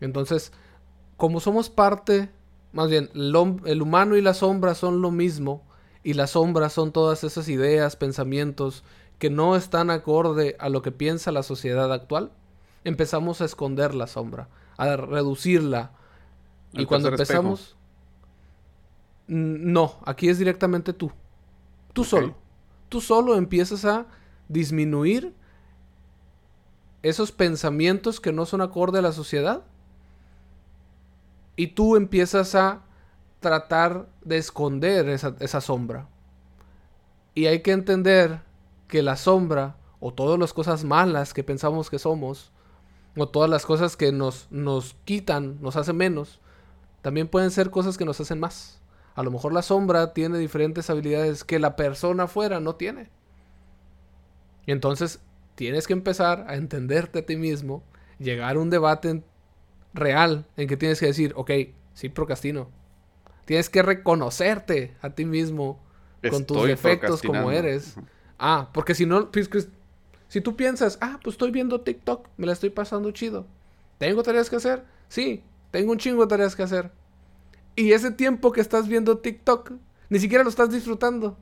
Entonces, 0.00 0.50
como 1.18 1.40
somos 1.40 1.68
parte, 1.68 2.30
más 2.72 2.88
bien, 2.88 3.10
el 3.14 3.82
humano 3.82 4.16
y 4.16 4.22
la 4.22 4.32
sombra 4.32 4.74
son 4.74 5.02
lo 5.02 5.10
mismo, 5.10 5.62
y 6.02 6.14
la 6.14 6.26
sombra 6.26 6.70
son 6.70 6.90
todas 6.90 7.22
esas 7.22 7.50
ideas, 7.50 7.96
pensamientos 7.96 8.82
que 9.18 9.28
no 9.28 9.56
están 9.56 9.90
acorde 9.90 10.56
a 10.58 10.70
lo 10.70 10.80
que 10.80 10.92
piensa 10.92 11.32
la 11.32 11.42
sociedad 11.42 11.92
actual, 11.92 12.32
empezamos 12.86 13.40
a 13.40 13.44
esconder 13.44 13.94
la 13.94 14.06
sombra, 14.06 14.48
a 14.76 14.96
reducirla. 14.96 15.90
y 16.72 16.86
cuando 16.86 17.08
empezamos... 17.08 17.76
No, 19.26 19.96
aquí 20.04 20.28
es 20.28 20.38
directamente 20.38 20.92
tú. 20.92 21.10
Tú 21.92 22.04
solo. 22.04 22.36
Tú 22.88 23.00
solo 23.00 23.34
empiezas 23.34 23.84
a 23.84 24.06
disminuir 24.48 25.34
esos 27.02 27.32
pensamientos 27.32 28.20
que 28.20 28.32
no 28.32 28.46
son 28.46 28.60
acorde 28.60 29.00
a 29.00 29.02
la 29.02 29.10
sociedad. 29.10 29.64
Y 31.56 31.68
tú 31.68 31.96
empiezas 31.96 32.54
a 32.54 32.82
tratar 33.40 34.08
de 34.22 34.38
esconder 34.38 35.08
esa, 35.08 35.34
esa 35.40 35.60
sombra. 35.60 36.08
Y 37.34 37.46
hay 37.46 37.62
que 37.62 37.72
entender 37.72 38.42
que 38.86 39.02
la 39.02 39.16
sombra 39.16 39.74
o 39.98 40.14
todas 40.14 40.38
las 40.38 40.52
cosas 40.52 40.84
malas 40.84 41.34
que 41.34 41.42
pensamos 41.42 41.90
que 41.90 41.98
somos 41.98 42.52
o 43.16 43.28
todas 43.28 43.48
las 43.48 43.64
cosas 43.64 43.96
que 43.96 44.12
nos, 44.12 44.48
nos 44.50 44.94
quitan, 45.04 45.58
nos 45.60 45.76
hacen 45.76 45.96
menos, 45.96 46.40
también 47.02 47.28
pueden 47.28 47.50
ser 47.50 47.70
cosas 47.70 47.96
que 47.96 48.04
nos 48.04 48.20
hacen 48.20 48.40
más. 48.40 48.80
A 49.14 49.22
lo 49.22 49.30
mejor 49.30 49.52
la 49.52 49.62
sombra 49.62 50.12
tiene 50.12 50.38
diferentes 50.38 50.90
habilidades 50.90 51.44
que 51.44 51.58
la 51.58 51.76
persona 51.76 52.24
afuera 52.24 52.60
no 52.60 52.74
tiene. 52.74 53.08
Y 54.66 54.72
entonces 54.72 55.20
tienes 55.54 55.86
que 55.86 55.94
empezar 55.94 56.44
a 56.48 56.56
entenderte 56.56 57.20
a 57.20 57.26
ti 57.26 57.36
mismo, 57.36 57.82
llegar 58.18 58.56
a 58.56 58.60
un 58.60 58.70
debate 58.70 59.22
real 59.94 60.46
en 60.56 60.68
que 60.68 60.76
tienes 60.76 61.00
que 61.00 61.06
decir, 61.06 61.32
ok, 61.36 61.50
sí 61.94 62.08
procrastino. 62.08 62.68
Tienes 63.46 63.70
que 63.70 63.82
reconocerte 63.82 64.94
a 65.00 65.10
ti 65.10 65.24
mismo 65.24 65.80
con 66.28 66.44
tus 66.44 66.66
defectos 66.66 67.22
como 67.22 67.50
eres. 67.50 67.96
Ah, 68.38 68.70
porque 68.74 68.94
si 68.94 69.06
no, 69.06 69.30
pues, 69.30 69.48
si 70.28 70.40
tú 70.40 70.56
piensas, 70.56 70.98
ah, 71.00 71.18
pues 71.22 71.34
estoy 71.34 71.50
viendo 71.50 71.80
TikTok, 71.80 72.28
me 72.36 72.46
la 72.46 72.52
estoy 72.52 72.70
pasando 72.70 73.10
chido. 73.10 73.46
¿Tengo 73.98 74.22
tareas 74.22 74.50
que 74.50 74.56
hacer? 74.56 74.84
Sí, 75.08 75.42
tengo 75.70 75.92
un 75.92 75.98
chingo 75.98 76.22
de 76.22 76.28
tareas 76.28 76.56
que 76.56 76.62
hacer. 76.62 76.90
Y 77.74 77.92
ese 77.92 78.10
tiempo 78.10 78.52
que 78.52 78.60
estás 78.60 78.88
viendo 78.88 79.18
TikTok, 79.18 79.72
ni 80.08 80.18
siquiera 80.18 80.42
lo 80.44 80.50
estás 80.50 80.70
disfrutando. 80.70 81.36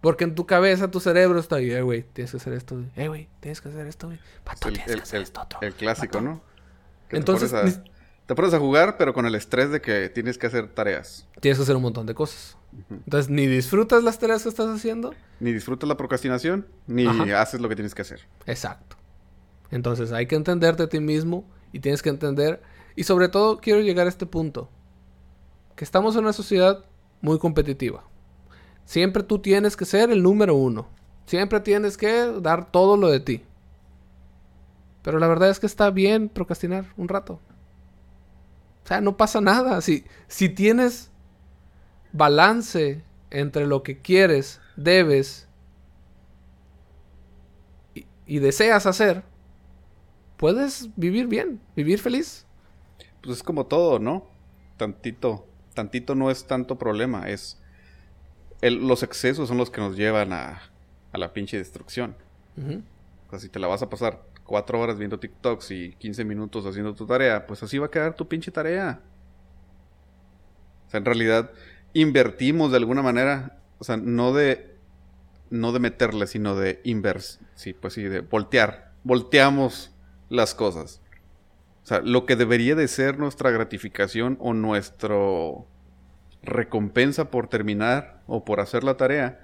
Porque 0.00 0.24
en 0.24 0.34
tu 0.34 0.46
cabeza, 0.46 0.90
tu 0.90 1.00
cerebro 1.00 1.40
está 1.40 1.56
ahí, 1.56 1.70
eh, 1.70 1.82
güey, 1.82 2.04
tienes 2.12 2.30
que 2.30 2.36
hacer 2.36 2.52
esto, 2.52 2.80
Eh, 2.94 3.08
güey, 3.08 3.28
tienes 3.40 3.60
que 3.60 3.68
hacer 3.68 3.86
esto, 3.86 4.06
güey. 4.08 4.20
Pato, 4.44 4.68
tienes 4.68 4.94
que 4.94 5.02
hacer 5.02 5.22
esto 5.22 5.40
otro. 5.40 5.58
El 5.62 5.74
clásico, 5.74 6.20
¿no? 6.20 6.40
Entonces, 7.10 7.80
te 8.26 8.34
pones 8.34 8.52
a 8.52 8.58
jugar, 8.58 8.98
pero 8.98 9.14
con 9.14 9.24
el 9.24 9.34
estrés 9.34 9.70
de 9.70 9.80
que 9.80 10.10
tienes 10.10 10.36
que 10.36 10.46
hacer 10.46 10.68
tareas. 10.68 11.26
Tienes 11.40 11.58
que 11.58 11.62
hacer 11.62 11.76
un 11.76 11.82
montón 11.82 12.04
de 12.06 12.14
cosas. 12.14 12.57
Entonces, 12.90 13.30
ni 13.30 13.46
disfrutas 13.46 14.02
las 14.04 14.18
tareas 14.18 14.42
que 14.42 14.48
estás 14.48 14.68
haciendo. 14.68 15.14
Ni 15.40 15.52
disfrutas 15.52 15.88
la 15.88 15.96
procrastinación, 15.96 16.66
ni 16.86 17.06
haces 17.06 17.60
lo 17.60 17.68
que 17.68 17.76
tienes 17.76 17.94
que 17.94 18.02
hacer. 18.02 18.20
Exacto. 18.46 18.96
Entonces, 19.70 20.12
hay 20.12 20.26
que 20.26 20.36
entenderte 20.36 20.82
a 20.84 20.88
ti 20.88 21.00
mismo 21.00 21.44
y 21.72 21.80
tienes 21.80 22.02
que 22.02 22.10
entender. 22.10 22.62
Y 22.96 23.04
sobre 23.04 23.28
todo, 23.28 23.58
quiero 23.58 23.80
llegar 23.80 24.06
a 24.06 24.10
este 24.10 24.26
punto. 24.26 24.70
Que 25.76 25.84
estamos 25.84 26.16
en 26.16 26.22
una 26.22 26.32
sociedad 26.32 26.84
muy 27.20 27.38
competitiva. 27.38 28.04
Siempre 28.84 29.22
tú 29.22 29.38
tienes 29.38 29.76
que 29.76 29.84
ser 29.84 30.10
el 30.10 30.22
número 30.22 30.54
uno. 30.54 30.88
Siempre 31.26 31.60
tienes 31.60 31.96
que 31.96 32.32
dar 32.40 32.70
todo 32.70 32.96
lo 32.96 33.08
de 33.08 33.20
ti. 33.20 33.42
Pero 35.02 35.18
la 35.18 35.28
verdad 35.28 35.50
es 35.50 35.60
que 35.60 35.66
está 35.66 35.90
bien 35.90 36.28
procrastinar 36.28 36.86
un 36.96 37.08
rato. 37.08 37.40
O 38.84 38.88
sea, 38.88 39.00
no 39.00 39.16
pasa 39.16 39.40
nada. 39.40 39.80
Si, 39.82 40.04
si 40.26 40.48
tienes 40.48 41.10
balance 42.12 43.02
entre 43.30 43.66
lo 43.66 43.82
que 43.82 43.98
quieres, 43.98 44.60
debes 44.76 45.48
y, 48.26 48.38
deseas 48.38 48.86
hacer, 48.86 49.22
puedes 50.36 50.90
vivir 50.96 51.26
bien, 51.26 51.60
vivir 51.74 51.98
feliz. 51.98 52.46
Pues 53.22 53.38
es 53.38 53.42
como 53.42 53.66
todo, 53.66 53.98
¿no? 53.98 54.26
Tantito, 54.76 55.46
tantito 55.74 56.14
no 56.14 56.30
es 56.30 56.46
tanto 56.46 56.78
problema, 56.78 57.28
es 57.28 57.60
los 58.60 59.02
excesos 59.02 59.48
son 59.48 59.56
los 59.56 59.70
que 59.70 59.80
nos 59.80 59.96
llevan 59.96 60.32
a, 60.32 60.62
a 61.12 61.18
la 61.18 61.32
pinche 61.32 61.56
destrucción. 61.56 62.16
O 63.26 63.30
sea, 63.30 63.38
si 63.38 63.48
te 63.48 63.60
la 63.60 63.68
vas 63.68 63.82
a 63.82 63.88
pasar 63.88 64.20
cuatro 64.42 64.80
horas 64.80 64.98
viendo 64.98 65.20
TikToks 65.20 65.70
y 65.70 65.92
15 65.94 66.24
minutos 66.24 66.66
haciendo 66.66 66.94
tu 66.94 67.06
tarea, 67.06 67.46
pues 67.46 67.62
así 67.62 67.78
va 67.78 67.86
a 67.86 67.90
quedar 67.90 68.14
tu 68.14 68.26
pinche 68.26 68.50
tarea. 68.50 69.00
O 70.86 70.90
sea, 70.90 70.98
en 70.98 71.04
realidad 71.04 71.52
invertimos 71.92 72.70
de 72.70 72.76
alguna 72.76 73.02
manera, 73.02 73.58
o 73.78 73.84
sea, 73.84 73.96
no 73.96 74.32
de 74.32 74.76
no 75.50 75.72
de 75.72 75.80
meterle, 75.80 76.26
sino 76.26 76.54
de 76.54 76.80
inverse, 76.84 77.40
sí, 77.54 77.72
pues 77.72 77.94
sí, 77.94 78.02
de 78.02 78.20
voltear, 78.20 78.92
volteamos 79.02 79.92
las 80.28 80.54
cosas. 80.54 81.00
O 81.84 81.86
sea, 81.88 82.00
lo 82.00 82.26
que 82.26 82.36
debería 82.36 82.74
de 82.74 82.86
ser 82.86 83.18
nuestra 83.18 83.50
gratificación 83.50 84.36
o 84.40 84.52
nuestro 84.52 85.66
recompensa 86.42 87.30
por 87.30 87.48
terminar 87.48 88.22
o 88.26 88.44
por 88.44 88.60
hacer 88.60 88.84
la 88.84 88.96
tarea 88.96 89.40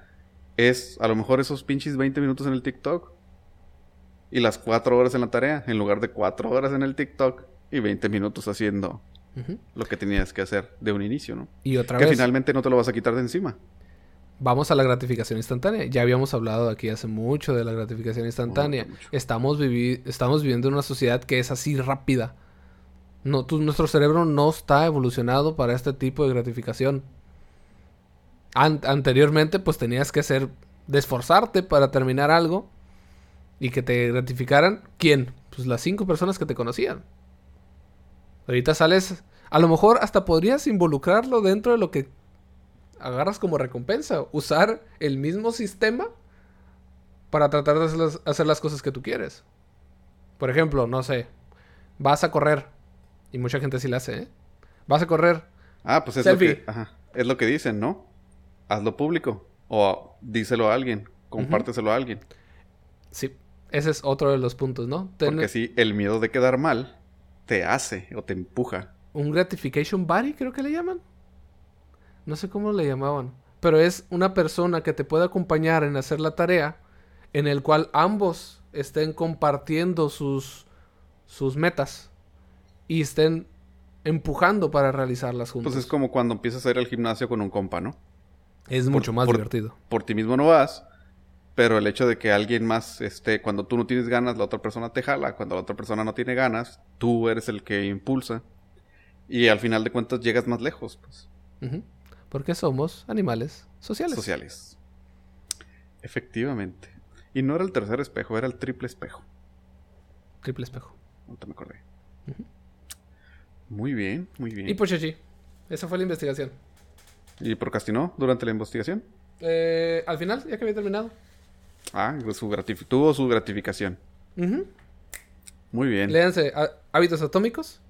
es 0.57 0.99
a 1.01 1.09
lo 1.09 1.17
mejor 1.17 1.41
esos 1.41 1.65
pinches 1.65 1.97
20 1.97 2.21
minutos 2.21 2.47
en 2.47 2.53
el 2.53 2.63
TikTok 2.63 3.13
y 4.31 4.41
las 4.41 4.59
cuatro 4.59 4.99
horas 4.99 5.15
en 5.15 5.23
la 5.23 5.31
tarea, 5.31 5.65
en 5.67 5.79
lugar 5.79 6.01
de 6.01 6.11
cuatro 6.11 6.51
horas 6.51 6.73
en 6.73 6.83
el 6.83 6.95
TikTok 6.95 7.45
y 7.71 7.81
20 7.81 8.09
minutos 8.09 8.47
haciendo 8.47 9.01
lo 9.75 9.85
que 9.87 9.97
tenías 9.97 10.33
que 10.33 10.43
hacer 10.43 10.71
de 10.81 10.93
un 10.93 11.03
inicio, 11.03 11.35
¿no? 11.35 11.49
Y 11.65 11.77
otra 11.77 11.99
que 11.99 12.07
finalmente 12.07 12.53
no 12.53 12.63
te 12.63 12.71
lo 12.71 12.77
vas 12.77 12.89
a 12.89 12.93
quitar 12.93 13.15
de 13.15 13.21
encima. 13.21 13.57
Vamos 14.41 14.71
a 14.71 14.75
la 14.75 14.83
gratificación 14.83 15.39
instantánea. 15.39 15.85
Ya 15.87 16.03
habíamos 16.03 16.35
hablado 16.35 16.69
aquí 16.69 16.89
hace 16.89 17.07
mucho 17.07 17.55
de 17.55 17.65
la 17.65 17.73
gratificación 17.73 18.27
instantánea. 18.27 18.87
estamos, 19.13 19.59
estamos 19.61 20.43
viviendo 20.43 20.69
en 20.69 20.75
una 20.75 20.83
sociedad 20.83 21.23
que 21.23 21.39
es 21.39 21.51
así 21.51 21.77
rápida. 21.77 22.35
No, 23.23 23.47
nuestro 23.51 23.87
cerebro 23.87 24.25
no 24.25 24.51
está 24.51 24.85
evolucionado 24.87 25.57
para 25.57 25.73
este 25.73 25.93
tipo 25.93 26.27
de 26.27 26.35
gratificación. 26.35 27.03
anteriormente, 28.55 29.59
pues 29.61 29.79
tenías 29.79 30.13
que 30.13 30.21
hacer, 30.21 30.49
de 30.89 30.99
esforzarte 30.99 31.63
para 31.63 31.91
terminar 31.91 32.31
algo 32.31 32.69
y 33.61 33.71
que 33.71 33.83
te 33.83 34.09
gratificaran, 34.09 34.83
¿quién? 34.99 35.33
Pues 35.55 35.67
las 35.67 35.81
cinco 35.81 36.07
personas 36.07 36.39
que 36.39 36.45
te 36.45 36.55
conocían. 36.55 37.03
Ahorita 38.47 38.75
sales, 38.75 39.23
a 39.51 39.59
lo 39.59 39.69
mejor 39.69 39.99
hasta 40.03 40.25
podrías 40.25 40.67
involucrarlo 40.67 41.41
dentro 41.41 41.73
de 41.73 41.79
lo 41.79 41.91
que 41.91 42.09
agarras 43.01 43.39
como 43.39 43.59
recompensa, 43.59 44.25
usar 44.33 44.83
el 45.01 45.19
mismo 45.19 45.53
sistema 45.53 46.09
para 47.31 47.51
tratar 47.51 47.79
de 47.79 48.19
hacer 48.25 48.47
las, 48.47 48.61
cosas 48.61 48.83
que 48.83 48.93
tú 48.93 49.03
quieres. 49.03 49.45
Por 50.39 50.51
ejemplo, 50.51 50.87
no 50.87 51.03
sé, 51.03 51.27
vas 51.99 52.25
a 52.25 52.31
correr. 52.31 52.67
Y 53.33 53.39
mucha 53.39 53.59
gente 53.61 53.81
sí 53.81 53.89
la 53.89 53.97
hace, 53.97 54.19
¿eh? 54.23 54.29
Vas 54.87 55.03
a 55.03 55.07
correr. 55.07 55.43
Ah, 55.83 56.05
pues 56.05 56.17
es 56.17 56.27
lo 56.27 56.39
que, 56.39 56.65
es 57.15 57.27
lo 57.27 57.37
que 57.37 57.47
dicen, 57.47 57.81
¿no? 57.81 58.07
Hazlo 58.69 58.97
público. 58.97 59.47
O 59.69 60.17
díselo 60.21 60.71
a 60.71 60.75
alguien. 60.75 61.09
Compárteselo 61.31 61.91
a 61.91 61.97
alguien. 61.97 62.21
Sí, 63.11 63.35
ese 63.71 63.91
es 63.91 64.01
otro 64.05 64.31
de 64.31 64.39
los 64.39 64.55
puntos, 64.55 64.87
¿no? 64.87 65.11
Porque 65.19 65.49
si 65.49 65.73
el 65.77 65.95
miedo 65.95 66.21
de 66.21 66.31
quedar 66.31 66.59
mal 66.59 66.97
te 67.47 67.65
hace 67.65 68.09
o 68.17 68.23
te 68.23 68.33
empuja. 68.33 68.95
Un 69.13 69.31
gratification 69.31 70.07
buddy, 70.07 70.35
creo 70.35 70.53
que 70.53 70.63
le 70.63 70.73
llaman. 70.73 71.01
No 72.27 72.37
sé 72.37 72.49
cómo 72.49 72.73
le 72.73 72.87
llamaban. 72.87 73.33
Pero 73.61 73.79
es 73.79 74.05
una 74.11 74.35
persona 74.35 74.83
que 74.83 74.93
te 74.93 75.05
puede 75.05 75.25
acompañar 75.25 75.85
en 75.85 75.97
hacer 75.97 76.21
la 76.21 76.35
tarea, 76.35 76.79
en 77.33 77.47
el 77.47 77.63
cual 77.63 77.91
ambos 77.93 78.63
estén 78.73 79.13
compartiendo 79.13 80.09
sus, 80.11 80.67
sus 81.27 81.57
metas 81.57 82.11
y 82.89 83.01
estén 83.01 83.47
empujando 84.05 84.71
para 84.71 84.93
realizarlas 84.93 85.51
juntos. 85.51 85.73
Pues 85.73 85.85
es 85.85 85.89
como 85.89 86.11
cuando 86.11 86.35
empiezas 86.35 86.65
a 86.67 86.71
ir 86.71 86.79
al 86.79 86.87
gimnasio 86.87 87.29
con 87.29 87.41
un 87.41 87.51
compa, 87.51 87.81
¿no? 87.81 87.97
Es 88.69 88.89
mucho 88.89 89.13
más 89.13 89.27
divertido. 89.27 89.75
Por 89.89 90.03
ti 90.03 90.15
mismo 90.15 90.37
no 90.37 90.47
vas, 90.47 90.85
pero 91.55 91.79
el 91.79 91.87
hecho 91.87 92.07
de 92.07 92.19
que 92.19 92.33
alguien 92.33 92.67
más, 92.67 93.01
este, 93.01 93.41
cuando 93.41 93.67
tú 93.67 93.77
no 93.77 93.87
tienes 93.87 94.09
ganas, 94.09 94.37
la 94.37 94.45
otra 94.45 94.61
persona 94.61 94.93
te 94.93 95.03
jala. 95.03 95.37
Cuando 95.37 95.55
la 95.55 95.63
otra 95.63 95.77
persona 95.77 96.03
no 96.03 96.15
tiene 96.15 96.35
ganas, 96.35 96.81
tú 96.99 97.29
eres 97.29 97.49
el 97.49 97.63
que 97.63 97.85
impulsa. 97.85 98.43
Y 99.29 99.49
al 99.49 99.61
final 99.61 99.85
de 99.85 99.91
cuentas 99.91 100.21
llegas 100.21 100.47
más 100.47 100.61
lejos, 100.61 100.99
pues. 101.01 101.29
Porque 102.29 102.55
somos 102.55 103.05
animales 103.09 103.69
sociales. 103.79 104.17
Sociales. 104.17 104.79
Efectivamente. 106.03 106.89
Y 107.33 107.43
no 107.43 107.55
era 107.55 107.65
el 107.65 107.73
tercer 107.73 108.01
espejo, 108.01 108.37
era 108.37 108.47
el 108.47 108.57
triple 108.57 108.87
espejo. 108.87 109.23
Triple 110.43 110.65
espejo. 110.65 110.97
No 111.29 111.37
te 111.37 111.47
me 111.47 111.53
acordé. 111.53 111.81
Muy 113.69 113.95
bien, 113.95 114.29
muy 114.39 114.51
bien. 114.51 114.69
Y 114.69 114.87
sí, 114.87 115.17
esa 115.71 115.89
fue 115.89 115.99
la 115.99 116.03
investigación. 116.03 116.51
¿Y 117.41 117.55
procrastinó 117.55 118.15
durante 118.19 118.45
la 118.45 118.53
investigación? 118.53 119.03
Eh, 119.41 120.05
al 120.07 120.19
final, 120.19 120.45
ya 120.49 120.57
que 120.59 120.65
había 120.65 120.75
terminado. 120.75 121.11
Ah, 121.95 122.19
pues 122.25 122.37
su 122.37 122.51
tuvo 122.89 123.15
su 123.15 123.29
gratificación. 123.29 123.97
Muy 125.71 125.89
bien. 125.89 126.13
Léanse 126.13 126.53
Hábitos 126.91 127.23
Atómicos. 127.23 127.81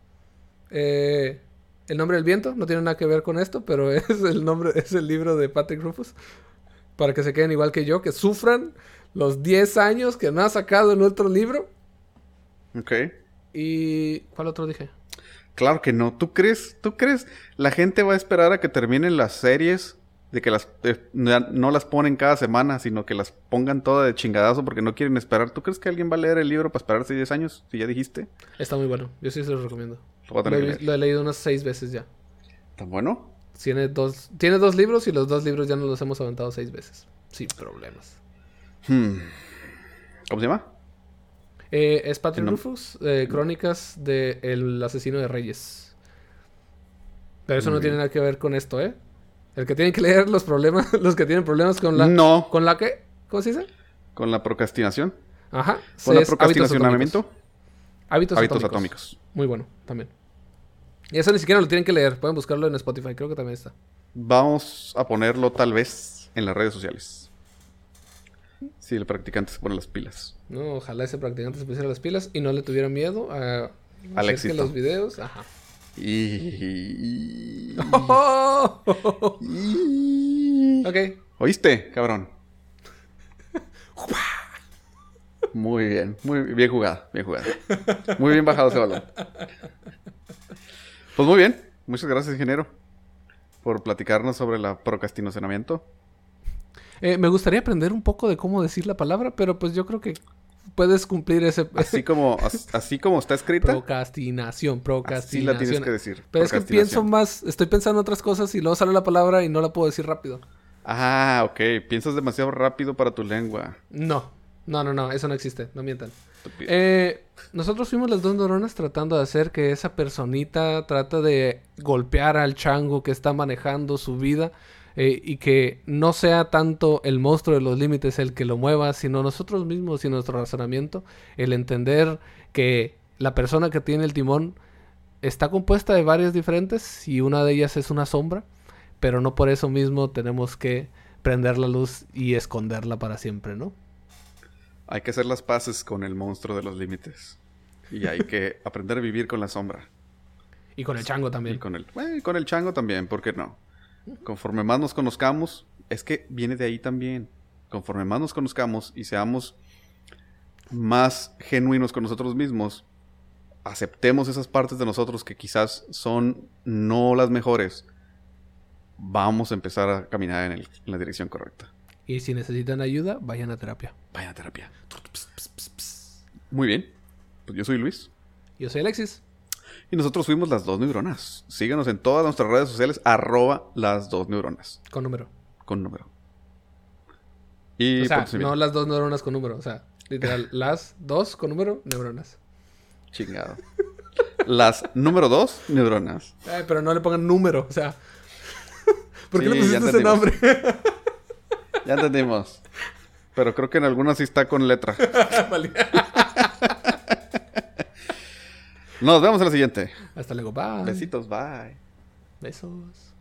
Eh, 0.71 1.41
el 1.89 1.97
nombre 1.97 2.19
del 2.19 2.25
viento 2.25 2.55
no 2.55 2.67
tiene 2.67 2.83
nada 2.83 2.99
que 2.99 3.07
ver 3.07 3.23
con 3.23 3.39
esto, 3.39 3.65
pero 3.65 3.91
es 3.93 4.09
el 4.11 4.45
nombre, 4.45 4.73
es 4.75 4.93
el 4.93 5.07
libro 5.07 5.37
de 5.37 5.49
Patrick 5.49 5.81
Rufus. 5.81 6.15
Para 6.97 7.15
que 7.15 7.23
se 7.23 7.33
queden 7.33 7.51
igual 7.51 7.73
que 7.73 7.87
yo, 7.87 8.03
que 8.03 8.13
sufran 8.13 8.75
los 9.15 9.43
10 9.43 9.79
años 9.79 10.19
que 10.19 10.31
no 10.31 10.43
ha 10.43 10.51
sacado 10.51 10.93
en 10.93 11.01
otro 11.01 11.31
libro. 11.31 11.67
Ok. 12.79 12.93
¿Y 13.55 14.21
cuál 14.21 14.49
otro 14.49 14.67
dije? 14.67 14.91
Claro 15.55 15.81
que 15.81 15.95
no. 15.95 16.13
¿Tú 16.13 16.35
crees? 16.35 16.77
¿Tú 16.83 16.99
crees? 16.99 17.27
La 17.57 17.71
gente 17.71 18.03
va 18.03 18.13
a 18.13 18.17
esperar 18.17 18.53
a 18.53 18.61
que 18.61 18.69
terminen 18.69 19.17
las 19.17 19.33
series 19.33 19.97
de 20.35 20.43
que 20.43 20.51
las 20.51 20.69
no 21.13 21.71
las 21.71 21.85
ponen 21.85 22.17
cada 22.17 22.37
semana, 22.37 22.81
sino 22.81 23.07
que 23.07 23.15
las 23.15 23.31
pongan 23.31 23.85
todas 23.85 24.07
de 24.07 24.15
chingadazo 24.17 24.65
porque 24.65 24.83
no 24.83 24.97
quieren 24.97 25.17
esperar. 25.17 25.51
¿Tú 25.51 25.63
crees 25.63 25.79
que 25.79 25.89
alguien 25.89 26.11
va 26.11 26.17
a 26.17 26.19
leer 26.19 26.39
el 26.39 26.49
libro 26.49 26.73
para 26.73 26.83
esperarse 26.83 27.15
10 27.15 27.31
años? 27.31 27.65
Si 27.71 27.79
ya 27.79 27.87
dijiste. 27.87 28.27
Está 28.59 28.77
muy 28.77 28.87
bueno. 28.87 29.11
Yo 29.21 29.31
sí 29.31 29.45
se 29.45 29.53
lo 29.53 29.63
recomiendo. 29.63 29.97
Lo, 30.29 30.95
he, 30.95 30.99
leído 30.99 31.23
unas 31.23 31.37
6 31.37 31.63
veces 31.63 31.93
ya. 31.93 32.05
¿Tan 32.75 32.91
bueno? 32.91 33.31
Tiene 33.63 33.87
dos, 33.87 34.31
tiene 34.37 34.59
dos 34.59 34.75
libros 34.75 35.07
y 35.07 35.13
los 35.13 35.29
dos 35.29 35.45
libros 35.45 35.69
ya 35.69 35.77
nos 35.77 35.89
los 35.89 36.03
hemos 36.03 36.21
aventado 36.21 36.51
6 36.51 36.73
veces. 36.73 37.07
Sin 37.31 37.47
problemas. 37.47 38.17
Hmm. 38.89 39.19
¿Cómo 40.29 40.41
se 40.41 40.47
llama? 40.49 40.67
Eh, 41.71 42.03
es 42.11 42.19
Patrick 42.19 42.49
Rufus, 42.49 42.99
eh, 43.03 43.29
Crónicas 43.31 43.99
del 44.03 44.83
Asesino 44.83 45.19
de 45.19 45.29
Reyes. 45.29 45.95
Pero 47.47 47.61
eso 47.61 47.71
no 47.71 47.79
tiene 47.79 47.99
nada 47.99 48.09
que 48.09 48.19
ver 48.19 48.39
con 48.39 48.55
esto, 48.55 48.81
¿eh? 48.81 48.95
El 49.57 49.67
que 49.67 49.75
tiene 49.75 49.93
que 49.93 50.01
leer 50.01 50.29
los 50.29 50.45
problemas, 50.45 50.93
los 51.01 51.15
que 51.15 51.27
tienen 51.27 51.45
problemas 51.45 51.81
con 51.81 51.97
la... 51.97 52.07
No. 52.07 52.49
¿Con 52.51 52.65
la 52.65 52.77
qué? 52.77 53.03
¿Cómo 53.29 53.43
se 53.43 53.51
dice? 53.51 53.67
Con 54.15 54.31
la 54.31 54.43
procrastinación. 54.43 55.15
Ajá. 55.51 55.79
¿Con 56.05 56.17
la 56.17 56.23
procrastinacionamiento? 56.23 57.29
Hábitos, 58.09 58.37
hábitos 58.39 58.63
atómicos. 58.65 59.17
Muy 59.35 59.47
bueno, 59.47 59.67
también. 59.87 60.09
Y 61.11 61.19
eso 61.19 61.33
ni 61.33 61.39
siquiera 61.39 61.61
lo 61.61 61.69
tienen 61.69 61.85
que 61.85 61.93
leer. 61.93 62.19
Pueden 62.19 62.35
buscarlo 62.35 62.67
en 62.67 62.75
Spotify. 62.75 63.15
Creo 63.15 63.29
que 63.29 63.35
también 63.35 63.55
está. 63.55 63.73
Vamos 64.15 64.93
a 64.97 65.07
ponerlo 65.07 65.53
tal 65.53 65.73
vez 65.73 66.31
en 66.35 66.45
las 66.45 66.57
redes 66.57 66.75
sociales. 66.75 67.31
Si 68.79 68.95
el 68.95 69.07
practicante 69.07 69.53
se 69.53 69.59
pone 69.59 69.75
las 69.75 69.87
pilas. 69.87 70.37
No, 70.49 70.75
ojalá 70.75 71.05
ese 71.05 71.19
practicante 71.19 71.59
se 71.59 71.65
pusiera 71.65 71.89
las 71.89 72.01
pilas 72.01 72.31
y 72.33 72.41
no 72.41 72.53
le 72.53 72.63
tuviera 72.63 72.89
miedo 72.89 73.31
a 73.33 73.71
Al 74.15 74.31
éxito. 74.31 74.55
los 74.55 74.73
videos. 74.73 75.19
Ajá. 75.19 75.43
Y... 75.97 77.77
ok. 80.85 80.97
¿Oíste, 81.39 81.91
cabrón? 81.91 82.29
Muy 85.53 85.87
bien, 85.87 86.17
muy 86.25 86.43
bien 86.43 86.69
jugada, 86.69 87.09
bien 87.13 87.25
jugada. 87.25 87.45
Muy 88.19 88.33
bien 88.33 88.45
bajado 88.45 88.71
ese 88.71 88.79
balón. 88.81 89.05
Pues 91.15 91.29
muy 91.29 91.37
bien, 91.37 91.71
muchas 91.87 92.11
gracias, 92.11 92.35
ingeniero, 92.35 92.67
por 93.63 93.85
platicarnos 93.85 94.37
sobre 94.37 94.57
el 94.57 94.77
procrastinacionamiento. 94.79 95.85
Eh, 97.01 97.19
me 97.19 97.29
gustaría 97.29 97.61
aprender 97.61 97.93
un 97.93 98.03
poco 98.03 98.29
de 98.29 98.37
cómo 98.37 98.63
decir 98.63 98.85
la 98.87 98.97
palabra, 98.97 99.37
pero 99.37 99.61
pues 99.61 99.75
yo 99.75 99.87
creo 99.87 100.01
que 100.01 100.15
puedes 100.75 101.07
cumplir 101.07 101.45
ese... 101.45 101.69
Así 101.75 102.03
como, 102.03 102.37
así 102.73 102.99
como 102.99 103.19
está 103.19 103.35
escrita. 103.35 103.69
Procrastinación, 103.69 104.81
procrastinación. 104.81 105.49
Así 105.49 105.53
la 105.53 105.59
tienes 105.59 105.85
que 105.85 105.91
decir. 105.91 106.25
Pero 106.31 106.45
es 106.45 106.53
que 106.53 106.61
pienso 106.61 107.05
más, 107.05 107.43
estoy 107.43 107.67
pensando 107.67 108.01
en 108.01 108.03
otras 108.03 108.23
cosas 108.23 108.55
y 108.55 108.61
luego 108.61 108.77
sale 108.77 108.93
la 108.93 109.05
palabra 109.05 109.45
y 109.45 109.49
no 109.49 109.61
la 109.61 109.73
puedo 109.73 109.87
decir 109.87 110.07
rápido. 110.07 110.41
Ah, 110.85 111.47
ok. 111.51 111.87
Piensas 111.89 112.15
demasiado 112.15 112.51
rápido 112.51 112.95
para 112.95 113.13
tu 113.13 113.25
lengua. 113.25 113.77
No, 113.91 114.31
no, 114.67 114.85
no, 114.85 114.93
no, 114.93 115.13
eso 115.13 115.29
no 115.29 115.35
existe, 115.35 115.69
no 115.75 115.83
mientan. 115.83 116.11
Eh, 116.61 117.25
nosotros 117.53 117.89
fuimos 117.89 118.11
las 118.11 118.21
dos 118.21 118.35
neuronas 118.35 118.75
tratando 118.75 119.17
de 119.17 119.23
hacer 119.23 119.51
que 119.51 119.71
esa 119.71 119.97
personita 119.97 120.87
trata 120.87 121.21
de 121.21 121.63
golpear 121.79 122.37
al 122.37 122.55
chango 122.55 123.03
que 123.03 123.11
está 123.11 123.33
manejando 123.33 123.97
su 123.97 124.19
vida 124.19 124.53
eh, 124.97 125.21
y 125.23 125.39
que 125.39 125.83
no 125.87 126.13
sea 126.13 126.51
tanto 126.51 127.01
el 127.05 127.19
monstruo 127.19 127.57
de 127.57 127.63
los 127.63 127.79
límites 127.79 128.19
el 128.19 128.35
que 128.35 128.45
lo 128.45 128.57
mueva, 128.57 128.93
sino 128.93 129.23
nosotros 129.23 129.67
mismos 129.67 130.05
y 130.05 130.09
nuestro 130.09 130.39
razonamiento, 130.39 131.05
el 131.37 131.53
entender 131.53 132.21
que 132.53 132.97
la 133.19 133.35
persona 133.35 133.71
que 133.71 133.81
tiene 133.81 134.05
el 134.05 134.13
timón 134.13 134.55
está 135.23 135.51
compuesta 135.51 135.95
de 135.95 136.03
varias 136.05 136.33
diferentes 136.33 137.09
y 137.09 137.21
una 137.21 137.45
de 137.45 137.55
ellas 137.55 137.77
es 137.77 137.91
una 137.91 138.07
sombra, 138.07 138.45
pero 139.01 139.21
no 139.21 139.35
por 139.35 139.49
eso 139.49 139.69
mismo 139.69 140.11
tenemos 140.11 140.57
que 140.57 140.89
prender 141.23 141.59
la 141.59 141.69
luz 141.69 142.05
y 142.13 142.35
esconderla 142.35 142.99
para 142.99 143.19
siempre, 143.19 143.57
¿no? 143.57 143.73
Hay 144.87 145.01
que 145.01 145.11
hacer 145.11 145.25
las 145.25 145.43
paces 145.43 145.83
con 145.83 146.05
el 146.05 146.15
monstruo 146.15 146.55
de 146.55 146.63
los 146.63 146.77
límites. 146.77 147.39
Y 147.91 148.07
hay 148.07 148.21
que 148.21 148.61
aprender 148.65 148.99
a 148.99 149.01
vivir 149.01 149.27
con 149.27 149.41
la 149.41 149.49
sombra. 149.49 149.89
Y 150.77 150.85
con 150.85 150.99
el 150.99 151.05
chango 151.05 151.31
también. 151.31 151.57
Y 151.57 151.59
con 151.59 151.75
el, 151.75 151.87
con 152.23 152.37
el 152.37 152.45
chango 152.45 152.75
también, 152.75 153.07
¿por 153.07 153.23
qué 153.23 153.33
no? 153.33 153.57
Conforme 154.23 154.65
más 154.65 154.81
nos 154.81 154.95
conozcamos, 154.95 155.67
es 155.89 156.05
que 156.05 156.27
viene 156.29 156.57
de 156.57 156.65
ahí 156.65 156.79
también. 156.79 157.29
Conforme 157.69 158.05
más 158.05 158.21
nos 158.21 158.35
conozcamos 158.35 158.93
y 158.95 159.05
seamos 159.05 159.57
más 160.71 161.35
genuinos 161.41 161.93
con 161.93 162.03
nosotros 162.03 162.35
mismos, 162.35 162.85
aceptemos 163.65 164.29
esas 164.29 164.47
partes 164.47 164.79
de 164.79 164.85
nosotros 164.85 165.25
que 165.25 165.37
quizás 165.37 165.87
son 165.91 166.49
no 166.65 167.15
las 167.15 167.31
mejores, 167.31 167.87
vamos 168.99 169.51
a 169.51 169.55
empezar 169.55 169.89
a 169.89 170.09
caminar 170.09 170.53
en, 170.53 170.65
la 170.87 170.99
dirección 170.99 171.29
correcta. 171.29 171.73
Y 172.07 172.21
si 172.21 172.35
necesitan 172.35 172.81
ayuda, 172.81 173.19
vayan 173.21 173.51
a 173.51 173.57
terapia. 173.57 173.95
Vayan 174.13 174.31
a 174.31 174.35
terapia. 174.35 174.71
Muy 176.51 176.69
bien. 176.69 176.91
Pues 177.47 177.57
yo 177.57 177.65
soy 177.65 177.79
Luis. 177.79 178.11
Yo 178.59 178.69
soy 178.69 178.83
Alexis. 178.83 179.23
Y 179.91 179.97
nosotros 179.97 180.27
fuimos 180.27 180.49
las 180.49 180.65
dos 180.65 180.81
neuronas. 180.81 181.45
Síguenos 181.49 181.87
en 181.89 181.99
todas 181.99 182.25
nuestras 182.25 182.49
redes 182.51 182.69
sociales, 182.69 183.01
arroba 183.05 183.71
las 183.75 184.11
dos 184.11 184.29
neuronas. 184.29 184.81
Con 184.91 185.05
número. 185.05 185.29
Con 185.65 185.83
número. 185.83 186.09
Y 187.79 188.03
o 188.03 188.07
sea, 188.07 188.27
no 188.39 188.55
las 188.55 188.73
dos 188.73 188.87
neuronas 188.87 189.23
con 189.23 189.33
número. 189.33 189.57
O 189.57 189.63
sea, 189.63 189.85
literal, 190.09 190.49
las 190.53 190.95
dos 190.99 191.37
con 191.37 191.51
número, 191.51 191.83
neuronas. 191.85 192.39
Chingado. 193.13 193.57
las 194.47 194.85
número 194.95 195.29
dos, 195.29 195.61
neuronas. 195.69 196.35
pero 196.67 196.83
no 196.83 196.93
le 196.93 197.01
pongan 197.01 197.27
número, 197.27 197.67
o 197.69 197.73
sea. 197.73 197.95
¿Por 199.31 199.43
qué 199.43 199.49
le 199.49 199.61
pusiste 199.61 199.89
ese 199.89 200.03
nombre? 200.03 200.33
ya 201.87 201.95
entendimos. 201.95 202.61
Pero 203.35 203.55
creo 203.55 203.69
que 203.69 203.79
en 203.79 203.85
algunas 203.85 204.19
sí 204.19 204.23
está 204.23 204.49
con 204.49 204.67
letra. 204.69 204.97
Nos 209.05 209.21
vemos 209.21 209.41
en 209.41 209.45
la 209.45 209.51
siguiente. 209.51 209.91
Hasta 210.15 210.35
luego, 210.35 210.51
bye. 210.53 210.85
Besitos, 210.85 211.29
bye. 211.29 211.77
Besos. 212.41 213.14